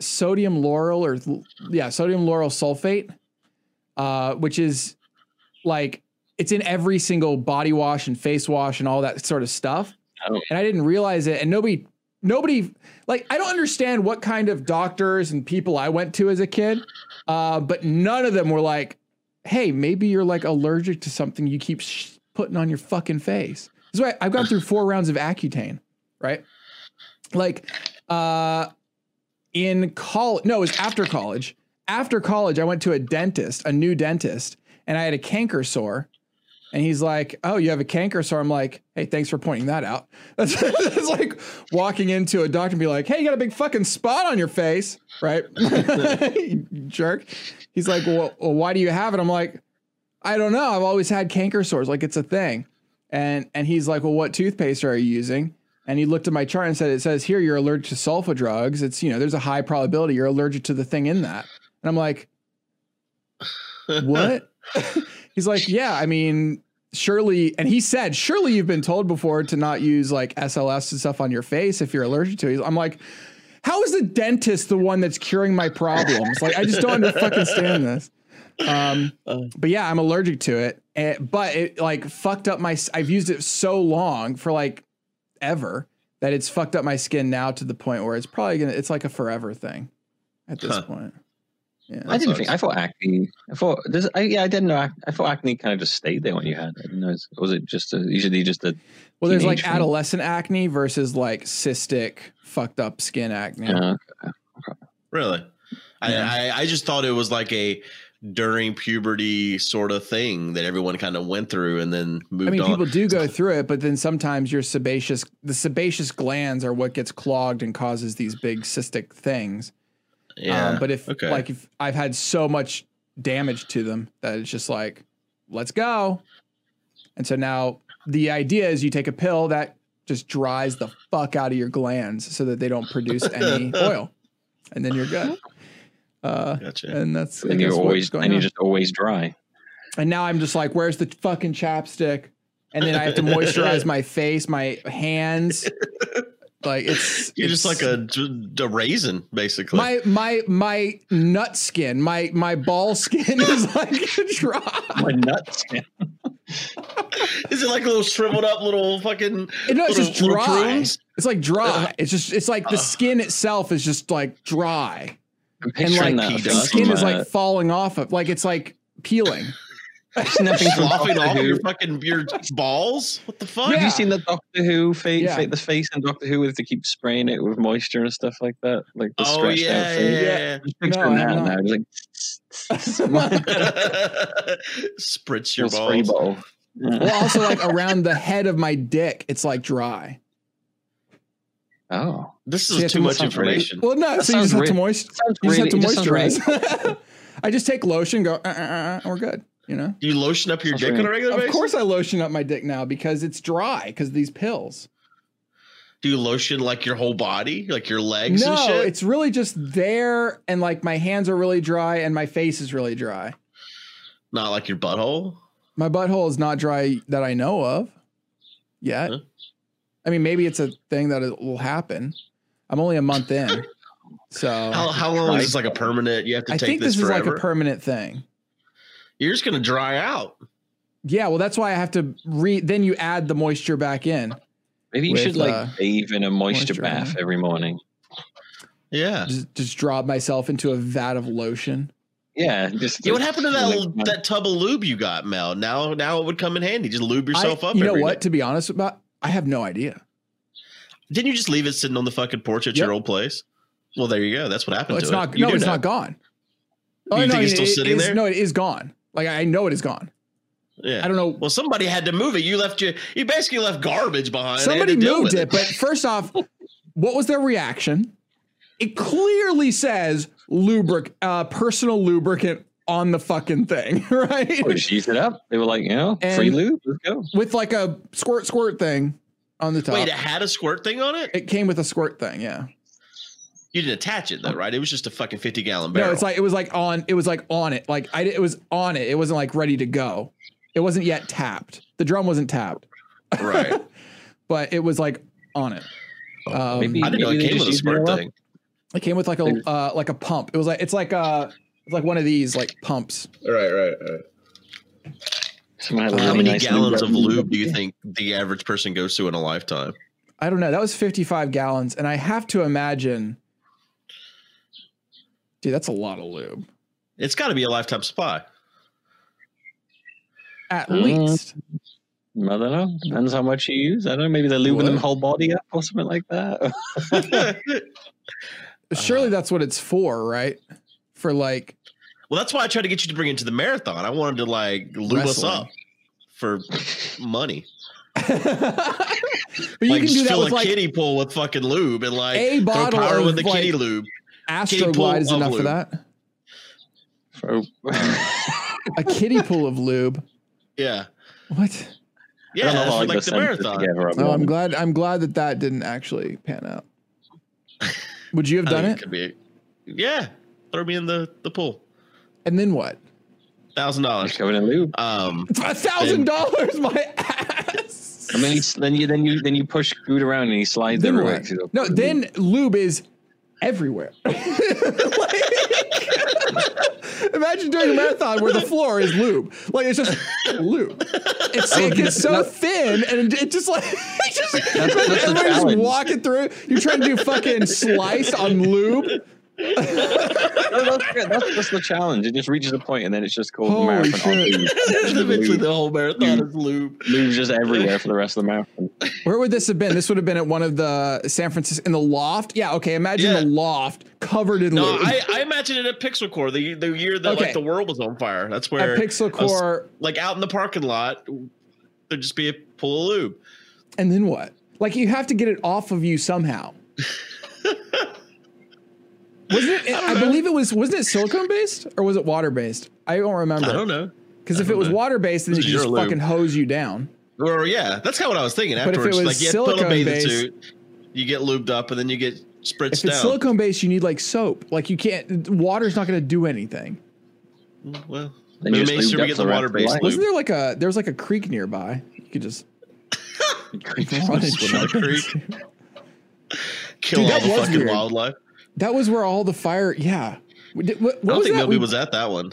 [0.00, 3.10] sodium lauryl or yeah, sodium lauryl sulfate,
[3.96, 4.96] uh, which is
[5.64, 6.02] like
[6.36, 9.92] it's in every single body wash and face wash and all that sort of stuff.
[10.28, 10.40] Oh.
[10.50, 11.86] And I didn't realize it, and nobody,
[12.22, 12.74] nobody,
[13.06, 16.46] like I don't understand what kind of doctors and people I went to as a
[16.46, 16.82] kid,
[17.26, 18.98] uh, but none of them were like,
[19.44, 23.70] "Hey, maybe you're like allergic to something you keep sh- putting on your fucking face."
[24.00, 25.80] Why I've gone through four rounds of Accutane,
[26.20, 26.44] right?
[27.34, 27.70] Like,
[28.08, 28.68] uh,
[29.52, 31.56] in college, no, it was after college.
[31.86, 35.64] After college, I went to a dentist, a new dentist, and I had a canker
[35.64, 36.08] sore.
[36.70, 39.66] And he's like, "Oh, you have a canker sore." I'm like, "Hey, thanks for pointing
[39.66, 41.40] that out." That's, that's like
[41.72, 44.36] walking into a doctor and be like, "Hey, you got a big fucking spot on
[44.36, 45.44] your face, right?"
[46.88, 47.24] Jerk.
[47.72, 49.62] He's like, well, well, why do you have it?" I'm like,
[50.20, 50.72] "I don't know.
[50.72, 51.88] I've always had canker sores.
[51.88, 52.66] Like it's a thing."
[53.10, 55.54] And and he's like, "Well, what toothpaste are you using?"
[55.86, 58.34] And he looked at my chart and said, "It says here you're allergic to sulfa
[58.34, 58.82] drugs.
[58.82, 61.46] It's you know there's a high probability you're allergic to the thing in that."
[61.82, 62.28] And I'm like,
[63.86, 64.50] "What?"
[65.34, 69.56] he's like, "Yeah, I mean, surely." And he said, "Surely you've been told before to
[69.56, 72.74] not use like SLS and stuff on your face if you're allergic to it." I'm
[72.74, 73.00] like,
[73.62, 76.42] "How is the dentist the one that's curing my problems?
[76.42, 78.10] Like, I just don't understand this."
[78.66, 80.82] Um, but yeah, I'm allergic to it.
[80.98, 82.76] And, but it like fucked up my.
[82.92, 84.84] I've used it so long for like
[85.40, 85.86] ever
[86.20, 88.72] that it's fucked up my skin now to the point where it's probably gonna.
[88.72, 89.90] It's like a forever thing.
[90.48, 90.82] at this Huh.
[90.82, 91.14] point.
[91.88, 92.02] Yeah.
[92.06, 92.38] I didn't sucks.
[92.38, 92.50] think.
[92.50, 93.30] I thought acne.
[93.50, 94.08] I thought this.
[94.14, 94.82] I, yeah, I didn't know.
[94.82, 96.74] ac- I thought acne kind of just stayed there when you had it.
[96.80, 97.14] I didn't know.
[97.38, 98.74] Was it just a, usually just a?
[99.20, 99.70] Well, there's like thing.
[99.70, 103.68] adolescent acne versus like cystic, fucked up skin acne.
[103.72, 103.96] Uh,
[105.10, 105.38] Really?
[106.02, 106.28] Yeah.
[106.30, 107.82] I, I I just thought it was like a
[108.32, 112.50] during puberty sort of thing that everyone kind of went through and then moved I
[112.50, 112.70] mean, on.
[112.70, 116.94] people do go through it, but then sometimes your sebaceous, the sebaceous glands are what
[116.94, 119.72] gets clogged and causes these big cystic things.
[120.36, 120.70] yeah.
[120.70, 121.30] Um, but if okay.
[121.30, 122.86] like if I've had so much
[123.20, 125.04] damage to them that it's just like,
[125.48, 126.20] let's go.
[127.16, 131.36] And so now the idea is you take a pill that just dries the fuck
[131.36, 134.10] out of your glands so that they don't produce any oil,
[134.72, 135.38] and then you're good.
[136.22, 136.88] Uh, gotcha.
[136.88, 139.34] and that's and you're always going and you're just always dry.
[139.96, 142.26] And now I'm just like, where's the fucking chapstick?
[142.74, 145.68] And then I have to moisturize my face, my hands.
[146.64, 148.06] Like it's You're just like a,
[148.60, 149.76] a raisin, basically.
[149.78, 153.92] my my my nut skin, my my ball skin is like
[154.36, 154.80] dry.
[155.00, 155.84] My nut skin.
[157.50, 159.36] Is it like a little shriveled up little fucking?
[159.36, 159.46] No,
[159.86, 160.84] it's little- just dry.
[161.16, 161.94] It's like dry.
[161.96, 165.16] It's just it's like the skin itself is just like dry,
[165.76, 169.44] and like that the skin is like falling off of like it's like peeling.
[170.40, 171.42] nothing from Sloughing Doctor off Who.
[171.46, 173.20] your fucking your balls?
[173.26, 173.68] What the fuck?
[173.70, 173.76] Yeah.
[173.76, 175.46] Have you seen the Doctor Who face, Yeah.
[175.46, 178.56] the face in Doctor Who with to keep spraying it with moisture and stuff like
[178.62, 180.22] that, like the Oh stretched yeah, out face?
[180.22, 181.70] yeah, Just picturing No, that now.
[181.70, 181.82] Like
[184.98, 186.08] Spritz your your spray balls.
[186.08, 186.36] bottle.
[186.74, 190.20] well, also like around the head of my dick, it's like dry.
[191.90, 193.80] Oh, This is have too to- much sounds really- information.
[193.80, 195.06] Well, no, That so you just sounds have to moist.
[195.42, 196.96] You just just have to moisturize.
[197.42, 199.44] I just take lotion, go, uh, uh, uh, we're good.
[199.66, 199.94] You know.
[200.00, 201.50] Do you lotion up your Sounds dick on a regular Of basis?
[201.50, 204.88] Of course, I lotion up my dick now because it's dry because these pills.
[206.00, 209.54] Do you lotion like your whole body, like your legs and No, it's really just
[209.56, 213.34] there, and like my hands are really dry, and my face is really dry.
[214.32, 215.36] Not like your butthole.
[215.76, 217.90] My butthole is not dry that I know of
[218.80, 219.10] yet.
[219.10, 219.18] Huh?
[220.06, 222.14] I mean, maybe it's a thing that it will happen.
[222.70, 223.64] I'm only a month in,
[224.30, 226.26] so How how long is this like a permanent?
[226.26, 228.22] You have to I take think this, this is like a permanent thing.
[229.18, 230.36] You're just gonna dry out.
[231.04, 232.60] Yeah, well, that's why I have to re.
[232.60, 234.34] Then you add the moisture back in.
[234.92, 237.20] maybe you With, should like uh, bathe in a moisture moisture, bath yeah.
[237.20, 237.78] every morning.
[238.90, 239.26] Yeah.
[239.28, 241.92] Just, just drop myself into a vat of lotion.
[242.34, 245.54] Yeah, just Yeah, what happened to like, that that tub of lube you got, Mel?
[245.56, 246.88] Now now it would come in handy.
[246.88, 247.76] Just lube yourself I- up.
[247.76, 248.14] You know what?
[248.14, 248.20] day.
[248.20, 250.00] To be honest about, I have no idea.
[251.10, 252.84] Didn't you just leave it sitting on the fucking porch at Yep.
[252.84, 253.42] your old place?
[253.96, 254.48] Well, there you go.
[254.48, 255.34] That's what happened No, it's not.
[255.34, 255.38] it.
[255.38, 255.72] You No, it's know.
[255.72, 256.16] not gone.
[257.10, 258.14] You think no, it's still it sitting is- there?
[258.14, 258.92] No, it is gone.
[259.14, 260.10] Like I know it is gone.
[260.76, 261.04] Yeah.
[261.04, 261.28] I don't know.
[261.28, 262.44] Well, somebody had to move it.
[262.44, 262.94] You left you.
[263.16, 264.60] You basically left garbage behind.
[264.60, 266.30] Somebody moved it, but first off,
[266.94, 268.12] what was their reaction?
[268.78, 274.62] It clearly says lubric, uh, personal lubricant on the fucking thing, right?
[274.64, 275.42] Oh, just use it up.
[275.50, 276.80] They were like, you know, And- free lube.
[276.84, 277.24] Let's go.
[277.34, 279.18] With like a squirt, squirt thing
[279.60, 279.94] on the top.
[279.94, 281.30] Wait, it had a squirt thing on it.
[281.34, 282.66] it came with a squirt thing, yeah.
[283.72, 284.72] You didn't attach it though, right?
[284.72, 286.08] It was just a fucking fifty gallon barrel.
[286.08, 287.04] No, it's like it was like on.
[287.06, 287.86] It was like on it.
[287.86, 289.06] Like I, it was on it.
[289.08, 290.32] It wasn't like ready to go.
[290.74, 291.82] It wasn't yet tapped.
[291.98, 292.86] The drum wasn't tapped,
[293.40, 293.80] right.
[294.48, 295.22] but it was like
[295.54, 295.84] on it.
[296.50, 298.32] Um, Maybe- I didn't know it came with a squirt thing.
[298.94, 300.50] It came with like a uh, like a pump.
[300.54, 301.50] It was like it's like uh
[301.88, 303.28] it's like one of these like pumps.
[303.48, 305.14] Right, right, right.
[305.78, 307.30] Someone had a How How many nice gallons of lube.
[307.36, 309.94] lube do you think the average person goes through in a lifetime?
[310.38, 310.70] I don't know.
[310.70, 313.38] That was 55 gallons, and I have to imagine,
[315.62, 316.66] dude, that's a lot of lube.
[317.16, 318.42] It's got to be a lifetime supply.
[320.70, 321.54] At Uh, least.
[322.36, 322.98] I don't know.
[323.02, 324.06] Depends how much you use.
[324.06, 324.28] I don't know.
[324.28, 324.84] Maybe they're lubing What?
[324.84, 326.70] their whole body up or something like that.
[328.92, 330.58] Surely that's what it's for, right?
[331.14, 331.74] For like
[332.28, 334.04] Well, that's why I tried to get you to bring it to the marathon.
[334.04, 335.68] I wanted to like lube us up
[336.34, 336.60] for
[337.18, 337.64] money.
[338.14, 338.26] but
[339.80, 342.36] you like can do that with a like kiddie pool with fucking lube and like
[342.36, 344.04] A throw bottle power of, with the like, kitty lube.
[344.48, 346.04] Astroglide is of enough for that.
[347.32, 347.62] For-
[348.98, 350.22] A kiddie pool of lube.
[350.76, 351.06] Yeah,
[351.48, 351.98] What?
[352.54, 353.80] yeah, I don't know that's how for, I like got the sent it marathon.
[353.80, 354.12] together.
[354.16, 354.74] No, oh, I'm glad.
[354.76, 356.84] I'm glad that that didn't actually pan out.
[358.32, 359.02] Would you have done think it?
[359.02, 359.34] Could be,
[359.86, 360.28] yeah,
[360.72, 361.82] throw me in the the pool.
[362.44, 362.98] And then what?
[363.76, 364.36] Thousand dollars.
[364.36, 364.98] covered in lube.
[364.98, 368.28] Um, A thousand dollars, my ass.
[368.34, 371.02] I mean, he's, then you then you then you push Groot around and he slides
[371.02, 371.42] Then everywhere.
[371.48, 371.74] what?
[371.74, 373.02] No, then lube is
[373.62, 374.12] everywhere.
[376.48, 379.52] Like, imagine doing a marathon where the floor is lube.
[379.72, 380.16] Like it's just
[380.60, 380.96] lube.
[381.54, 384.72] It's, it gets so thin and it just like it just that's
[385.26, 386.48] the everybody's walking through.
[386.66, 389.22] You're trying to do fucking slice on lube.
[389.58, 389.74] No,
[390.84, 391.30] that's, good.
[391.30, 392.24] that's that's the challenge.
[392.26, 394.34] It just reaches a point and then it's just called Holy marathon.
[394.34, 394.54] shit.
[394.60, 394.68] lube.
[395.16, 397.02] Eventually, the whole marathon is lube.
[397.08, 398.90] Lube's just everywhere for the rest of the marathon.
[399.24, 399.94] Where would this have been?
[399.94, 402.56] This would have been at one of the San Francisco in the loft.
[402.56, 402.94] Yeah, okay.
[402.94, 403.40] Imagine Yeah.
[403.40, 405.00] the loft covered in No, lube.
[405.04, 407.44] I, I imagine it at Pixel Core, the the year that Okay.
[407.46, 408.48] like the world was on fire.
[408.48, 411.26] That's where at Pixel I was- like out in the parking lot,
[412.08, 413.34] there'd just be a pool of lube.
[413.98, 414.52] and then what?
[414.78, 416.74] Like you have to get it off of you somehow.
[419.50, 419.94] wasn't it?
[419.94, 420.72] I, don't believe it was.
[420.72, 422.90] Wasn't it silicone based or was it water based?
[423.06, 423.68] I don't remember.
[423.68, 424.10] I don't know.
[424.44, 424.94] Because if it was know.
[424.94, 426.04] water based, then This you is just lube.
[426.04, 427.08] fucking hose you down.
[427.38, 429.16] Or yeah, that's kind of what I was thinking But if it afterwards.
[429.18, 430.74] was like you put a silicone bathing based- suit,
[431.12, 433.12] you get lubed up, and then you get spritzed If it's down.
[433.14, 434.64] silicone based, you need like soap.
[434.70, 435.48] Like you can't.
[435.48, 436.98] Water's not going to do anything.
[438.08, 440.00] well, Then you make sure we get the the water of based life.
[440.02, 440.74] Wasn't there like a?
[440.78, 442.02] There was like a creek nearby.
[442.16, 442.66] You could just
[443.72, 445.60] run and Swim in the jump creek.
[447.00, 447.88] Kill Dude, all the fucking weird.
[447.88, 448.34] wildlife.
[448.76, 449.94] That was where all the fire.
[449.94, 450.36] Yeah.
[450.74, 451.60] We did- What, I don't was think that?
[451.62, 452.52] nobody We, was at that one.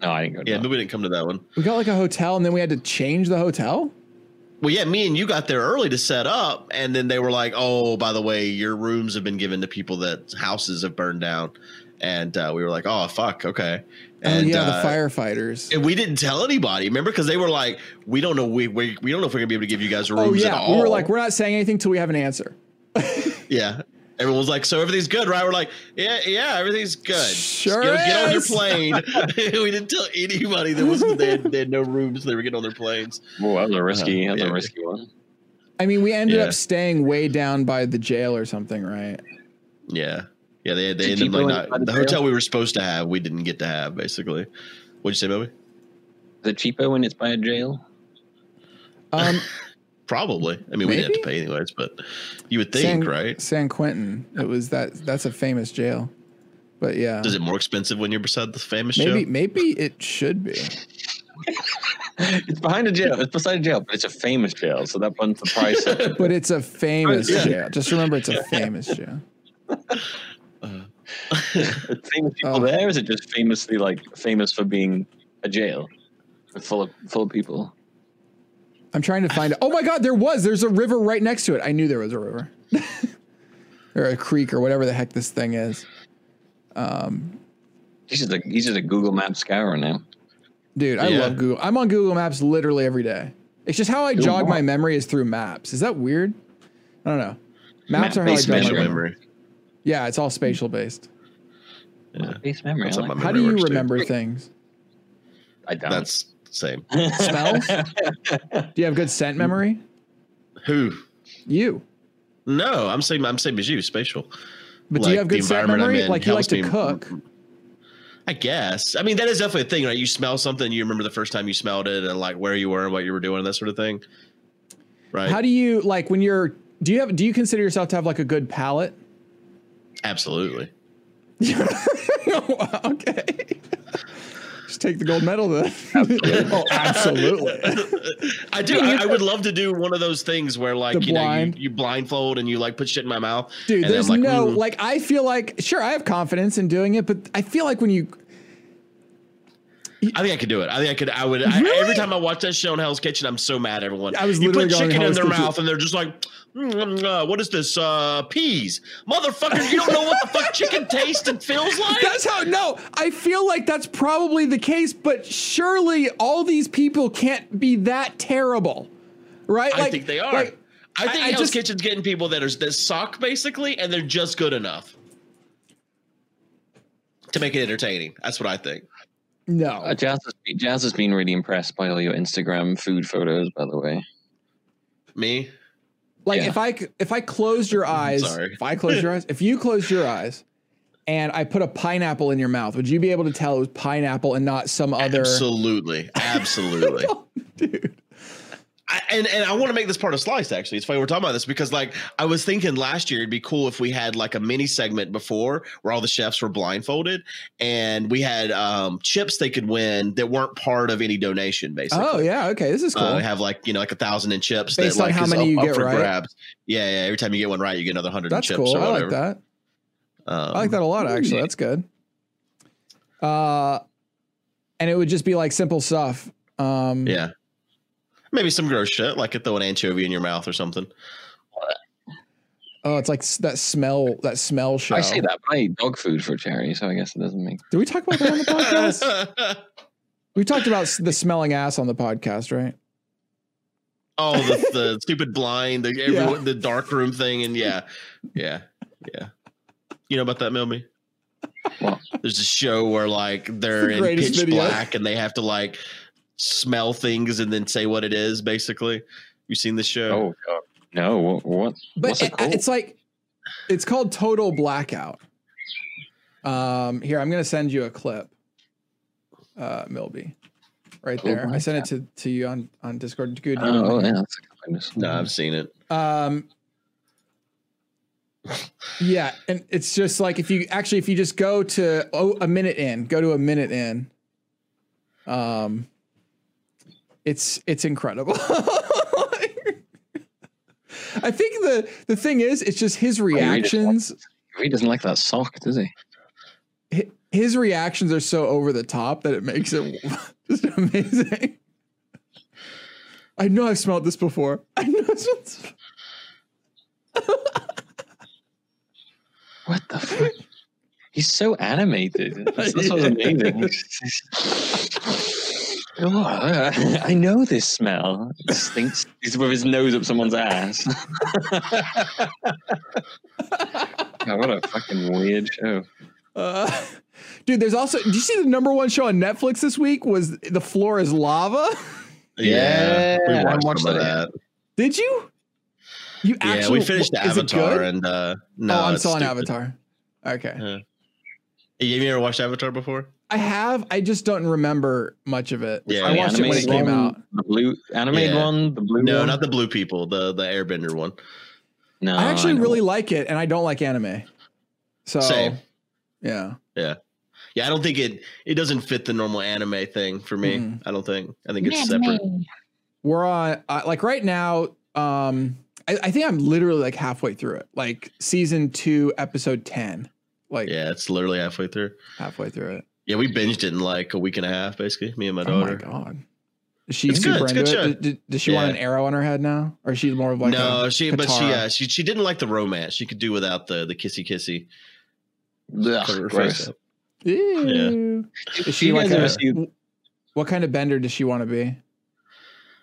[0.00, 0.42] No, I didn't go.
[0.46, 1.40] Yeah, Yeah, nobody didn't come to that one.
[1.56, 3.92] we got like a hotel, and then we had to change the hotel.
[4.60, 7.32] Well, yeah, me and you got there early to set up, and then they were
[7.32, 10.94] like, "Oh, by the way, your rooms have been given to people that houses have
[10.94, 11.50] burned down,"
[12.00, 13.82] and uh, we were like, "Oh, fuck, okay."
[14.22, 15.72] And, oh yeah, uh, the firefighters.
[15.74, 17.10] And we didn't tell anybody, remember?
[17.10, 18.46] Because they were like, "We don't know.
[18.46, 20.44] We, we we don't know if we're gonna be able to give you guys rooms
[20.44, 22.16] Oh at yeah, all." we were like, we're not saying anything till we have an
[22.16, 22.54] answer.
[23.48, 23.82] "Yeah."
[24.22, 27.26] Everyone was like, "So everything's good, right?" We're like, "Yeah, yeah, everything's good.
[27.34, 28.94] Sure get, get on your plane."
[29.36, 32.22] we didn't tell anybody that wasn't they had, they had no rooms.
[32.24, 33.20] They were getting on their planes.
[33.42, 34.28] Oh, that was a risky.
[34.28, 34.48] Uh, That was yeah.
[34.50, 35.10] a risky one.
[35.80, 36.44] I mean, we ended Yeah.
[36.44, 39.18] up staying way down by the jail or something, right?
[39.88, 40.22] Yeah,
[40.64, 40.74] yeah.
[40.74, 43.08] They they Did ended up like not, the the hotel we were supposed to have.
[43.08, 44.46] We didn't get to have basically.
[45.02, 45.50] What'd you say, Bobby?
[46.44, 47.84] Is it cheaper when it's by a jail?
[49.12, 49.40] Um,
[50.06, 50.62] Probably.
[50.72, 51.92] I mean, we didn't have to pay anyways, but
[52.48, 53.40] you would think, San, right?
[53.40, 54.26] San Quentin.
[54.38, 54.94] It was that.
[55.06, 56.10] That's a famous jail.
[56.80, 59.30] But yeah, Is it more expensive when you're beside the famous maybe show?
[59.30, 60.54] maybe it should be.
[62.18, 63.18] It's behind a jail.
[63.20, 65.84] It's beside a jail, but it's a famous jail, so that bumps the price.
[65.86, 65.98] up.
[66.18, 67.44] But it's a famous Yeah.
[67.44, 67.68] jail.
[67.70, 69.20] Just remember, it's a famous jail.
[69.68, 69.78] Uh,
[71.54, 72.60] it's famous people Oh.
[72.60, 72.88] there.
[72.88, 75.06] Is it just famously like famous for being
[75.42, 75.88] a jail
[76.60, 77.74] full of full of people?
[78.94, 79.52] I'm trying to find.
[79.52, 79.58] it.
[79.62, 80.42] Oh my God, there was.
[80.42, 81.62] There's a river right next to it.
[81.64, 82.50] I knew there was a river,
[83.94, 85.86] or a creek, or whatever the heck this thing is.
[86.76, 87.38] Um,
[88.06, 90.02] He's just a he's just a Google Maps scourer now.
[90.76, 91.20] Dude, I Yeah.
[91.20, 91.58] love Google.
[91.62, 93.32] I'm on Google Maps literally every day.
[93.64, 95.72] It's just how I Google jog my memory is through maps.
[95.72, 96.34] Is that weird?
[97.06, 97.36] I don't know.
[97.88, 98.88] Maps are how I jog my Spatial memory.
[98.88, 99.10] memory.
[99.10, 99.26] memory.
[99.84, 101.08] Yeah, it's all spatial based.
[102.14, 102.34] Yeah.
[102.42, 102.84] Base memory.
[102.84, 103.68] That's I, how my like How memory do you works, too.
[103.68, 104.50] remember things?
[105.68, 105.90] I don't.
[105.90, 106.84] That's the same.
[106.90, 107.66] Smells?
[108.52, 109.80] Do you have good scent memory?
[110.66, 110.92] Who?
[111.46, 111.82] You.
[112.46, 114.30] No, I'm saying I'm same as you, spatial.
[114.90, 116.06] But do you have good scent memory?
[116.06, 117.08] Like you like to me- cook.
[118.26, 118.94] I guess.
[118.94, 119.96] I mean, that is definitely a thing, right?
[119.96, 122.70] You smell something, you remember the first time you smelled it, and like where you
[122.70, 124.00] were and what you were doing, and that sort of thing.
[125.10, 125.30] Right?
[125.30, 128.06] How do you like when you're do you have do you consider yourself to have
[128.06, 128.94] like a good palate?
[130.04, 130.70] Absolutely.
[132.84, 133.51] okay.
[134.72, 135.70] Just take the gold medal then.
[135.94, 137.60] oh, absolutely.
[138.54, 138.80] I do.
[138.80, 141.34] I, I would love to do one of those things where, like, The you know,
[141.40, 143.52] you, you blindfold and you like put shit in my mouth.
[143.66, 146.68] Dude, and there's like, no "Mm." like I feel like sure I have confidence in
[146.68, 148.08] doing it, but I feel like when you
[150.16, 150.70] I think I could do it.
[150.70, 151.10] I think I could.
[151.10, 151.42] I would.
[151.44, 154.16] I, every time I watch that show in Hell's Kitchen, I'm so mad everyone.
[154.16, 155.28] I was you literally put chicken in their Kitchen.
[155.28, 156.24] mouth and they're just like,
[156.54, 157.76] "Mm, uh, what is this?
[157.78, 159.70] Uh, peas, motherfucker!
[159.70, 162.00] You don't know what the fuck chicken tastes and feels like.
[162.02, 167.08] That's how no, I feel like that's probably the case, but surely all these people
[167.10, 168.88] can't be that terrible.
[169.46, 169.72] Right?
[169.74, 170.32] I think they are.
[170.32, 170.58] like,
[170.98, 173.92] I think I- I Hell's just- Kitchen's getting people that are that suck basically, and
[173.92, 174.96] they're just good enough
[177.32, 178.14] to make it entertaining.
[178.22, 178.84] That's what I think.
[179.46, 179.68] no.
[179.70, 183.64] Uh, Jazz, has, Jazz has been really impressed by all your Instagram food photos, by
[183.64, 184.04] the way.
[185.14, 185.50] Me,
[186.24, 186.48] Like Yeah.
[186.48, 188.52] if I if I closed your eyes, Sorry.
[188.52, 190.44] if I closed your eyes, if you closed your eyes
[191.06, 193.58] and I put a pineapple in your mouth, would you be able to tell it
[193.60, 197.04] was pineapple and not some other absolutely, absolutely.
[197.56, 197.96] dude?
[198.92, 200.52] I, and and I want to make this part of Slice.
[200.52, 203.30] Actually, it's funny we're talking about this because like I was thinking last year it'd
[203.30, 206.50] be cool if we had like a mini segment before where all the chefs were
[206.50, 207.22] blindfolded
[207.58, 211.72] and we had um, chips they could win that weren't part of any donation.
[211.74, 213.04] Basically, Oh yeah, okay, this is cool.
[213.04, 215.16] Uh, we have like you know like a thousand in chips Based that on like
[215.16, 215.96] how is many up, you get right?
[215.96, 216.36] grabs.
[216.66, 217.06] Yeah, yeah.
[217.06, 218.76] Every time you get one right, you get another hundred in That's chips cool.
[218.76, 219.38] I like that.
[220.26, 221.40] Um, I like that a lot actually.
[221.40, 221.82] That's good.
[223.22, 223.78] Uh
[224.80, 226.30] and it would just be like simple stuff.
[226.58, 227.30] Um Yeah,
[228.32, 230.86] maybe some gross shit like throw an anchovy in your mouth or something.
[232.84, 234.16] Oh, it's like that smell.
[234.22, 234.96] That smell show.
[234.96, 237.44] I say that, but I eat dog food for charity, so I guess it doesn't
[237.44, 237.60] make.
[237.70, 239.56] Did we talk about that on the podcast?
[240.34, 242.74] we talked about the smelling ass on the podcast, right?
[244.18, 247.82] oh, the, the stupid blind, the everyone, the dark room thing, and yeah,
[248.34, 248.62] yeah,
[249.14, 249.28] yeah.
[250.08, 250.86] You know about that, Milby?
[251.78, 252.00] What?
[252.20, 254.56] There's a show where like they're the in pitch video.
[254.56, 255.78] black and they have to like
[256.36, 258.42] smell things and then say what it is.
[258.42, 259.02] Basically,
[259.48, 260.10] you seen the show?
[260.10, 260.60] Oh god,
[260.94, 261.18] no!
[261.18, 261.44] What?
[261.44, 262.54] what But what's it it- called?
[262.54, 262.96] it's like
[263.68, 265.20] it's called total blackout.
[266.44, 268.28] Um, here I'm gonna send you a clip,
[269.56, 270.34] uh, Milby,
[271.02, 271.48] right Total there.
[271.48, 273.40] I sent it to, to you on on Discord.
[273.42, 273.58] Good.
[273.60, 274.96] you oh, yeah, that's a goodness.
[274.96, 275.72] No, I've seen it.
[275.90, 276.48] Um,
[279.00, 282.48] yeah, and it's just like if you actually if you just go to oh a
[282.48, 284.10] minute in, go to a minute in.
[285.26, 285.86] Um,
[287.24, 288.34] it's it's incredible.
[291.22, 294.12] I think the the thing is, it's just his oh, reactions.
[294.60, 297.04] He doesn't like that sock, does he?
[297.30, 299.96] His reactions are so over the top that it makes it
[300.50, 301.58] just amazing.
[303.38, 304.62] I know I've smelled this before.
[304.76, 305.28] I know this
[309.66, 310.32] What the fuck?
[311.12, 312.46] He's so animated.
[312.56, 313.68] That's, that's what's amazing.
[316.00, 316.70] Oh,
[317.04, 318.32] I know this smell.
[318.48, 319.04] It stinks.
[319.20, 320.86] He's with his nose up someone's ass.
[324.24, 325.82] God, what a fucking weird show.
[326.34, 326.70] Uh,
[327.46, 327.98] dude, there's also.
[327.98, 330.04] Did you see the number one show on Netflix this week?
[330.04, 331.68] Was the floor is lava?
[332.38, 334.32] Yeah, we Yeah, I watched, watched some of that.
[334.32, 334.40] that.
[334.76, 335.30] Did you?
[336.22, 337.86] You Yeah, actually we finished is it Avatar, good?
[337.94, 339.22] and uh, no, oh, I'm it's still on.
[339.22, 339.74] Avatar.
[340.24, 340.78] Okay, Yeah.
[341.80, 343.08] Have you ever watched Avatar before?
[343.32, 343.86] I have.
[343.90, 345.82] I just don't remember much of it.
[345.86, 347.22] Yeah, I watched it when it came one, out.
[347.32, 348.44] The blue animated Yeah.
[348.44, 349.26] one, the blue No, one.
[349.28, 351.12] not the blue people, the the Airbender one.
[352.02, 352.60] No, I actually know.
[352.60, 354.22] really like it, and I don't like anime.
[355.06, 355.56] So Same.
[356.20, 356.94] yeah, Yeah,
[357.54, 357.66] yeah.
[357.66, 360.58] I don't think it it doesn't fit the normal anime thing for me.
[360.58, 360.82] Mhm.
[360.84, 361.34] I don't think.
[361.48, 362.20] I think it's separate.
[363.02, 364.68] we're on uh, like right now.
[364.94, 365.56] Um,
[365.88, 370.10] I, I think I'm literally like halfway through it, like season two, episode ten,
[370.50, 371.92] like Yeah, it's literally halfway through.
[372.18, 372.84] halfway through it.
[373.06, 375.14] Yeah, we binged it in like a week and a half, basically.
[375.16, 375.54] Me and my daughter.
[375.84, 376.12] Oh my daughter.
[376.14, 376.22] god.
[376.88, 377.82] Is she It's good, super it's a good into show.
[377.88, 378.00] it?
[378.02, 380.40] Does, does she want an arrow on her head now, or is she more of
[380.40, 381.52] like no, a she but she Katara?
[381.54, 382.94] uh, she she didn't like the romance.
[382.94, 384.66] She could do without the the kissy kissy.
[385.76, 386.58] Ugh, Cover gross.
[386.58, 386.76] face up.
[387.24, 388.28] Ew.
[388.66, 389.68] Is she you like a, see-
[390.34, 391.76] what kind of bender does she want to be?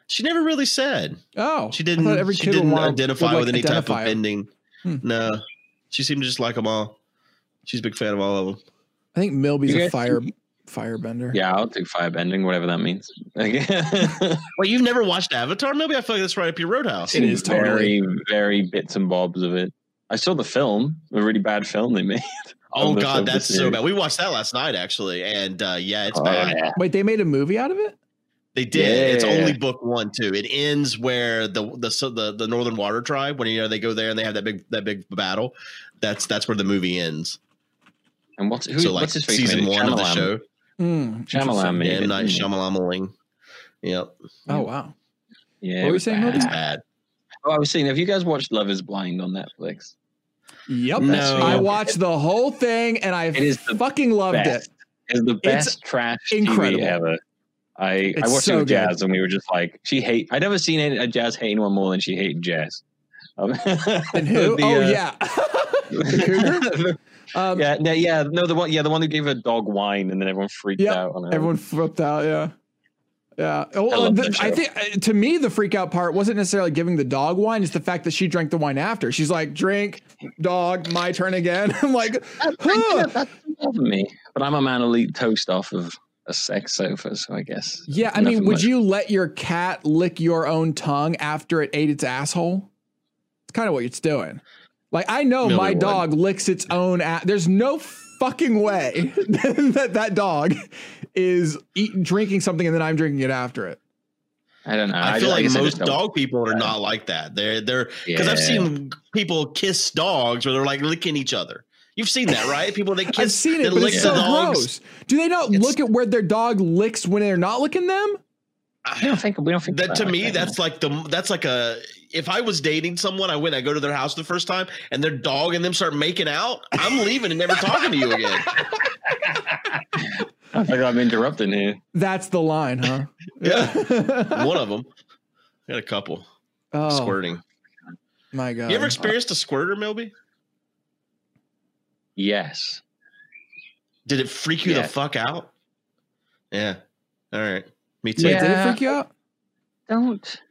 [0.08, 1.18] She never really said.
[1.38, 2.08] Oh, She didn't.
[2.08, 4.48] every she kid didn't wanna- identify would, with like, any type of bending.
[4.84, 4.96] Hmm.
[5.04, 5.30] No,
[5.90, 7.00] she seemed to just like them all.
[7.66, 8.64] She's a big fan of all of them.
[9.16, 10.22] I think Milby's You a guys fire
[10.68, 11.34] firebender.
[11.34, 13.10] Yeah, I'll do firebending, whatever that means.
[13.36, 15.74] Wait, you've never watched Avatar?
[15.74, 17.16] Maybe I feel like that's right up your roadhouse.
[17.16, 18.02] It is totally.
[18.02, 19.74] very, very bits and bobs of it.
[20.12, 22.22] I saw the film, a really bad film they made.
[22.74, 23.84] Oh god, that's so bad.
[23.84, 26.56] We watched that last night actually, and uh, yeah, it's Oh, bad.
[26.56, 26.72] yeah.
[26.78, 27.96] Wait, they made a movie out of it?
[28.56, 29.16] They did.
[29.16, 29.32] It's Yeah.
[29.32, 30.32] only book one too.
[30.34, 33.80] It ends where the the so the the Northern Water Tribe when you know they
[33.80, 35.56] go there and they have that big that big battle.
[36.00, 37.40] That's that's where the movie ends.
[38.40, 39.38] And what's who, so like what's his face?
[39.38, 39.78] season made it?
[39.78, 40.40] one of the show.
[40.80, 41.78] Mm, Shyamalan interesting.
[41.78, 42.02] made Yeah, it.
[42.04, 42.10] M.
[42.10, 42.42] Night didn't?
[42.52, 43.14] Shyamalan.
[43.82, 44.16] Yep,
[44.50, 44.94] Oh wow.
[45.62, 46.26] Yeah, What it were you saying, bad.
[46.26, 46.38] Moby?
[46.38, 46.80] it's bad.
[47.46, 49.96] Oh, I was saying, have you guys watched Love Is Blind on Netflix?
[50.68, 51.02] Yep.
[51.02, 51.38] No.
[51.38, 54.70] I watched the whole thing and I It is fucking loved Best.
[54.70, 54.74] it.
[55.10, 56.80] It's the It's best trash incredible.
[56.84, 57.18] TV ever.
[57.78, 58.74] I, I watched so it with good.
[58.76, 60.28] Jazz, and we were just like, she hate.
[60.32, 62.84] I'd never seen any, a Jazz hate anyone more than she hated Jazz.
[63.38, 63.52] Um,
[64.14, 64.58] And who?
[64.58, 65.16] the, oh uh, yeah.
[65.90, 66.98] the cougar?
[67.36, 70.10] Um, yeah, no, yeah, no, the one, yeah, the one who gave a dog wine,
[70.12, 71.34] and then everyone freaked Yep, out on.
[71.34, 72.24] Everyone flipped out.
[72.26, 72.50] Yeah.
[73.38, 73.66] Yeah.
[73.74, 76.98] Oh, I the- I think uh, to me the freak out part wasn't necessarily giving
[76.98, 79.14] the dog wine; it's the fact that she drank the wine after.
[79.14, 80.02] She's like, "Drink,
[80.42, 83.08] dog, my turn again." I'm like, huh.
[83.08, 83.30] That
[83.62, 87.34] doesn't me, but I'm a man who'll eat toast off of a sex sofa, so
[87.34, 87.82] I guess.
[87.88, 88.12] yeah.
[88.14, 88.64] I mean, would much.
[88.64, 92.70] you let your cat lick your own tongue after it ate its asshole?
[93.46, 94.42] It's kind of what it's doing.
[94.92, 95.80] Like I know Millie my would.
[95.80, 97.02] dog licks its own.
[97.02, 100.56] A- There's no fucking way that that dog
[101.16, 103.80] is eating, drinking something and then I'm drinking it after it.
[104.66, 105.00] I don't know.
[105.02, 107.34] I feel like guess I most dog people are not like that.
[107.36, 111.66] They're they're because I've seen people kiss dogs where they're like licking each other.
[111.96, 112.74] You've seen that, right?
[112.74, 114.58] People that kiss I've seen it, but lick it's so dogs.
[114.60, 114.82] gross.
[115.08, 118.16] Do they not It's- look at where their dog licks when they're not licking them?
[118.86, 119.38] I don't think.
[119.38, 121.80] We don't think That to like me, that, that's like the that's like a.
[122.12, 124.68] If I was dating someone, I went, I go to their house the first time,
[124.92, 126.62] and their dog and them start making out.
[126.72, 128.42] I'm leaving and never talking to you again.
[130.54, 131.76] I think I'm interrupting here.
[131.94, 133.06] That's the line, huh?
[133.42, 134.44] Yeah.
[134.46, 134.86] One of them,
[135.68, 136.26] got a couple
[136.74, 137.42] oh, squirting.
[138.34, 138.70] My God.
[138.70, 140.12] You ever experienced a squirter, Milby?
[142.16, 142.82] Yes.
[144.08, 144.82] Did it freak you Yeah.
[144.82, 145.52] the fuck out?
[146.52, 146.76] Yeah.
[147.32, 147.66] All right.
[148.04, 148.26] Me too.
[148.26, 148.42] Wait, Yeah.
[148.42, 149.12] did it freak you out?
[149.88, 150.42] Don't.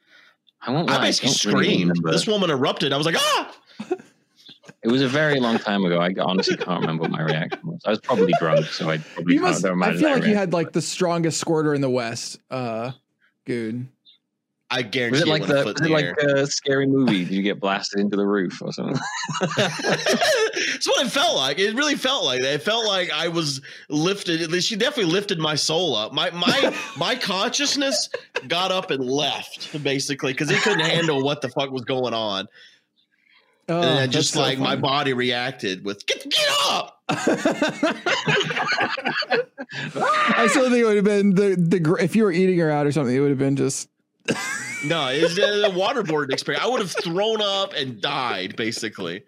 [0.63, 0.91] I won't.
[0.91, 2.01] I basically don't really screamed.
[2.05, 2.93] This woman erupted.
[2.93, 3.55] I was like, ah!
[4.85, 5.99] It was a very long time ago.
[5.99, 7.81] I honestly can't remember what my reaction was.
[7.85, 9.63] I was probably drunk, so I probably You can't must.
[9.65, 12.39] don't I feel that like you had like the strongest squirter in the West.
[12.49, 12.93] Uh,
[13.45, 13.89] good.
[14.71, 15.64] I guarantee Was it like the?
[15.64, 17.25] Was it like scary movie?
[17.25, 18.99] Did you get blasted into the roof or something?
[19.57, 21.59] That's what it felt like.
[21.59, 22.55] It really felt like that.
[22.55, 24.51] It felt like I was lifted.
[24.62, 26.12] She definitely lifted my soul up.
[26.12, 28.11] My my my consciousness
[28.47, 32.47] got up and left basically because it couldn't handle what the fuck was going on,
[33.71, 37.03] Oh, and then oh, that's just so like my body reacted with "Get get up!"
[37.11, 37.27] I
[40.49, 42.93] still think it would have been the the if you were eating her out or
[42.93, 43.89] something, it would have been just.
[44.85, 46.64] No, it's a waterboarding experience.
[46.64, 49.24] I would have thrown up and died basically.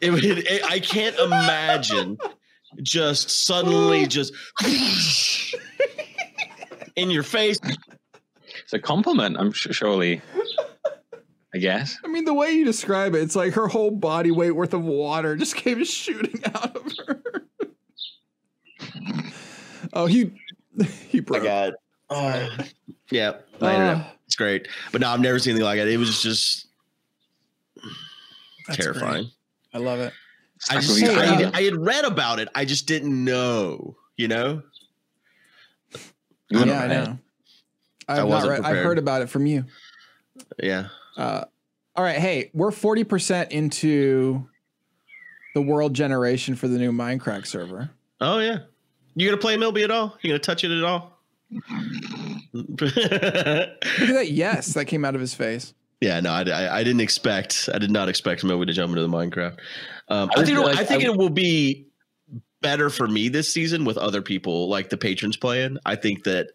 [0.00, 2.16] It, would- it, I can't imagine
[2.82, 4.32] just suddenly just
[6.94, 7.58] in your face.
[8.62, 9.36] It's a compliment.
[9.36, 10.20] I'm su- surely.
[11.54, 11.96] I guess.
[12.04, 14.84] I mean, the way you describe it, it's like her whole body weight worth of
[14.84, 17.22] water just came shooting out of her.
[19.92, 20.30] oh, he
[21.08, 21.74] he Oh my broke.
[22.10, 22.50] God.
[22.60, 22.64] Oh,
[23.10, 24.06] yeah, I ended up.
[24.06, 25.88] Oh, It's great, but no, I've never seen anything like it.
[25.88, 26.66] It was just
[28.66, 29.24] that's terrifying.
[29.24, 29.32] great.
[29.74, 30.12] I love it.
[30.70, 32.48] I just, hey, I, uh, I had read about it.
[32.54, 33.96] I just didn't know.
[34.16, 34.62] You know,
[36.48, 37.18] You wouldn't yeah, I know.
[38.08, 39.64] I I've not wasn't read, I've heard about it from you.
[40.58, 40.88] yeah.
[41.16, 41.44] Uh,
[41.94, 44.48] all right, hey, we're forty percent into
[45.54, 47.90] the world generation for the new Minecraft server.
[48.20, 48.58] Oh yeah.
[49.14, 50.16] You gonna play Milby at all?
[50.22, 51.17] You gonna touch it at all?
[52.52, 55.74] Look at that yes that came out of his face.
[56.00, 57.68] yeah, no, I, I, I didn't expect.
[57.72, 59.58] I did not expect Milby to jump into the Minecraft.
[60.08, 60.48] Um, I I, think.
[60.58, 61.86] it'll- like- I think I it will be
[62.60, 65.78] better for me this season with other people, like the patrons playing.
[65.86, 66.48] I think that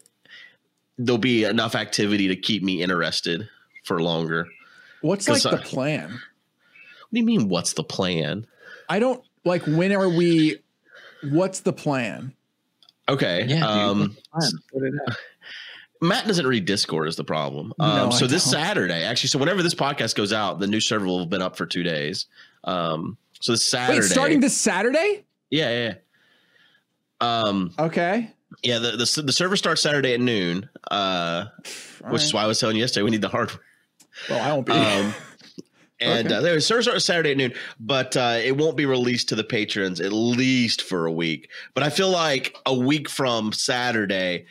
[0.97, 3.47] there'll be enough activity to keep me interested
[3.85, 4.47] for longer.
[5.01, 6.09] What's like 'Cause, the plan?
[6.09, 6.19] What
[7.11, 7.47] do you mean?
[7.49, 8.45] What's the plan?
[8.89, 10.57] I don't like when are we
[11.23, 12.33] what's the plan?
[13.09, 13.45] Okay.
[13.47, 14.61] Yeah, dude, um, what's the plan?
[14.71, 15.17] Put it out.
[16.01, 17.71] Matt doesn't read Discord is the problem.
[17.79, 18.53] No, Um, I so this don't.
[18.53, 21.55] Saturday, actually, so whenever this podcast goes out, the new server will have been up
[21.55, 22.25] for two days.
[22.65, 25.23] Um, so this Saturday, Wait, starting this Saturday?
[25.49, 25.93] yeah, yeah.
[27.21, 27.41] yeah.
[27.41, 28.31] Um, Okay.
[28.63, 31.45] yeah, the, the the server starts Saturday at noon, uh,
[32.09, 33.59] which is why I was telling you yesterday we need the hardware.
[34.29, 34.73] well, I won't be.
[34.73, 35.13] Um,
[36.03, 36.35] and Okay.
[36.35, 39.43] uh, the server starts Saturday at noon, but uh, it won't be released to the
[39.43, 41.49] patrons at least for a week.
[41.73, 44.45] But I feel like a week from Saturday,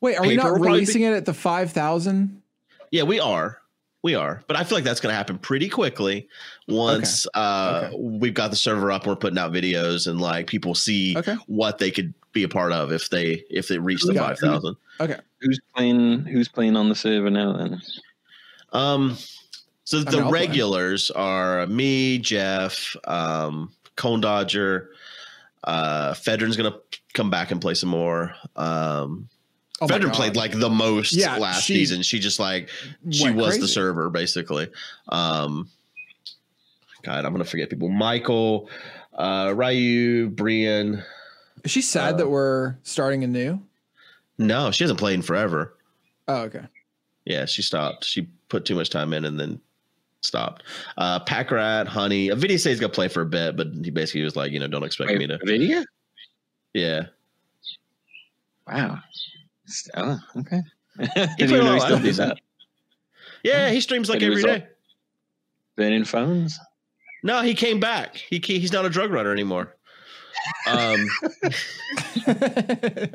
[0.00, 2.42] Wait, are we not will probably releasing it at the five thousand?
[2.90, 3.58] Yeah, we are.
[4.02, 4.42] We are.
[4.48, 6.28] But I feel like that's going to happen pretty quickly
[6.66, 7.96] once uh, Okay.
[7.96, 11.36] we've got the server up and we're putting out videos and like people see Okay.
[11.46, 14.74] what they could be a part of if they if they reach the 5000.
[15.00, 15.16] Okay.
[15.40, 16.24] Who's playing?
[16.24, 17.52] Who's playing on the server now?
[17.56, 17.80] Then
[18.72, 19.16] Um
[19.84, 20.30] so mean, the play.
[20.30, 24.90] regulars are me, Jeff, um Cone Dodger,
[25.64, 26.78] uh Fedrin's going to
[27.14, 28.34] come back and play some more.
[28.56, 29.28] Um
[29.80, 32.02] Oh Fedrin played like the most Yeah, last she season.
[32.02, 32.68] She just like
[33.10, 34.68] she was the server basically.
[35.08, 35.68] Um,
[37.02, 37.88] God, I'm gonna forget people.
[37.88, 38.68] Michael,
[39.12, 41.02] uh, Ryu, Brian.
[41.64, 43.60] Is she sad uh, that we're starting anew?
[44.38, 45.74] No, she hasn't played in forever.
[46.28, 46.62] Oh, okay.
[47.24, 48.04] Yeah, she stopped.
[48.04, 49.60] She put too much time in and then
[50.22, 50.62] stopped.
[50.96, 52.28] Uh, Pack Rat, Honey.
[52.28, 54.58] A video says he's gonna play for a bit, but he basically was like, you
[54.58, 55.38] know, don't expect me to.
[55.44, 55.84] video.
[56.74, 57.02] Yeah,
[58.66, 58.98] Wow.
[59.96, 60.60] Oh, okay.
[60.98, 61.82] He played a know he lot.
[61.82, 62.38] still did that.
[63.42, 64.40] yeah, he streams like every day.
[64.40, 64.66] he every was day.
[64.66, 64.76] like-
[65.76, 66.58] Burning phones.
[67.24, 68.16] No, he came back.
[68.16, 69.74] He he- he's not a drug runner anymore.
[70.68, 71.06] Um,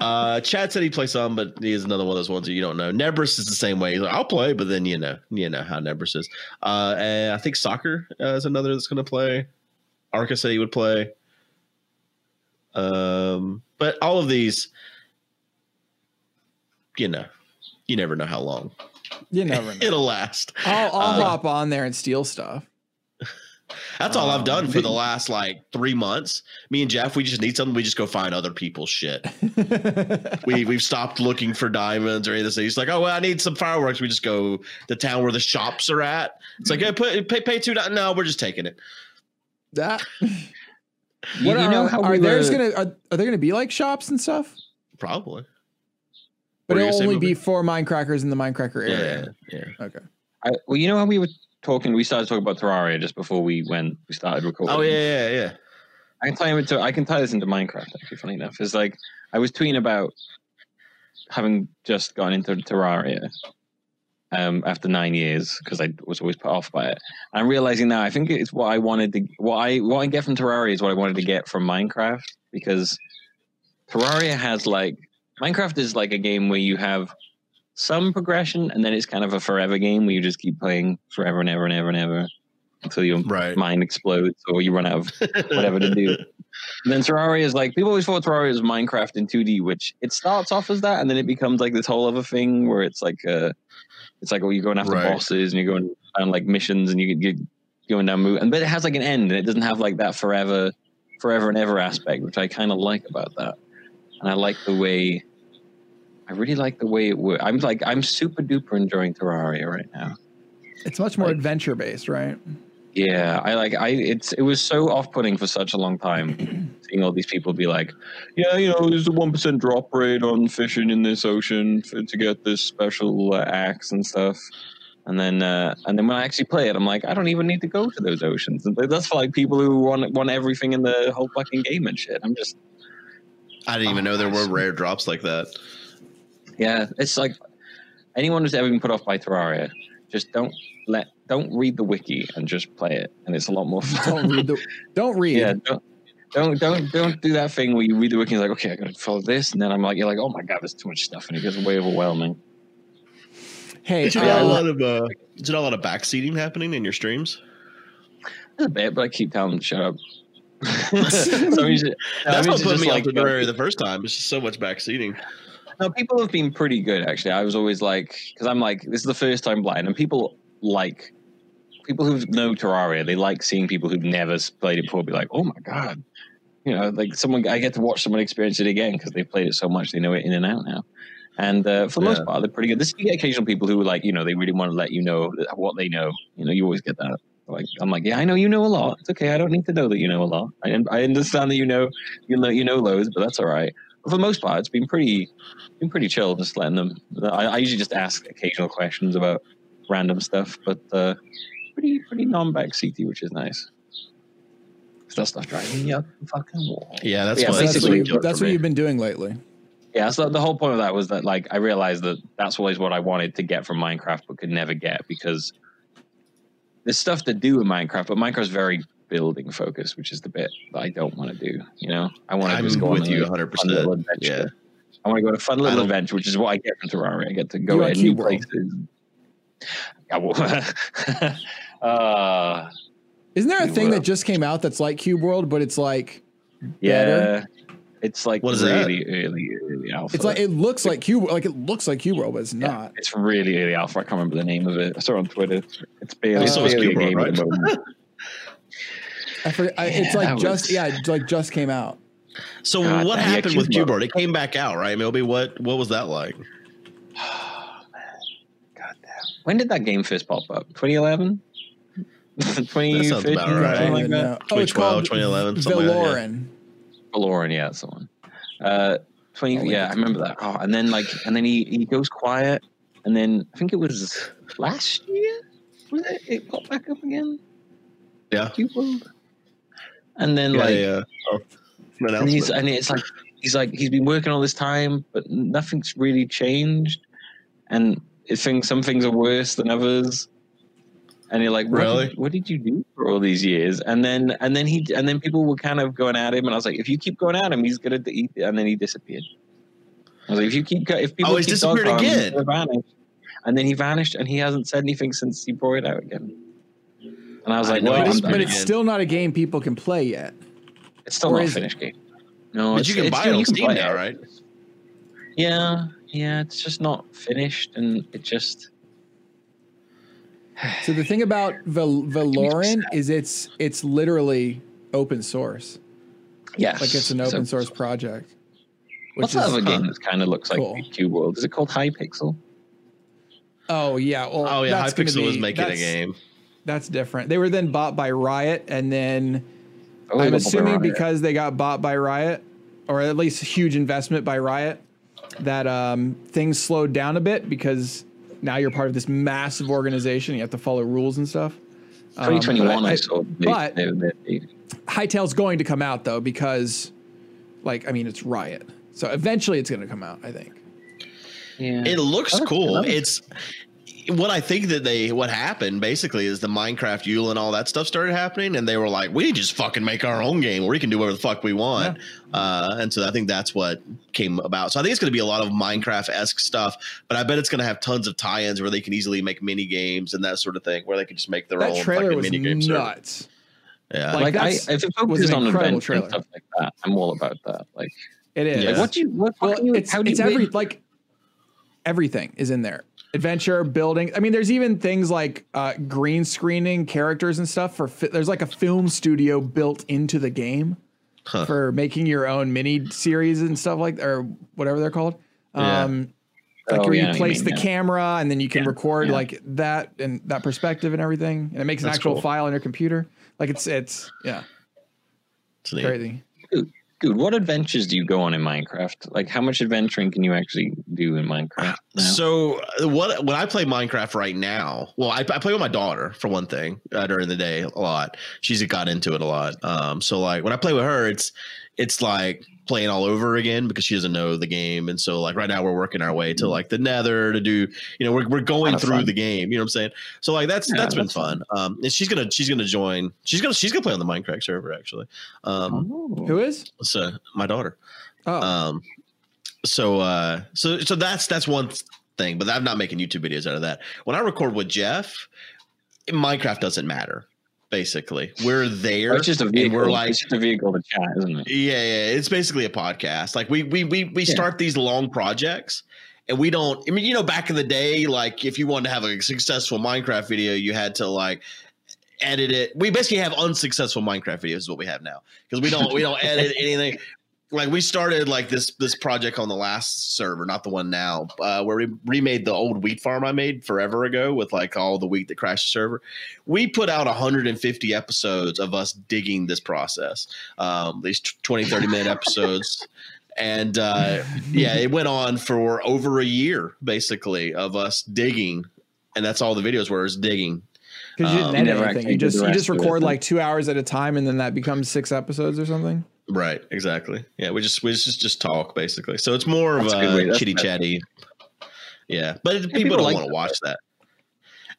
[0.00, 2.52] uh, Chad said he plays some, but he is another one of those ones that
[2.52, 2.90] you don't know.
[2.92, 3.92] Nebris is the same way.
[3.92, 6.28] He's like, I'll play, but then you know, you know how Nebris is.
[6.62, 9.46] Uh, I think soccer uh, is another that's going to play.
[10.12, 11.10] Arca said he would play.
[12.74, 14.68] Um, but all of these,
[16.98, 17.24] you know,
[17.86, 18.70] you never know how long
[19.30, 19.78] you never know.
[19.86, 20.52] it'll last.
[20.64, 22.64] I'll, I'll Uh, hop on there and steal stuff.
[23.98, 26.42] That's all I've Um, done for the last like three months.
[26.70, 27.74] Me and Jeff, we just need something.
[27.74, 29.26] We just go find other people's shit.
[30.46, 32.62] we we've stopped looking for diamonds or anything.
[32.64, 34.00] He's like, oh well, I need some fireworks.
[34.00, 36.38] We just go to the town where the shops are at.
[36.60, 37.74] It's like, hey, put pay, pay two.
[37.74, 37.92] dollars.
[37.92, 38.76] No, we're just taking it.
[39.74, 40.02] that.
[41.40, 43.38] You, What you are, know how are we there's were- gonna are, are there gonna
[43.38, 44.56] be like shops and stuff?
[44.98, 45.44] Probably.
[46.66, 47.26] But What were you it'll only Bobby?
[47.28, 49.32] be for Minecrackers in the Minecracker area.
[49.52, 49.84] yeah, yeah.
[49.86, 50.00] Okay.
[50.44, 51.28] I, well, you know how we were
[51.62, 54.74] talking, we started talking about Terraria just before we went, we started recording.
[54.74, 55.52] Oh yeah, yeah, yeah.
[56.22, 57.88] I can tie him into, I can tie this into Minecraft.
[57.94, 58.96] Actually, funny enough, it's like
[59.32, 60.12] I was tweeting about
[61.30, 63.28] having just gone into Terraria
[64.32, 66.98] um, after nine years because I was always put off by it.
[67.32, 70.24] I'm realizing now I think it's what I wanted to what I what I get
[70.24, 72.98] from Terraria is what I wanted to get from Minecraft because
[73.90, 74.96] Terraria has like
[75.40, 77.14] Minecraft is like a game where you have
[77.74, 80.98] some progression and then it's kind of a forever game where you just keep playing
[81.10, 82.26] forever and ever and ever and ever
[82.82, 83.56] until your Right.
[83.56, 85.10] mind explodes or you run out of
[85.52, 86.16] whatever to do.
[86.84, 90.12] And then Terraria is like people always thought Terraria was Minecraft in 2D, which it
[90.12, 93.00] starts off as that, and then it becomes like this whole other thing where it's
[93.02, 93.52] like uh
[94.20, 95.04] it's like oh you're going after Right.
[95.04, 95.90] bosses and you're going
[96.20, 97.34] on like missions and you you're
[97.88, 99.96] going down move and but it has like an end and it doesn't have like
[99.96, 100.70] that forever
[101.20, 103.54] forever and ever aspect, which I kind of like about that.
[104.20, 105.22] And I like the way
[106.28, 107.42] I really like the way it works.
[107.44, 110.16] I'm like I'm super duper enjoying Terraria right now.
[110.84, 112.36] It's much more Like- adventure based, right?
[112.94, 117.02] Yeah, I like I it's it was so off-putting for such a long time seeing
[117.02, 117.90] all these people be like,
[118.36, 122.02] yeah, you know, there's a one percent drop rate on fishing in this ocean for,
[122.02, 124.38] to get this special uh, axe and stuff.
[125.06, 127.46] And then uh, and then when I actually play it, I'm like, I don't even
[127.46, 128.66] need to go to those oceans.
[128.66, 131.98] And that's for like people who want want everything in the whole fucking game and
[131.98, 132.20] shit.
[132.22, 132.56] I'm just
[133.66, 135.46] I didn't even know there were rare drops like that.
[136.58, 137.32] Yeah, it's like
[138.16, 139.70] anyone who's ever been put off by Terraria,
[140.10, 140.54] just don't
[140.86, 144.26] let don't read the wiki and just play it, and it's a lot more fun.
[144.26, 144.58] Don't read the.
[144.94, 145.38] Don't read.
[145.38, 145.82] Yeah, don't,
[146.32, 148.72] don't don't don't do that thing where you read the wiki and it's like, okay,
[148.72, 150.88] I gotta follow this, and then I'm like, you're like, oh my god, there's too
[150.88, 152.40] much stuff, and it gets way overwhelming.
[153.84, 156.74] Hey, Is there uh, a lot of uh, is there a lot of backseating happening
[156.74, 157.40] in your streams?
[158.58, 159.96] A bit, but I keep telling them to shut up.
[161.10, 164.04] so you should, That's what put me like, on Terraria the first time.
[164.04, 165.18] It's just so much backseating.
[165.82, 167.32] No, people have been pretty good actually.
[167.32, 170.36] I was always like, because I'm like, this is the first time blind, and people
[170.60, 171.12] like
[171.84, 173.04] people who know Terraria.
[173.04, 176.02] They like seeing people who've never played it before be like, oh my god,
[176.64, 177.46] you know, like someone.
[177.48, 179.98] I get to watch someone experience it again because they've played it so much, they
[179.98, 180.84] know it in and out now.
[181.38, 182.78] And uh, for the most part, they're pretty good.
[182.78, 185.02] This you get occasional people who like, you know, they really want to let you
[185.02, 186.12] know what they know.
[186.36, 187.18] You know, you always get that.
[187.48, 188.98] Like I'm like, yeah, I know you know a lot.
[189.00, 189.34] It's okay.
[189.34, 190.50] I don't need to know that you know a lot.
[190.64, 191.88] I I understand that you know
[192.28, 193.74] you know you know loads, but that's all right.
[194.04, 195.30] But for the most part, it's been pretty
[195.80, 196.34] been pretty chill.
[196.34, 196.96] Just letting them.
[197.24, 199.42] I, I usually just ask occasional questions about
[199.88, 201.14] random stuff, but uh,
[201.74, 203.70] pretty pretty non backseaty, which is nice.
[205.06, 206.96] 'Cause That stuff driving you up the fucking wall.
[207.02, 208.52] Yeah, that's Yeah, what that's, that's what, basically you, that's what me.
[208.52, 209.36] you've been doing lately.
[209.94, 212.78] Yeah, so the whole point of that was that like I realized that that's always
[212.78, 215.52] what I wanted to get from Minecraft, but could never get because
[216.84, 218.82] there's stuff to do in Minecraft, but Minecraft's very
[219.12, 221.62] building focus, which is the bit that I don't want to do.
[221.78, 223.54] You know, I want to just go with on you a 100%.
[223.56, 224.16] fun little adventure.
[224.20, 224.44] Yeah.
[225.04, 226.88] I want to go on a fun little adventure, which is what I get from
[226.88, 227.28] Terraria.
[227.28, 228.28] I get to go You like in new World.
[228.48, 228.74] places.
[230.08, 231.36] Yeah, well,
[231.82, 232.70] uh,
[233.34, 235.76] Isn't there a Cube thing that just came out that's like Cube World, but it's
[235.78, 236.22] like
[236.80, 237.46] yeah, Better?
[238.02, 238.86] it's like What is that?
[238.86, 240.14] really early, early alpha.
[240.14, 242.66] it's like it looks like Cube like it looks like Cube World, but it's Yeah,
[242.68, 242.92] not.
[242.96, 244.00] it's really early alpha.
[244.00, 244.94] I can't remember the name of it.
[244.96, 245.62] I saw it on Twitter.
[246.00, 247.80] It's barely, Oh, it's so it's barely a game World, at the moment.
[249.44, 251.98] I forget, I, it's like just was- yeah, it's like just came out.
[252.62, 255.22] So God, what happened with Cube Cube It came back out, right, Milby?
[255.22, 256.34] What what was that like?
[257.14, 257.84] God
[258.74, 258.94] damn.
[259.44, 260.68] When did that game first pop up?
[260.74, 261.40] 2011?
[262.38, 262.96] 2015?
[263.02, 263.88] That sounds about something right.
[263.90, 264.42] Like that?
[264.50, 266.02] Oh, it's 2012, called 2011, something like yeah.
[266.02, 266.48] Veloren.
[267.12, 268.08] Veloren, yeah, that's the one.
[268.60, 268.98] Uh,
[269.34, 270.36] 20, Oh, yeah, I remember that.
[270.40, 272.64] Oh, and then like, and then he, he goes quiet,
[273.04, 275.40] and then I think it was last year.
[275.90, 276.22] Was it?
[276.26, 277.38] It got back up again.
[278.30, 278.48] Yeah.
[278.48, 279.11] Cube World.
[280.16, 281.02] And then Yeah, like, yeah.
[281.30, 281.40] Oh,
[282.00, 283.04] an and he's and it's like
[283.40, 287.00] he's like he's been working all this time, but nothing's really changed,
[287.68, 290.28] and it things some things are worse than others.
[291.30, 292.08] And you're like, what Really?
[292.08, 293.80] Did, what did you do for all these years?
[293.80, 296.54] And then and then he and then people were kind of going at him, and
[296.54, 298.30] I was like, if you keep going at him, he's gonna eat.
[298.36, 299.24] And then he disappeared.
[300.28, 302.84] I was like, if you keep if people Oh, keep disappeared dog farming, he's again.
[303.44, 306.36] And then he vanished, and he hasn't said anything since he brought it out again.
[307.44, 309.60] And I was like, know well, But, it's, but it's still not a game people
[309.60, 310.34] can play yet.
[311.06, 311.54] It's still Or not a is it?
[311.54, 311.96] finished game.
[312.52, 313.94] No, But it's, you can it's buy it on you can Steam play now, it.
[313.94, 314.18] right?
[315.36, 318.68] Yeah, yeah, it's just not finished, and it just
[320.82, 324.60] So the thing about Val- Veloren is it's it's literally
[324.92, 325.78] open source.
[326.58, 328.34] yes, Like it's an So- open source project.
[329.14, 329.78] What's Which that is other huh.
[329.78, 330.78] game that kind of looks like Cool.
[330.90, 331.36] Cube World?
[331.38, 332.36] Is it called Hypixel?
[333.68, 336.14] oh yeah, well Oh yeah, that's gonna Hypixel was be- making a game.
[336.64, 337.28] That's different.
[337.28, 339.44] They were then bought by Riot, and then
[340.10, 342.42] Oh, I'm assuming because they got bought by Riot,
[342.88, 344.80] or at least huge investment by Riot,
[345.40, 348.04] that um, things slowed down a bit because
[348.42, 350.34] now you're part of this massive organization.
[350.34, 351.54] You have to follow rules and stuff.
[352.18, 353.22] Um, 2021, but I, I- saw.
[353.22, 354.10] But- they, they,
[354.40, 354.46] they,
[354.86, 356.92] Hytale's going to come out though because,
[357.62, 360.18] like, I mean, it's Riot, so eventually it's going to come out.
[360.22, 360.52] I think.
[361.58, 361.84] yeah.
[361.86, 362.82] It looks Oh, cool.
[362.82, 362.90] nice.
[362.92, 363.22] It's
[364.08, 367.68] what I think that they what happened basically is the Minecraft EULA and all that
[367.68, 370.70] stuff started happening, and they were like, we just fucking make our own game where
[370.70, 371.98] we can do whatever the fuck we want.
[372.32, 373.80] Uh, and so I think that's what
[374.12, 374.72] came about.
[374.72, 376.76] So I think it's going to be a lot of Minecraft esque stuff,
[377.08, 379.42] but I bet it's going to have tons of tie-ins where they can easily make
[379.42, 381.82] mini games and that sort of thing, where they can just make their That own
[381.82, 382.78] trailer fucking was mini game server.
[382.78, 383.28] nuts.
[383.94, 386.72] Yeah, Like, like I, if it was focuses on incredible adventure and stuff like that,
[386.84, 387.66] I'm all about that.
[387.74, 387.92] Like,
[388.34, 388.64] It is.
[388.64, 388.70] Yeah.
[388.70, 390.44] like what do you what, what Well, can you, it's, how do it's you every
[390.46, 390.80] make- like
[391.84, 392.84] everything is in there.
[393.14, 394.10] Adventure, building.
[394.16, 397.76] I mean, there's even things like uh, green screening characters and stuff.
[397.76, 400.76] For fi- there's like a film studio built into the game
[401.24, 401.44] Huh.
[401.44, 404.22] for making your own mini series and stuff like or
[404.56, 405.20] whatever they're called.
[405.54, 405.82] Yeah.
[405.84, 406.12] Um,
[406.70, 407.62] like Oh, where yeah, you you place mean, the yeah.
[407.62, 409.12] camera and then you can Yeah, record yeah.
[409.14, 412.22] like that and that perspective and everything, and it makes an That's actual cool.
[412.22, 413.06] file on your computer.
[413.38, 414.42] Like it's it's yeah
[415.60, 416.22] It's crazy.
[416.50, 416.72] dude,
[417.04, 419.10] what adventures do you go on in Minecraft?
[419.10, 421.76] Like, how much adventuring can you actually do in Minecraft?
[421.94, 422.02] Now?
[422.04, 426.14] So what when I play Minecraft right now, well, I, I play with my daughter
[426.18, 428.16] for one thing uh, during the day a lot.
[428.40, 429.56] She's got into it a lot.
[429.62, 431.32] Um, so like when I play with her, it's
[431.76, 434.88] it's like playing all over again because she doesn't know the game.
[434.88, 437.66] And so like right now we're working our way to like the Nether to do,
[437.98, 439.04] you know, we're we're going through fun.
[439.04, 439.50] the game.
[439.50, 439.90] You know what I'm saying?
[440.20, 441.42] So like that's Yeah, that's been fun.
[441.50, 441.58] fun.
[441.58, 443.12] Um, and she's gonna she's gonna join.
[443.24, 445.06] She's gonna she's gonna play on the Minecraft server actually.
[445.44, 446.26] Um, Oh.
[446.26, 446.70] Who is?
[446.82, 447.76] so my daughter.
[448.26, 448.82] Oh, Um,
[449.64, 451.70] so uh, so so that's that's one
[452.18, 453.80] thing, but I'm not making YouTube videos out of that.
[454.04, 455.28] When I record with Jeff,
[456.08, 457.26] Minecraft doesn't matter.
[457.72, 459.14] Basically, we're there.
[459.16, 459.78] It's just a vehicle.
[459.78, 461.48] we're like, it's just a vehicle to chat, isn't it?
[461.50, 463.34] yeah, yeah, it's basically a podcast.
[463.34, 464.34] Like we we we we Yeah.
[464.34, 465.82] start these long projects.
[466.28, 466.84] And we don't.
[466.88, 469.20] I mean, you know, back in the day, like if you wanted to have a
[469.22, 471.42] successful Minecraft video, you had to like
[472.20, 472.72] edit it.
[472.76, 476.02] We basically have unsuccessful Minecraft videos is what we have now because we don't we
[476.02, 476.98] don't edit anything.
[477.52, 481.28] Like we started like this this project on the last server, not the one now,
[481.38, 484.98] uh, where we remade the old wheat farm I made forever ago with like all
[484.98, 486.00] the wheat that crashed the server.
[486.46, 490.26] We put out 150 episodes of us digging this process.
[490.56, 492.88] Um, these 20 30 minute episodes.
[493.36, 498.64] And uh, yeah, it went on for over a year basically of us digging,
[499.14, 500.62] and that's all the videos were is digging.
[501.16, 502.12] because you um, didn't you edit never anything.
[502.12, 504.26] You just you just rest of it, record like two hours at a time, and
[504.26, 506.04] then that becomes six episodes or something.
[506.28, 507.24] Right, exactly.
[507.36, 509.18] Yeah, we just we just just talk basically.
[509.18, 511.00] So it's more of That's a a chitty chatty.
[512.08, 513.78] Yeah, but people, people don't like want to watch that.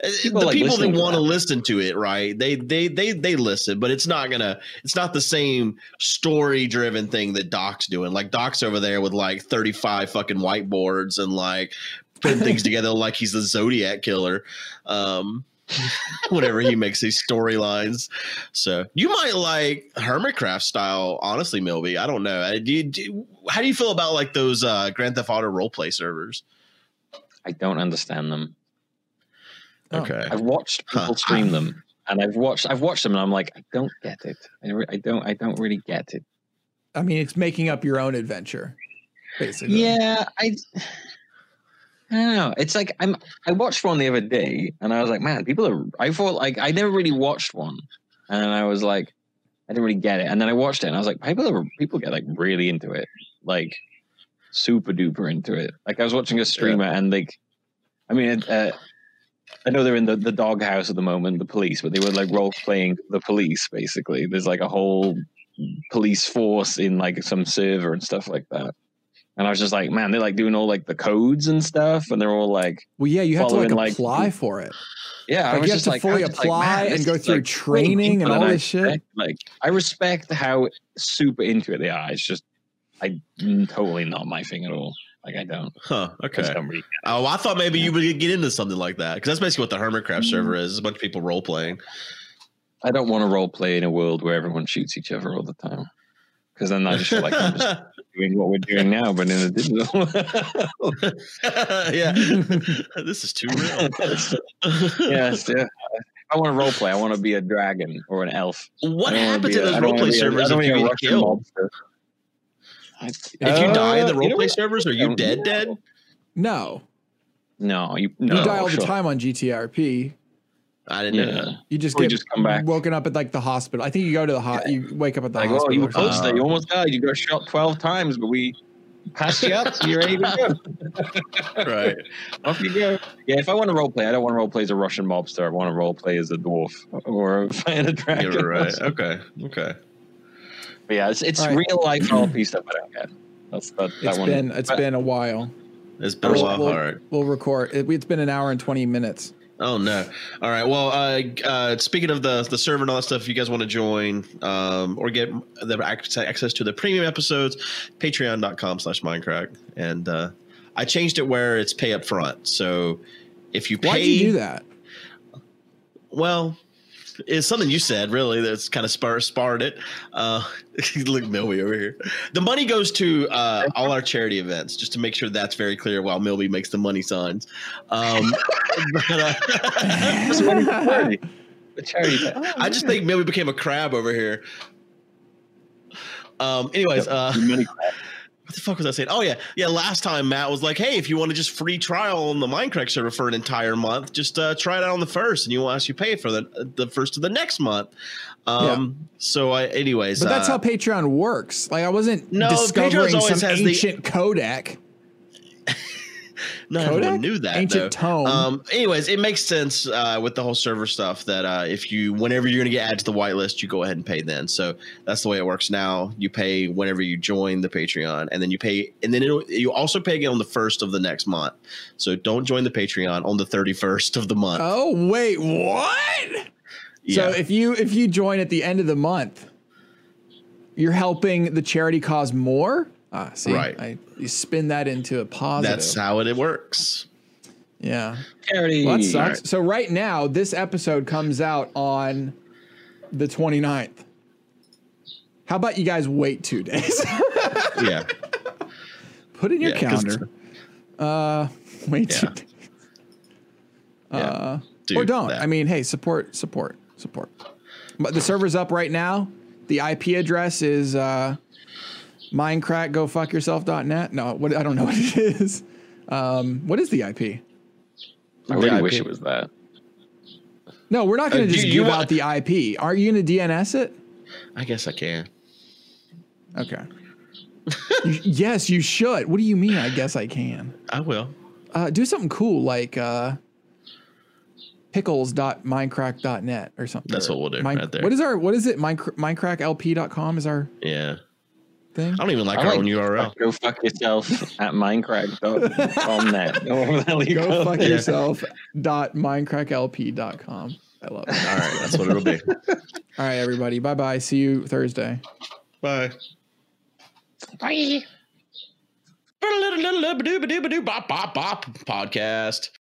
[0.04, 2.38] Uh, People the like people that want to listen to it, right?
[2.38, 4.60] They they they they listen, but it's not gonna.
[4.84, 8.12] It's not the same story driven thing that Doc's doing.
[8.12, 11.74] Like Doc's over there with like thirty five fucking whiteboards and like
[12.22, 14.44] putting things together like he's the Zodiac killer.
[14.86, 15.46] Um,
[16.30, 18.10] whenever he makes these storylines.
[18.52, 21.98] So you might like Hermitcraft style, honestly, Milby.
[21.98, 22.60] I don't know.
[22.60, 25.94] Do you, do how do you feel about like those uh, Grand Theft Auto roleplay
[25.94, 26.44] servers?
[27.46, 28.56] I don't understand them.
[29.92, 30.02] Oh.
[30.02, 30.28] Okay.
[30.32, 31.14] I've watched people Huh.
[31.16, 34.38] stream them, and I've watched I've watched them, and I'm like, I don't get it.
[34.64, 36.24] I, re- I don't I don't really get it.
[36.96, 38.76] I mean, it's making up your own adventure,
[39.40, 39.82] basically.
[39.84, 40.56] Yeah, I.
[42.14, 42.54] I don't know.
[42.58, 43.16] It's like I'm.
[43.48, 46.36] I watched one the other day, and I was like, "Man, people are." I thought
[46.36, 47.78] like I never really watched one,
[48.30, 49.08] and I was like,
[49.68, 50.28] I didn't really get it.
[50.28, 52.70] And then I watched it, and I was like, people are people get like really
[52.70, 53.08] into it,
[53.44, 53.76] like
[54.52, 55.72] super duper into it.
[55.88, 57.34] Like I was watching a streamer, and like,
[58.10, 58.72] I mean, uh,
[59.66, 62.12] I know they're in the the doghouse at the moment, the police, but they were
[62.12, 63.68] like role playing the police.
[63.72, 65.16] Basically, there's like a whole
[65.92, 68.76] police force in like some server and stuff like that.
[69.36, 72.12] And I was just like, man, they're like doing all like the codes and stuff,
[72.12, 74.72] and they're all like, Well, yeah, you have to like like- apply for it.
[75.28, 77.36] yeah, I Like was you have to like, fully was like, apply and go through
[77.36, 78.84] like, training and all I this shit.
[78.84, 82.12] respect- Like, I respect how super into it they are.
[82.12, 82.44] It's just,
[83.02, 84.94] I mm, totally not my thing at all.
[85.26, 85.74] Like, I don't.
[85.82, 86.10] Huh.
[86.22, 86.54] I Okay.
[86.54, 86.84] don't really.
[87.06, 89.70] Oh, I thought maybe you would get into something like that because that's basically what
[89.72, 90.30] the Hermitcraft Mm.
[90.30, 90.72] server is.
[90.74, 91.80] It's a bunch of people role playing.
[92.84, 95.44] I don't want to role play in a world where everyone shoots each other all
[95.44, 95.86] the time.
[96.54, 97.82] Because then I just feel like I'm just
[98.16, 99.88] doing what we're doing now, but in a digital.
[101.94, 102.12] yeah,
[103.04, 103.90] this is too real.
[105.10, 105.66] yes, yeah.
[106.32, 106.92] I want to role play.
[106.92, 108.70] I want to be a dragon or an elf.
[108.82, 110.88] What I don't wanna happens in those I don't roleplay a- servers I if you
[110.88, 111.46] get killed?
[113.02, 115.44] I- If you die in the Uh, you know roleplay servers, are you dead?
[115.44, 115.76] Dead?
[116.36, 116.82] No,
[117.60, 118.36] No, you no.
[118.40, 120.14] you die all the time on GTRP.
[120.88, 121.58] I didn't know that.
[121.70, 122.66] You just Or you get just come back.
[122.66, 123.86] woken up at like the hospital.
[123.86, 124.70] I think you go to the hot.
[124.70, 126.36] You wake up at the Like, oh, you were close there.
[126.36, 126.94] You almost died.
[126.94, 128.54] You got shot twelve times, but we
[129.14, 130.58] passed you up, you're ready to
[131.56, 131.64] go.
[131.66, 131.96] right.
[132.46, 133.00] Off you go.
[133.28, 134.76] Yeah, if I want to role play, I don't want to role play as a
[134.76, 135.44] Russian mobster.
[135.46, 136.74] I want to role play as a dwarf
[137.06, 138.32] or fighting a dragon.
[138.34, 138.74] You're right.
[138.82, 139.20] Okay.
[139.44, 139.74] Okay.
[140.88, 141.66] But yeah, it's, it's All right.
[141.70, 143.10] real life RP stuff I don't get.
[143.52, 144.30] That's that, that It's one.
[144.30, 145.50] been it's but- been a while.
[146.00, 146.60] It's been a We'll- while.
[146.60, 146.96] we'll- All right.
[147.10, 147.72] We'll record.
[147.74, 149.34] It, it's been an hour and twenty minutes.
[149.64, 150.06] Oh no!
[150.42, 150.68] All right.
[150.68, 153.50] Well, uh, uh, speaking of the the server and all that stuff, if you guys
[153.50, 155.32] want to join um, or get
[155.62, 157.56] the access to the premium episodes,
[158.00, 160.32] Patreon.com/slash Minecraft, and uh,
[160.76, 162.46] I changed it where it's pay up front.
[162.46, 163.00] So
[163.54, 164.66] if you pay, Why'd you do that?
[166.12, 166.58] well,
[167.28, 169.78] it's something you said really that's kind of spar- sparred it.
[170.14, 170.44] Uh,
[171.06, 171.98] look, Milby over here.
[172.34, 175.76] The money goes to uh, all our charity events, just to make sure that's very
[175.76, 176.02] clear.
[176.02, 177.48] While Milby makes the money signs.
[177.90, 178.34] Um,
[178.94, 179.34] but, uh,
[179.82, 181.20] That's money for charity.
[181.76, 182.28] The charity.
[182.58, 184.44] I just think Milby became a crab over here.
[186.40, 186.72] Um.
[186.74, 187.68] Anyways, uh, Money-
[188.46, 189.08] what the fuck was I saying?
[189.10, 189.68] Oh yeah, yeah.
[189.68, 192.48] Last time Matt was like, "Hey, if you want to just free trial on the
[192.48, 195.54] Minecraft server for an entire month, just uh, try it out on the first, and
[195.54, 197.90] you want us you pay for the the first of the next month."
[198.46, 199.08] Um.
[199.18, 201.72] So I, anyways, But that's uh, how Patreon works.
[201.72, 204.78] Like I wasn't No, discovering Patreon's always some has the- ancient codec.
[206.70, 206.98] Not Kodak?
[206.98, 207.58] everyone knew that.
[207.58, 208.24] Ancient though.
[208.24, 208.28] tome.
[208.28, 212.14] Um, anyways, it makes sense uh, with the whole server stuff that uh, if you,
[212.14, 214.48] whenever you're going to get added to the whitelist, you go ahead and pay then.
[214.48, 214.76] So
[215.06, 216.12] that's the way it works now.
[216.18, 219.72] You pay whenever you join the Patreon, and then you pay, and then it'll, you
[219.72, 221.54] also pay again on the first of the next month.
[221.98, 224.62] So don't join the Patreon on the 31st of the month.
[224.64, 226.48] Oh wait, what?
[227.10, 229.50] So if you if you join at the end of the month,
[230.76, 232.88] you're helping the charity cause more.
[233.16, 233.80] Ah, see, Right.
[233.80, 235.78] I, you spin that into a positive.
[235.78, 237.06] that's how it works.
[237.80, 238.18] yeah.
[238.42, 238.86] charity.
[238.86, 239.16] Well, that sucks.
[239.16, 239.48] Alright.
[239.48, 242.34] So right now, this episode comes out on
[243.12, 243.92] the 29th.
[245.46, 247.04] How about you guys wait two days?
[247.82, 248.04] Yeah.
[249.34, 250.30] Put in your Yeah, 'cause- calendar.
[250.98, 251.48] Uh,
[251.88, 252.46] wait two days.
[254.12, 254.18] Yeah.
[254.20, 255.28] Uh, Do or don't.
[255.30, 255.42] that.
[255.42, 257.30] I mean, hey, support, support, support.
[258.00, 259.28] But the server's up right now.
[259.68, 261.36] The IP address is uh,
[262.34, 262.92] Minecraft.
[262.92, 264.12] Go fuck yourself.net.
[264.14, 265.64] No, what I don't know what it is.
[266.10, 267.42] Um, what is the IP?
[268.50, 269.50] I really The wish it was that.
[270.90, 272.82] No, we're not going Uh, to do just you give want- out the IP.
[272.82, 273.94] Aren't you going to DNS it?
[274.56, 275.28] I guess I can.
[276.58, 276.84] Okay.
[278.06, 279.28] You- yes, you should.
[279.28, 279.76] What do you mean?
[279.76, 280.74] I guess I can.
[280.90, 281.30] I will.
[281.74, 283.36] Uh, do something cool like uh,
[284.92, 287.12] pickles.minecraft.net or something.
[287.12, 288.02] That's Or what we'll do Min- right there.
[288.04, 288.78] What is our, what is it?
[288.78, 291.16] Minecraft, MinecraftLP.com is our Yeah.
[291.94, 292.14] Thing.
[292.14, 293.36] I don't even like I our like- own URL.
[293.38, 294.30] Go fuck yourself
[294.60, 296.66] at Minecraft.net.
[297.36, 297.88] Go fuck Yeah.
[297.88, 298.44] yourself
[298.82, 300.76] dot minecraftlp.com.
[301.02, 301.36] I love it.
[301.36, 301.78] All right.
[301.82, 302.40] That's what it'll be.
[302.70, 303.80] All right, everybody.
[303.80, 304.18] Bye bye.
[304.20, 305.20] See you Thursday.
[305.82, 306.12] Bye.
[307.60, 308.04] Bye.
[311.86, 312.70] Podcast.